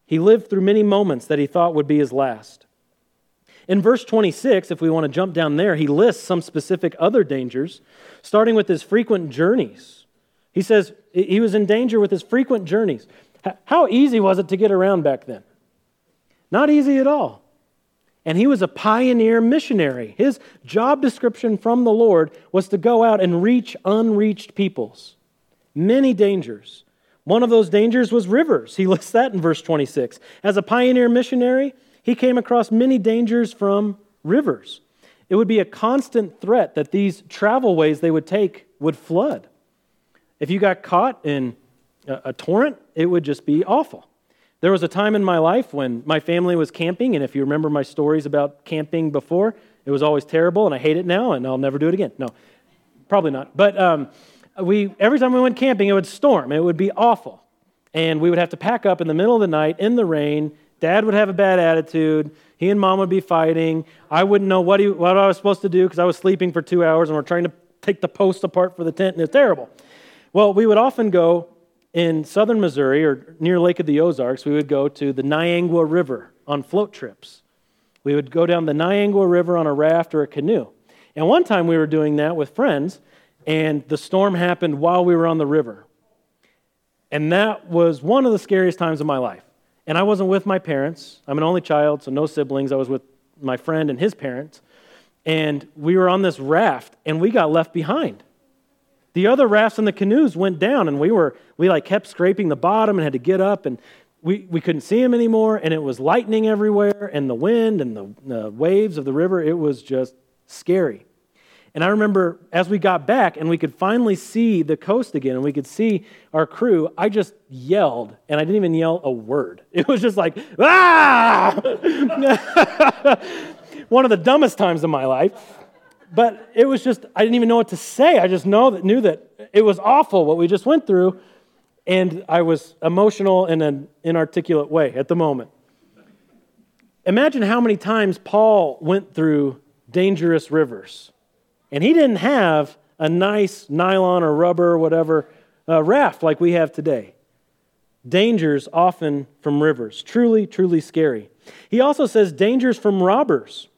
He 0.06 0.18
lived 0.18 0.50
through 0.50 0.62
many 0.62 0.82
moments 0.82 1.26
that 1.26 1.38
he 1.38 1.46
thought 1.46 1.74
would 1.74 1.86
be 1.86 1.98
his 1.98 2.12
last. 2.12 2.66
In 3.68 3.80
verse 3.80 4.04
26, 4.04 4.70
if 4.70 4.80
we 4.80 4.90
want 4.90 5.04
to 5.04 5.08
jump 5.08 5.32
down 5.32 5.56
there, 5.56 5.76
he 5.76 5.86
lists 5.86 6.24
some 6.24 6.42
specific 6.42 6.96
other 6.98 7.22
dangers, 7.22 7.80
starting 8.22 8.56
with 8.56 8.66
his 8.66 8.82
frequent 8.82 9.30
journeys. 9.30 10.06
He 10.52 10.62
says 10.62 10.92
he 11.12 11.38
was 11.38 11.54
in 11.54 11.66
danger 11.66 12.00
with 12.00 12.10
his 12.10 12.22
frequent 12.22 12.64
journeys. 12.64 13.06
How 13.66 13.86
easy 13.86 14.18
was 14.18 14.38
it 14.38 14.48
to 14.48 14.56
get 14.56 14.72
around 14.72 15.02
back 15.02 15.26
then? 15.26 15.44
Not 16.50 16.70
easy 16.70 16.98
at 16.98 17.06
all. 17.06 17.42
And 18.30 18.38
he 18.38 18.46
was 18.46 18.62
a 18.62 18.68
pioneer 18.68 19.40
missionary. 19.40 20.14
His 20.16 20.38
job 20.64 21.02
description 21.02 21.58
from 21.58 21.82
the 21.82 21.90
Lord 21.90 22.30
was 22.52 22.68
to 22.68 22.78
go 22.78 23.02
out 23.02 23.20
and 23.20 23.42
reach 23.42 23.76
unreached 23.84 24.54
peoples. 24.54 25.16
Many 25.74 26.14
dangers. 26.14 26.84
One 27.24 27.42
of 27.42 27.50
those 27.50 27.68
dangers 27.68 28.12
was 28.12 28.28
rivers. 28.28 28.76
He 28.76 28.86
lists 28.86 29.10
that 29.10 29.34
in 29.34 29.40
verse 29.40 29.60
26. 29.62 30.20
As 30.44 30.56
a 30.56 30.62
pioneer 30.62 31.08
missionary, 31.08 31.74
he 32.04 32.14
came 32.14 32.38
across 32.38 32.70
many 32.70 32.98
dangers 32.98 33.52
from 33.52 33.98
rivers. 34.22 34.80
It 35.28 35.34
would 35.34 35.48
be 35.48 35.58
a 35.58 35.64
constant 35.64 36.40
threat 36.40 36.76
that 36.76 36.92
these 36.92 37.24
travel 37.28 37.74
ways 37.74 37.98
they 37.98 38.12
would 38.12 38.28
take 38.28 38.68
would 38.78 38.96
flood. 38.96 39.48
If 40.38 40.50
you 40.50 40.60
got 40.60 40.84
caught 40.84 41.18
in 41.26 41.56
a, 42.06 42.20
a 42.26 42.32
torrent, 42.32 42.76
it 42.94 43.06
would 43.06 43.24
just 43.24 43.44
be 43.44 43.64
awful. 43.64 44.06
There 44.60 44.72
was 44.72 44.82
a 44.82 44.88
time 44.88 45.14
in 45.14 45.24
my 45.24 45.38
life 45.38 45.72
when 45.72 46.02
my 46.04 46.20
family 46.20 46.56
was 46.56 46.70
camping, 46.70 47.14
and 47.14 47.24
if 47.24 47.34
you 47.34 47.42
remember 47.42 47.70
my 47.70 47.82
stories 47.82 48.26
about 48.26 48.64
camping 48.64 49.10
before, 49.10 49.54
it 49.84 49.90
was 49.90 50.02
always 50.02 50.24
terrible, 50.24 50.66
and 50.66 50.74
I 50.74 50.78
hate 50.78 50.96
it 50.96 51.06
now, 51.06 51.32
and 51.32 51.46
I'll 51.46 51.58
never 51.58 51.78
do 51.78 51.88
it 51.88 51.94
again. 51.94 52.12
No, 52.18 52.28
probably 53.08 53.30
not. 53.30 53.56
But 53.56 53.80
um, 53.80 54.08
we, 54.60 54.94
every 54.98 55.18
time 55.18 55.32
we 55.32 55.40
went 55.40 55.56
camping, 55.56 55.88
it 55.88 55.92
would 55.92 56.06
storm. 56.06 56.52
It 56.52 56.62
would 56.62 56.76
be 56.76 56.90
awful. 56.90 57.42
And 57.94 58.20
we 58.20 58.30
would 58.30 58.38
have 58.38 58.50
to 58.50 58.56
pack 58.56 58.86
up 58.86 59.00
in 59.00 59.08
the 59.08 59.14
middle 59.14 59.34
of 59.34 59.40
the 59.40 59.48
night 59.48 59.80
in 59.80 59.96
the 59.96 60.04
rain 60.04 60.52
Dad 60.80 61.04
would 61.04 61.14
have 61.14 61.28
a 61.28 61.34
bad 61.34 61.58
attitude. 61.58 62.34
He 62.56 62.70
and 62.70 62.80
mom 62.80 62.98
would 62.98 63.10
be 63.10 63.20
fighting. 63.20 63.84
I 64.10 64.24
wouldn't 64.24 64.48
know 64.48 64.62
what, 64.62 64.80
he, 64.80 64.88
what 64.88 65.16
I 65.16 65.26
was 65.26 65.36
supposed 65.36 65.60
to 65.62 65.68
do 65.68 65.84
because 65.84 65.98
I 65.98 66.04
was 66.04 66.16
sleeping 66.16 66.52
for 66.52 66.62
two 66.62 66.82
hours 66.82 67.10
and 67.10 67.16
we're 67.16 67.22
trying 67.22 67.44
to 67.44 67.52
take 67.82 68.00
the 68.00 68.08
post 68.08 68.44
apart 68.44 68.76
for 68.76 68.84
the 68.84 68.92
tent, 68.92 69.16
and 69.16 69.22
it's 69.22 69.32
terrible. 69.32 69.70
Well, 70.32 70.52
we 70.52 70.66
would 70.66 70.78
often 70.78 71.10
go 71.10 71.48
in 71.92 72.24
southern 72.24 72.60
Missouri 72.60 73.04
or 73.04 73.34
near 73.40 73.58
Lake 73.58 73.80
of 73.80 73.86
the 73.86 74.00
Ozarks, 74.00 74.44
we 74.44 74.52
would 74.52 74.68
go 74.68 74.88
to 74.88 75.12
the 75.12 75.22
Niangua 75.22 75.90
River 75.90 76.32
on 76.46 76.62
float 76.62 76.92
trips. 76.92 77.42
We 78.04 78.14
would 78.14 78.30
go 78.30 78.46
down 78.46 78.66
the 78.66 78.72
Niangua 78.72 79.28
River 79.28 79.56
on 79.56 79.66
a 79.66 79.72
raft 79.72 80.14
or 80.14 80.22
a 80.22 80.26
canoe. 80.26 80.68
And 81.16 81.26
one 81.26 81.44
time 81.44 81.66
we 81.66 81.76
were 81.76 81.86
doing 81.86 82.16
that 82.16 82.36
with 82.36 82.50
friends, 82.50 83.00
and 83.46 83.86
the 83.88 83.96
storm 83.96 84.34
happened 84.34 84.78
while 84.78 85.04
we 85.04 85.16
were 85.16 85.26
on 85.26 85.38
the 85.38 85.46
river. 85.46 85.86
And 87.10 87.32
that 87.32 87.66
was 87.66 88.00
one 88.02 88.24
of 88.24 88.32
the 88.32 88.38
scariest 88.38 88.78
times 88.78 89.00
of 89.00 89.06
my 89.06 89.18
life. 89.18 89.42
And 89.86 89.98
I 89.98 90.04
wasn't 90.04 90.28
with 90.28 90.46
my 90.46 90.60
parents. 90.60 91.20
I'm 91.26 91.36
an 91.38 91.44
only 91.44 91.60
child, 91.60 92.04
so 92.04 92.12
no 92.12 92.26
siblings. 92.26 92.70
I 92.70 92.76
was 92.76 92.88
with 92.88 93.02
my 93.40 93.56
friend 93.56 93.90
and 93.90 93.98
his 93.98 94.14
parents. 94.14 94.62
And 95.26 95.66
we 95.76 95.96
were 95.96 96.08
on 96.08 96.22
this 96.22 96.38
raft, 96.38 96.94
and 97.04 97.20
we 97.20 97.30
got 97.30 97.50
left 97.50 97.72
behind. 97.72 98.22
The 99.12 99.26
other 99.26 99.46
rafts 99.46 99.78
and 99.78 99.86
the 99.86 99.92
canoes 99.92 100.36
went 100.36 100.58
down, 100.58 100.88
and 100.88 101.00
we 101.00 101.10
were 101.10 101.36
we 101.56 101.68
like 101.68 101.84
kept 101.84 102.06
scraping 102.06 102.48
the 102.48 102.56
bottom 102.56 102.98
and 102.98 103.04
had 103.04 103.12
to 103.12 103.18
get 103.18 103.40
up, 103.40 103.66
and 103.66 103.78
we, 104.22 104.46
we 104.50 104.60
couldn't 104.60 104.82
see 104.82 105.02
them 105.02 105.14
anymore, 105.14 105.56
and 105.56 105.72
it 105.72 105.82
was 105.82 105.98
lightning 105.98 106.46
everywhere, 106.46 107.10
and 107.12 107.28
the 107.28 107.34
wind 107.34 107.80
and 107.80 107.96
the, 107.96 108.14
the 108.26 108.50
waves 108.50 108.98
of 108.98 109.04
the 109.04 109.12
river. 109.12 109.42
It 109.42 109.58
was 109.58 109.82
just 109.82 110.14
scary. 110.46 111.06
And 111.74 111.84
I 111.84 111.88
remember 111.88 112.38
as 112.52 112.68
we 112.68 112.78
got 112.78 113.06
back 113.06 113.36
and 113.36 113.48
we 113.48 113.56
could 113.56 113.74
finally 113.74 114.16
see 114.16 114.62
the 114.62 114.76
coast 114.76 115.14
again 115.14 115.36
and 115.36 115.44
we 115.44 115.52
could 115.52 115.68
see 115.68 116.04
our 116.34 116.46
crew, 116.46 116.88
I 116.98 117.08
just 117.08 117.32
yelled 117.48 118.16
and 118.28 118.40
I 118.40 118.44
didn't 118.44 118.56
even 118.56 118.74
yell 118.74 119.00
a 119.04 119.10
word. 119.10 119.62
It 119.72 119.86
was 119.86 120.00
just 120.00 120.16
like, 120.16 120.36
ah! 120.58 121.60
One 123.88 124.04
of 124.04 124.10
the 124.10 124.16
dumbest 124.16 124.58
times 124.58 124.82
of 124.82 124.90
my 124.90 125.04
life. 125.04 125.32
But 126.12 126.50
it 126.54 126.66
was 126.66 126.82
just, 126.82 127.06
I 127.14 127.22
didn't 127.22 127.36
even 127.36 127.48
know 127.48 127.56
what 127.56 127.68
to 127.68 127.76
say. 127.76 128.18
I 128.18 128.26
just 128.26 128.46
know 128.46 128.70
that, 128.70 128.84
knew 128.84 129.00
that 129.02 129.50
it 129.52 129.62
was 129.62 129.78
awful 129.78 130.24
what 130.24 130.36
we 130.36 130.48
just 130.48 130.66
went 130.66 130.86
through. 130.86 131.20
And 131.86 132.24
I 132.28 132.42
was 132.42 132.74
emotional 132.82 133.46
in 133.46 133.62
an 133.62 133.88
inarticulate 134.02 134.70
way 134.70 134.92
at 134.94 135.08
the 135.08 135.16
moment. 135.16 135.50
Imagine 137.06 137.42
how 137.42 137.60
many 137.60 137.76
times 137.76 138.18
Paul 138.18 138.78
went 138.80 139.14
through 139.14 139.60
dangerous 139.90 140.50
rivers 140.50 141.12
and 141.72 141.82
he 141.84 141.92
didn't 141.92 142.16
have 142.16 142.76
a 142.98 143.08
nice 143.08 143.68
nylon 143.70 144.22
or 144.22 144.34
rubber 144.34 144.72
or 144.72 144.78
whatever 144.78 145.28
uh, 145.68 145.82
raft 145.82 146.22
like 146.22 146.40
we 146.40 146.52
have 146.52 146.72
today. 146.72 147.14
Dangers 148.06 148.68
often 148.72 149.26
from 149.40 149.62
rivers. 149.62 150.02
Truly, 150.02 150.46
truly 150.46 150.80
scary. 150.80 151.30
He 151.68 151.80
also 151.80 152.06
says 152.06 152.32
dangers 152.32 152.78
from 152.78 153.02
robbers. 153.02 153.68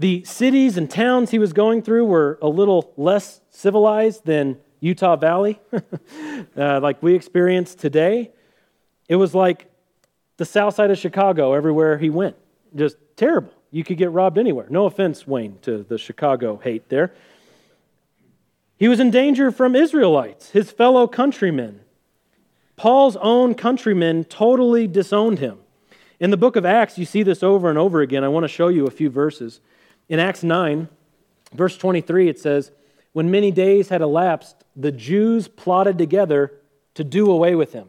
The 0.00 0.24
cities 0.24 0.78
and 0.78 0.90
towns 0.90 1.30
he 1.30 1.38
was 1.38 1.52
going 1.52 1.82
through 1.82 2.06
were 2.06 2.38
a 2.40 2.48
little 2.48 2.94
less 2.96 3.42
civilized 3.50 4.24
than 4.24 4.56
Utah 4.80 5.16
Valley, 5.16 5.60
uh, 6.56 6.80
like 6.80 7.02
we 7.02 7.14
experience 7.14 7.74
today. 7.74 8.30
It 9.10 9.16
was 9.16 9.34
like 9.34 9.70
the 10.38 10.46
south 10.46 10.74
side 10.74 10.90
of 10.90 10.96
Chicago 10.96 11.52
everywhere 11.52 11.98
he 11.98 12.08
went. 12.08 12.36
Just 12.74 12.96
terrible. 13.14 13.52
You 13.70 13.84
could 13.84 13.98
get 13.98 14.10
robbed 14.10 14.38
anywhere. 14.38 14.64
No 14.70 14.86
offense, 14.86 15.26
Wayne, 15.26 15.58
to 15.62 15.82
the 15.82 15.98
Chicago 15.98 16.56
hate 16.56 16.88
there. 16.88 17.12
He 18.78 18.88
was 18.88 19.00
in 19.00 19.10
danger 19.10 19.50
from 19.50 19.76
Israelites, 19.76 20.48
his 20.52 20.70
fellow 20.70 21.06
countrymen. 21.08 21.80
Paul's 22.76 23.16
own 23.16 23.54
countrymen 23.54 24.24
totally 24.24 24.86
disowned 24.86 25.40
him. 25.40 25.58
In 26.18 26.30
the 26.30 26.38
book 26.38 26.56
of 26.56 26.64
Acts, 26.64 26.96
you 26.96 27.04
see 27.04 27.22
this 27.22 27.42
over 27.42 27.68
and 27.68 27.78
over 27.78 28.00
again. 28.00 28.24
I 28.24 28.28
want 28.28 28.44
to 28.44 28.48
show 28.48 28.68
you 28.68 28.86
a 28.86 28.90
few 28.90 29.10
verses. 29.10 29.60
In 30.10 30.18
Acts 30.18 30.42
9, 30.42 30.88
verse 31.54 31.76
23, 31.78 32.28
it 32.28 32.38
says, 32.38 32.72
When 33.12 33.30
many 33.30 33.52
days 33.52 33.90
had 33.90 34.00
elapsed, 34.00 34.64
the 34.74 34.90
Jews 34.90 35.46
plotted 35.46 35.98
together 35.98 36.52
to 36.94 37.04
do 37.04 37.30
away 37.30 37.54
with 37.54 37.72
him. 37.72 37.88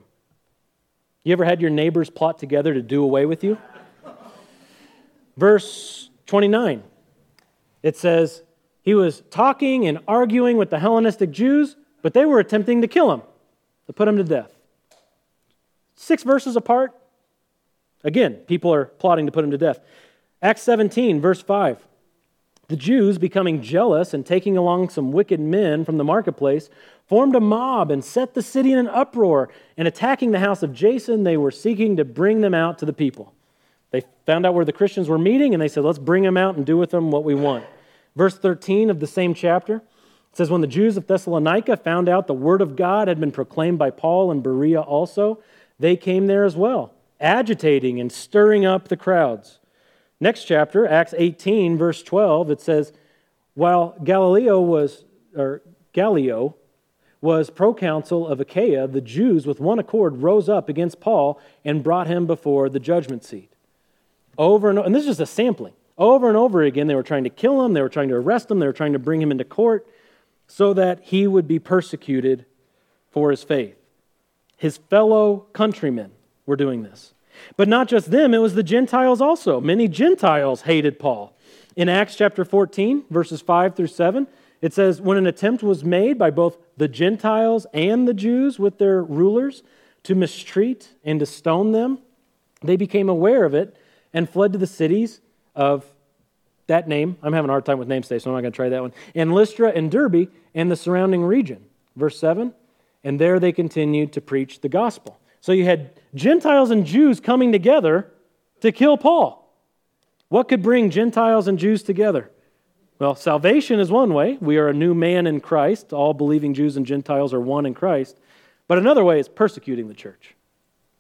You 1.24 1.34
ever 1.34 1.44
had 1.44 1.62
your 1.62 1.72
neighbors 1.72 2.12
plot 2.12 2.38
together 2.38 2.76
to 2.76 2.82
do 2.84 3.04
away 3.04 3.26
with 3.26 3.44
you? 3.44 3.58
Verse 5.36 6.12
29, 6.28 6.84
it 7.82 7.98
says, 7.98 8.44
He 8.84 8.94
was 8.94 9.24
talking 9.32 9.88
and 9.88 9.98
arguing 10.08 10.58
with 10.58 10.70
the 10.70 10.78
Hellenistic 10.78 11.32
Jews, 11.32 11.76
but 12.04 12.14
they 12.14 12.26
were 12.26 12.38
attempting 12.38 12.84
to 12.84 12.88
kill 12.88 13.12
him, 13.12 13.24
to 13.88 13.94
put 13.94 14.08
him 14.08 14.18
to 14.18 14.24
death. 14.24 14.54
Six 15.96 16.22
verses 16.22 16.56
apart. 16.56 16.96
Again, 18.04 18.36
people 18.36 18.72
are 18.72 18.86
plotting 18.86 19.26
to 19.26 19.32
put 19.32 19.44
him 19.44 19.52
to 19.52 19.58
death. 19.58 19.80
Acts 20.44 20.62
17, 20.62 21.20
verse 21.20 21.42
5. 21.42 21.88
The 22.72 22.78
Jews, 22.78 23.18
becoming 23.18 23.62
jealous 23.62 24.14
and 24.14 24.26
taking 24.26 24.56
along 24.56 24.92
some 24.92 25.12
wicked 25.12 25.42
men 25.42 25.84
from 25.84 25.98
the 25.98 26.06
marketplace, 26.06 26.70
formed 27.06 27.36
a 27.36 27.42
mob 27.42 27.92
and 27.92 28.02
set 28.02 28.34
the 28.34 28.42
city 28.42 28.72
in 28.72 28.80
an 28.80 28.88
uproar. 28.88 29.50
And 29.76 29.90
attacking 29.90 30.32
the 30.32 30.40
house 30.40 30.64
of 30.64 30.72
Jason, 30.74 31.26
they 31.26 31.36
were 31.36 31.52
seeking 31.52 31.98
to 31.98 32.06
bring 32.06 32.40
them 32.40 32.54
out 32.54 32.80
to 32.80 32.86
the 32.86 32.94
people. 32.94 33.34
They 33.90 34.04
found 34.26 34.46
out 34.46 34.54
where 34.54 34.64
the 34.64 34.72
Christians 34.72 35.10
were 35.10 35.18
meeting 35.18 35.54
and 35.54 35.62
they 35.62 35.68
said, 35.68 35.84
let's 35.84 36.00
bring 36.00 36.24
them 36.24 36.38
out 36.38 36.56
and 36.56 36.66
do 36.66 36.78
with 36.78 36.92
them 36.92 37.12
what 37.12 37.26
we 37.26 37.36
want. 37.36 37.66
Verse 38.16 38.38
13 38.38 38.90
of 38.90 39.02
the 39.02 39.06
same 39.06 39.34
chapter 39.34 39.82
says, 40.32 40.50
When 40.50 40.62
the 40.62 40.68
Jews 40.68 40.96
of 40.96 41.08
Thessalonica 41.08 41.76
found 41.76 42.08
out 42.08 42.28
the 42.28 42.34
word 42.34 42.62
of 42.62 42.78
God 42.78 43.10
had 43.10 43.20
been 43.20 43.34
proclaimed 43.34 43.80
by 43.80 43.90
Paul 43.90 44.32
and 44.32 44.42
Berea 44.42 44.80
also, 44.80 45.44
they 45.78 45.98
came 45.98 46.28
there 46.28 46.46
as 46.46 46.56
well, 46.56 46.94
agitating 47.20 48.00
and 48.00 48.14
stirring 48.14 48.66
up 48.66 48.88
the 48.88 48.96
crowds. 48.96 49.60
Next 50.22 50.46
chapter, 50.46 50.88
Acts 50.88 51.16
18, 51.18 51.80
verse 51.80 52.04
12, 52.04 52.52
it 52.52 52.62
says, 52.62 52.94
While 53.56 53.96
Galileo 54.04 54.62
was, 54.62 55.04
or 55.36 55.64
Gallio, 55.94 56.56
was 57.22 57.50
proconsul 57.50 58.28
of 58.28 58.40
Achaia, 58.40 58.88
the 58.88 59.02
Jews 59.02 59.48
with 59.48 59.60
one 59.60 59.80
accord 59.80 60.22
rose 60.22 60.48
up 60.48 60.70
against 60.70 61.00
Paul 61.00 61.42
and 61.66 61.84
brought 61.84 62.06
him 62.06 62.28
before 62.28 62.70
the 62.70 62.80
judgment 62.80 63.24
seat. 63.24 63.52
Over 64.38 64.70
and 64.70 64.78
over, 64.78 64.86
and 64.86 64.94
this 64.94 65.02
is 65.02 65.18
just 65.18 65.20
a 65.20 65.26
sampling. 65.26 65.74
Over 65.98 66.28
and 66.28 66.38
over 66.38 66.62
again, 66.62 66.86
they 66.86 66.96
were 66.96 67.04
trying 67.04 67.24
to 67.24 67.30
kill 67.32 67.66
him, 67.66 67.74
they 67.74 67.82
were 67.82 67.90
trying 67.90 68.10
to 68.10 68.16
arrest 68.16 68.50
him, 68.50 68.60
they 68.60 68.68
were 68.68 68.74
trying 68.74 68.94
to 68.94 69.00
bring 69.00 69.22
him 69.22 69.32
into 69.32 69.44
court. 69.44 69.88
so 70.48 70.74
that 70.74 71.00
he 71.04 71.26
would 71.26 71.48
be 71.48 71.60
persecuted 71.60 72.46
for 73.10 73.32
his 73.32 73.42
faith. 73.42 73.78
His 74.58 74.78
fellow 74.78 75.48
countrymen 75.54 76.12
were 76.46 76.58
doing 76.58 76.84
this. 76.84 77.14
But 77.58 77.68
not 77.68 77.88
just 77.88 78.12
them, 78.12 78.34
it 78.34 78.40
was 78.40 78.56
the 78.56 78.64
Gentiles 78.64 79.22
also. 79.22 79.62
Many 79.62 79.88
Gentiles 79.88 80.62
hated 80.62 81.00
Paul. 81.00 81.36
In 81.76 81.90
Acts 81.90 82.16
chapter 82.16 82.44
14, 82.44 83.06
verses 83.10 83.42
5 83.42 83.76
through 83.76 83.88
7, 83.88 84.28
it 84.62 84.74
says, 84.74 85.02
When 85.02 85.18
an 85.18 85.28
attempt 85.28 85.64
was 85.64 85.84
made 85.84 86.18
by 86.18 86.32
both 86.32 86.58
the 86.78 86.88
Gentiles 86.88 87.66
and 87.74 88.08
the 88.08 88.14
Jews 88.14 88.60
with 88.60 88.78
their 88.78 89.04
rulers 89.04 89.64
to 90.04 90.16
mistreat 90.16 90.90
and 91.04 91.20
to 91.20 91.26
stone 91.26 91.72
them, 91.72 92.00
they 92.62 92.76
became 92.76 93.10
aware 93.10 93.44
of 93.46 93.54
it 93.54 93.76
and 94.14 94.30
fled 94.30 94.54
to 94.54 94.60
the 94.60 94.68
cities 94.68 95.22
of 95.56 95.86
that 96.68 96.88
name. 96.88 97.18
I'm 97.24 97.34
having 97.34 97.50
a 97.50 97.54
hard 97.54 97.66
time 97.66 97.80
with 97.80 97.88
names 97.88 98.08
today, 98.08 98.20
so 98.20 98.30
I'm 98.30 98.36
not 98.36 98.42
going 98.42 98.52
to 98.52 98.56
try 98.56 98.70
that 98.70 98.82
one. 98.82 98.94
And 99.16 99.34
Lystra 99.34 99.70
and 99.70 99.90
Derbe 99.90 100.30
and 100.54 100.72
the 100.72 100.76
surrounding 100.76 101.24
region. 101.24 101.66
Verse 101.96 102.20
7 102.20 102.54
And 103.04 103.20
there 103.20 103.40
they 103.40 103.52
continued 103.52 104.14
to 104.14 104.22
preach 104.22 104.62
the 104.62 104.70
gospel. 104.70 105.20
So 105.42 105.52
you 105.52 105.66
had 105.66 106.00
Gentiles 106.16 106.72
and 106.72 106.86
Jews 106.86 107.20
coming 107.20 107.52
together 107.52 108.12
to 108.62 108.72
kill 108.72 108.98
Paul. 108.98 109.38
What 110.30 110.48
could 110.48 110.62
bring 110.62 110.90
Gentiles 110.92 111.48
and 111.48 111.60
Jews 111.60 111.84
together? 111.84 112.32
Well, 113.00 113.16
salvation 113.16 113.80
is 113.80 113.92
one 113.92 114.14
way. 114.14 114.38
We 114.40 114.58
are 114.58 114.70
a 114.70 114.74
new 114.74 114.94
man 114.94 115.26
in 115.26 115.42
Christ. 115.42 115.92
All 115.92 116.14
believing 116.14 116.54
Jews 116.54 116.78
and 116.78 116.86
Gentiles 116.86 117.34
are 117.34 117.40
one 117.40 117.66
in 117.66 117.74
Christ. 117.74 118.18
But 118.68 118.78
another 118.78 119.04
way 119.04 119.20
is 119.20 119.28
persecuting 119.28 119.88
the 119.88 119.94
church. 119.96 120.36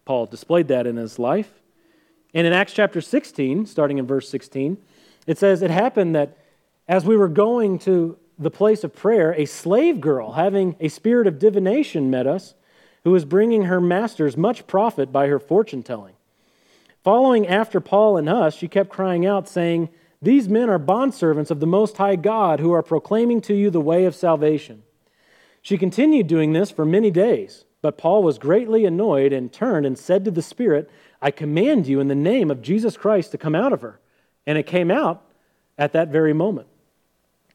Paul 0.04 0.26
displayed 0.26 0.68
that 0.70 0.88
in 0.88 0.98
his 0.98 1.20
life. 1.20 1.52
And 2.34 2.48
in 2.48 2.54
Acts 2.54 2.74
chapter 2.74 3.02
16, 3.02 3.68
starting 3.68 4.00
in 4.00 4.08
verse 4.08 4.28
16, 4.30 4.78
it 5.28 5.38
says, 5.38 5.62
It 5.62 5.70
happened 5.70 6.16
that 6.16 6.38
as 6.88 7.06
we 7.06 7.16
were 7.16 7.28
going 7.28 7.78
to 7.80 8.18
the 8.40 8.52
place 8.52 8.84
of 8.84 8.96
prayer, 8.96 9.34
a 9.34 9.46
slave 9.46 10.02
girl 10.02 10.32
having 10.32 10.76
a 10.80 10.88
spirit 10.88 11.28
of 11.28 11.38
divination 11.38 12.10
met 12.10 12.26
us, 12.26 12.56
who 13.04 13.12
was 13.12 13.26
bringing 13.26 13.64
her 13.64 13.82
masters 13.82 14.38
much 14.38 14.68
profit 14.68 15.12
by 15.12 15.28
her 15.28 15.40
fortune 15.40 15.84
telling. 15.84 16.14
Following 17.04 17.48
after 17.48 17.80
Paul 17.80 18.18
and 18.18 18.30
us, 18.30 18.56
she 18.56 18.68
kept 18.68 18.90
crying 18.90 19.26
out, 19.26 19.50
saying, 19.50 19.90
These 20.22 20.48
men 20.48 20.70
are 20.70 20.80
bondservants 20.80 21.50
of 21.50 21.60
the 21.60 21.68
Most 21.68 21.98
High 21.98 22.16
God 22.16 22.60
who 22.60 22.72
are 22.72 22.84
proclaiming 22.84 23.42
to 23.42 23.56
you 23.56 23.70
the 23.70 23.82
way 23.82 24.06
of 24.06 24.16
salvation. 24.16 24.84
She 25.62 25.78
continued 25.78 26.28
doing 26.28 26.54
this 26.54 26.70
for 26.70 26.86
many 26.86 27.10
days, 27.10 27.66
but 27.82 27.98
Paul 27.98 28.22
was 28.22 28.38
greatly 28.38 28.86
annoyed 28.86 29.34
and 29.34 29.52
turned 29.52 29.86
and 29.86 29.98
said 29.98 30.26
to 30.26 30.32
the 30.32 30.42
Spirit, 30.42 30.90
I 31.22 31.32
command 31.32 31.88
you 31.88 32.00
in 32.00 32.08
the 32.08 32.16
name 32.16 32.52
of 32.52 32.62
Jesus 32.62 32.98
Christ 32.98 33.32
to 33.32 33.38
come 33.38 33.56
out 33.56 33.74
of 33.74 33.82
her. 33.82 34.00
And 34.46 34.58
it 34.58 34.66
came 34.66 34.90
out 34.90 35.24
at 35.78 35.94
that 35.94 36.10
very 36.10 36.34
moment. 36.34 36.68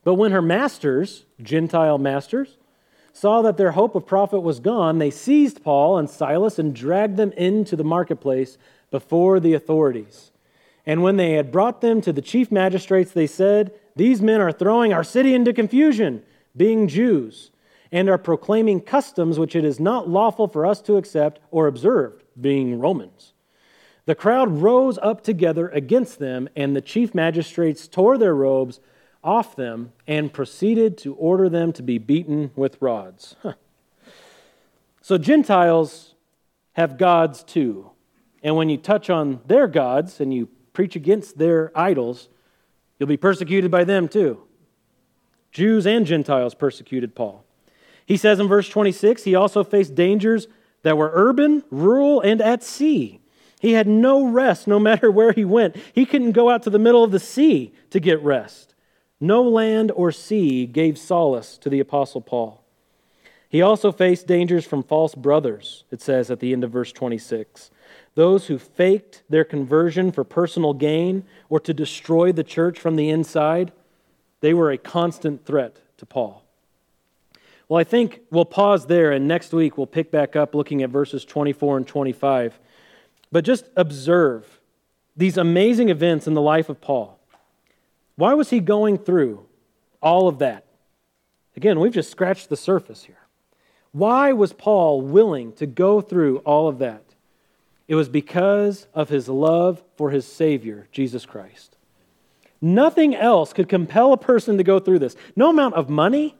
But 0.04 0.14
when 0.14 0.30
her 0.30 0.42
masters, 0.42 1.24
Gentile 1.42 1.98
masters, 1.98 2.56
saw 3.16 3.40
that 3.40 3.56
their 3.56 3.70
hope 3.70 3.94
of 3.94 4.04
profit 4.04 4.42
was 4.42 4.60
gone, 4.60 4.98
they 4.98 5.10
seized 5.10 5.64
Paul 5.64 5.96
and 5.96 6.08
Silas 6.08 6.58
and 6.58 6.74
dragged 6.74 7.16
them 7.16 7.32
into 7.32 7.74
the 7.74 7.82
marketplace 7.82 8.58
before 8.90 9.40
the 9.40 9.54
authorities. 9.54 10.32
And 10.84 11.02
when 11.02 11.16
they 11.16 11.32
had 11.32 11.50
brought 11.50 11.80
them 11.80 12.02
to 12.02 12.12
the 12.12 12.20
chief 12.20 12.52
magistrates, 12.52 13.12
they 13.12 13.26
said, 13.26 13.72
These 13.96 14.20
men 14.20 14.42
are 14.42 14.52
throwing 14.52 14.92
our 14.92 15.02
city 15.02 15.32
into 15.32 15.54
confusion, 15.54 16.22
being 16.54 16.88
Jews, 16.88 17.52
and 17.90 18.10
are 18.10 18.18
proclaiming 18.18 18.82
customs 18.82 19.38
which 19.38 19.56
it 19.56 19.64
is 19.64 19.80
not 19.80 20.10
lawful 20.10 20.46
for 20.46 20.66
us 20.66 20.82
to 20.82 20.98
accept 20.98 21.40
or 21.50 21.68
observe, 21.68 22.22
being 22.38 22.78
Romans. 22.78 23.32
The 24.04 24.14
crowd 24.14 24.60
rose 24.60 24.98
up 25.00 25.24
together 25.24 25.70
against 25.70 26.18
them, 26.18 26.50
and 26.54 26.76
the 26.76 26.82
chief 26.82 27.14
magistrates 27.14 27.88
tore 27.88 28.18
their 28.18 28.34
robes 28.34 28.78
off 29.26 29.56
them 29.56 29.92
and 30.06 30.32
proceeded 30.32 30.96
to 30.98 31.14
order 31.14 31.48
them 31.48 31.72
to 31.72 31.82
be 31.82 31.98
beaten 31.98 32.52
with 32.54 32.80
rods. 32.80 33.34
Huh. 33.42 33.54
So, 35.02 35.18
Gentiles 35.18 36.14
have 36.74 36.96
gods 36.96 37.42
too. 37.42 37.90
And 38.42 38.56
when 38.56 38.68
you 38.68 38.76
touch 38.76 39.10
on 39.10 39.40
their 39.46 39.66
gods 39.66 40.20
and 40.20 40.32
you 40.32 40.48
preach 40.72 40.94
against 40.94 41.38
their 41.38 41.72
idols, 41.74 42.28
you'll 42.98 43.08
be 43.08 43.16
persecuted 43.16 43.70
by 43.70 43.82
them 43.82 44.08
too. 44.08 44.42
Jews 45.50 45.86
and 45.86 46.06
Gentiles 46.06 46.54
persecuted 46.54 47.14
Paul. 47.14 47.44
He 48.04 48.16
says 48.16 48.38
in 48.38 48.46
verse 48.46 48.68
26 48.68 49.24
he 49.24 49.34
also 49.34 49.64
faced 49.64 49.94
dangers 49.96 50.46
that 50.82 50.96
were 50.96 51.10
urban, 51.12 51.64
rural, 51.70 52.20
and 52.20 52.40
at 52.40 52.62
sea. 52.62 53.20
He 53.58 53.72
had 53.72 53.88
no 53.88 54.28
rest 54.28 54.68
no 54.68 54.78
matter 54.78 55.10
where 55.10 55.32
he 55.32 55.44
went. 55.44 55.74
He 55.92 56.06
couldn't 56.06 56.32
go 56.32 56.50
out 56.50 56.62
to 56.62 56.70
the 56.70 56.78
middle 56.78 57.02
of 57.02 57.10
the 57.10 57.18
sea 57.18 57.72
to 57.90 57.98
get 57.98 58.22
rest. 58.22 58.75
No 59.20 59.42
land 59.42 59.90
or 59.94 60.12
sea 60.12 60.66
gave 60.66 60.98
solace 60.98 61.56
to 61.58 61.70
the 61.70 61.80
Apostle 61.80 62.20
Paul. 62.20 62.62
He 63.48 63.62
also 63.62 63.92
faced 63.92 64.26
dangers 64.26 64.66
from 64.66 64.82
false 64.82 65.14
brothers, 65.14 65.84
it 65.90 66.02
says 66.02 66.30
at 66.30 66.40
the 66.40 66.52
end 66.52 66.64
of 66.64 66.70
verse 66.70 66.92
26 66.92 67.70
those 68.16 68.46
who 68.46 68.58
faked 68.58 69.22
their 69.28 69.44
conversion 69.44 70.10
for 70.10 70.24
personal 70.24 70.72
gain 70.72 71.22
or 71.48 71.60
to 71.60 71.72
destroy 71.72 72.32
the 72.32 72.42
church 72.42 72.80
from 72.80 72.96
the 72.96 73.10
inside, 73.10 73.70
they 74.40 74.54
were 74.54 74.70
a 74.70 74.78
constant 74.78 75.44
threat 75.44 75.76
to 75.98 76.06
Paul. 76.06 76.42
Well, 77.68 77.78
I 77.78 77.84
think 77.84 78.20
we'll 78.30 78.46
pause 78.46 78.86
there, 78.86 79.12
and 79.12 79.28
next 79.28 79.52
week 79.52 79.76
we'll 79.76 79.86
pick 79.86 80.10
back 80.10 80.34
up 80.34 80.54
looking 80.54 80.82
at 80.82 80.90
verses 80.90 81.24
24 81.24 81.76
and 81.76 81.86
25. 81.86 82.58
But 83.30 83.44
just 83.44 83.66
observe 83.76 84.60
these 85.14 85.36
amazing 85.36 85.90
events 85.90 86.26
in 86.26 86.34
the 86.34 86.40
life 86.40 86.70
of 86.70 86.80
Paul. 86.80 87.15
Why 88.16 88.34
was 88.34 88.50
he 88.50 88.60
going 88.60 88.98
through 88.98 89.46
all 90.02 90.28
of 90.28 90.38
that? 90.38 90.64
Again, 91.56 91.80
we've 91.80 91.92
just 91.92 92.10
scratched 92.10 92.48
the 92.48 92.56
surface 92.56 93.04
here. 93.04 93.18
Why 93.92 94.32
was 94.32 94.52
Paul 94.52 95.00
willing 95.00 95.52
to 95.54 95.66
go 95.66 96.00
through 96.00 96.38
all 96.38 96.68
of 96.68 96.78
that? 96.80 97.02
It 97.88 97.94
was 97.94 98.08
because 98.08 98.88
of 98.92 99.08
his 99.08 99.28
love 99.28 99.82
for 99.96 100.10
his 100.10 100.26
Savior, 100.26 100.88
Jesus 100.92 101.24
Christ. 101.24 101.76
Nothing 102.60 103.14
else 103.14 103.52
could 103.52 103.68
compel 103.68 104.12
a 104.12 104.18
person 104.18 104.56
to 104.58 104.64
go 104.64 104.78
through 104.78 104.98
this. 104.98 105.16
No 105.34 105.50
amount 105.50 105.74
of 105.74 105.88
money 105.88 106.34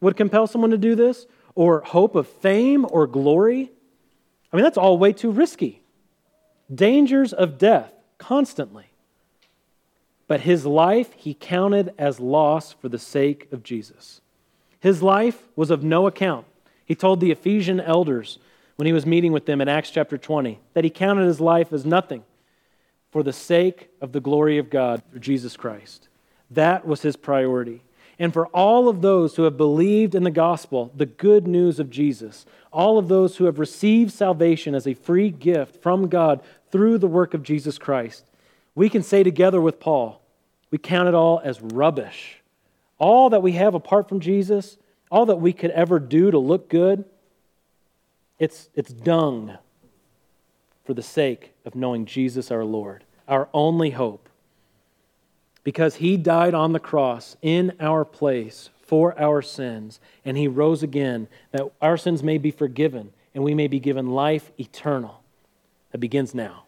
would 0.00 0.16
compel 0.16 0.46
someone 0.46 0.70
to 0.70 0.78
do 0.78 0.94
this, 0.94 1.26
or 1.54 1.80
hope 1.82 2.14
of 2.14 2.26
fame 2.26 2.86
or 2.90 3.06
glory. 3.06 3.70
I 4.52 4.56
mean, 4.56 4.64
that's 4.64 4.78
all 4.78 4.98
way 4.98 5.12
too 5.12 5.30
risky. 5.30 5.82
Dangers 6.72 7.32
of 7.32 7.58
death 7.58 7.92
constantly. 8.18 8.91
But 10.32 10.40
his 10.40 10.64
life 10.64 11.12
he 11.12 11.34
counted 11.34 11.92
as 11.98 12.18
loss 12.18 12.72
for 12.72 12.88
the 12.88 12.98
sake 12.98 13.52
of 13.52 13.62
Jesus. 13.62 14.22
His 14.80 15.02
life 15.02 15.42
was 15.56 15.70
of 15.70 15.84
no 15.84 16.06
account. 16.06 16.46
He 16.86 16.94
told 16.94 17.20
the 17.20 17.30
Ephesian 17.30 17.78
elders 17.78 18.38
when 18.76 18.86
he 18.86 18.94
was 18.94 19.04
meeting 19.04 19.32
with 19.32 19.44
them 19.44 19.60
in 19.60 19.68
Acts 19.68 19.90
chapter 19.90 20.16
20 20.16 20.58
that 20.72 20.84
he 20.84 20.88
counted 20.88 21.26
his 21.26 21.38
life 21.38 21.70
as 21.70 21.84
nothing 21.84 22.24
for 23.10 23.22
the 23.22 23.34
sake 23.34 23.90
of 24.00 24.12
the 24.12 24.22
glory 24.22 24.56
of 24.56 24.70
God 24.70 25.02
through 25.10 25.20
Jesus 25.20 25.54
Christ. 25.54 26.08
That 26.50 26.86
was 26.86 27.02
his 27.02 27.16
priority. 27.16 27.82
And 28.18 28.32
for 28.32 28.46
all 28.46 28.88
of 28.88 29.02
those 29.02 29.36
who 29.36 29.42
have 29.42 29.58
believed 29.58 30.14
in 30.14 30.22
the 30.22 30.30
gospel, 30.30 30.90
the 30.96 31.04
good 31.04 31.46
news 31.46 31.78
of 31.78 31.90
Jesus, 31.90 32.46
all 32.72 32.96
of 32.96 33.08
those 33.08 33.36
who 33.36 33.44
have 33.44 33.58
received 33.58 34.14
salvation 34.14 34.74
as 34.74 34.86
a 34.86 34.94
free 34.94 35.28
gift 35.28 35.82
from 35.82 36.08
God 36.08 36.40
through 36.70 36.96
the 36.96 37.06
work 37.06 37.34
of 37.34 37.42
Jesus 37.42 37.76
Christ, 37.76 38.24
we 38.74 38.88
can 38.88 39.02
say 39.02 39.22
together 39.22 39.60
with 39.60 39.78
Paul, 39.78 40.21
we 40.72 40.78
count 40.78 41.06
it 41.06 41.14
all 41.14 41.40
as 41.44 41.60
rubbish. 41.60 42.42
All 42.98 43.30
that 43.30 43.42
we 43.42 43.52
have 43.52 43.74
apart 43.74 44.08
from 44.08 44.18
Jesus, 44.18 44.78
all 45.10 45.26
that 45.26 45.36
we 45.36 45.52
could 45.52 45.70
ever 45.70 46.00
do 46.00 46.30
to 46.32 46.38
look 46.38 46.68
good, 46.68 47.04
it's, 48.38 48.70
it's 48.74 48.92
dung 48.92 49.58
for 50.84 50.94
the 50.94 51.02
sake 51.02 51.52
of 51.64 51.76
knowing 51.76 52.06
Jesus 52.06 52.50
our 52.50 52.64
Lord, 52.64 53.04
our 53.28 53.48
only 53.52 53.90
hope. 53.90 54.28
Because 55.62 55.96
he 55.96 56.16
died 56.16 56.54
on 56.54 56.72
the 56.72 56.80
cross 56.80 57.36
in 57.42 57.76
our 57.78 58.04
place 58.04 58.70
for 58.82 59.16
our 59.20 59.42
sins, 59.42 60.00
and 60.24 60.36
he 60.36 60.48
rose 60.48 60.82
again 60.82 61.28
that 61.52 61.70
our 61.80 61.96
sins 61.96 62.22
may 62.22 62.38
be 62.38 62.50
forgiven 62.50 63.12
and 63.34 63.44
we 63.44 63.54
may 63.54 63.68
be 63.68 63.78
given 63.78 64.10
life 64.10 64.50
eternal 64.58 65.22
that 65.90 65.98
begins 65.98 66.34
now. 66.34 66.64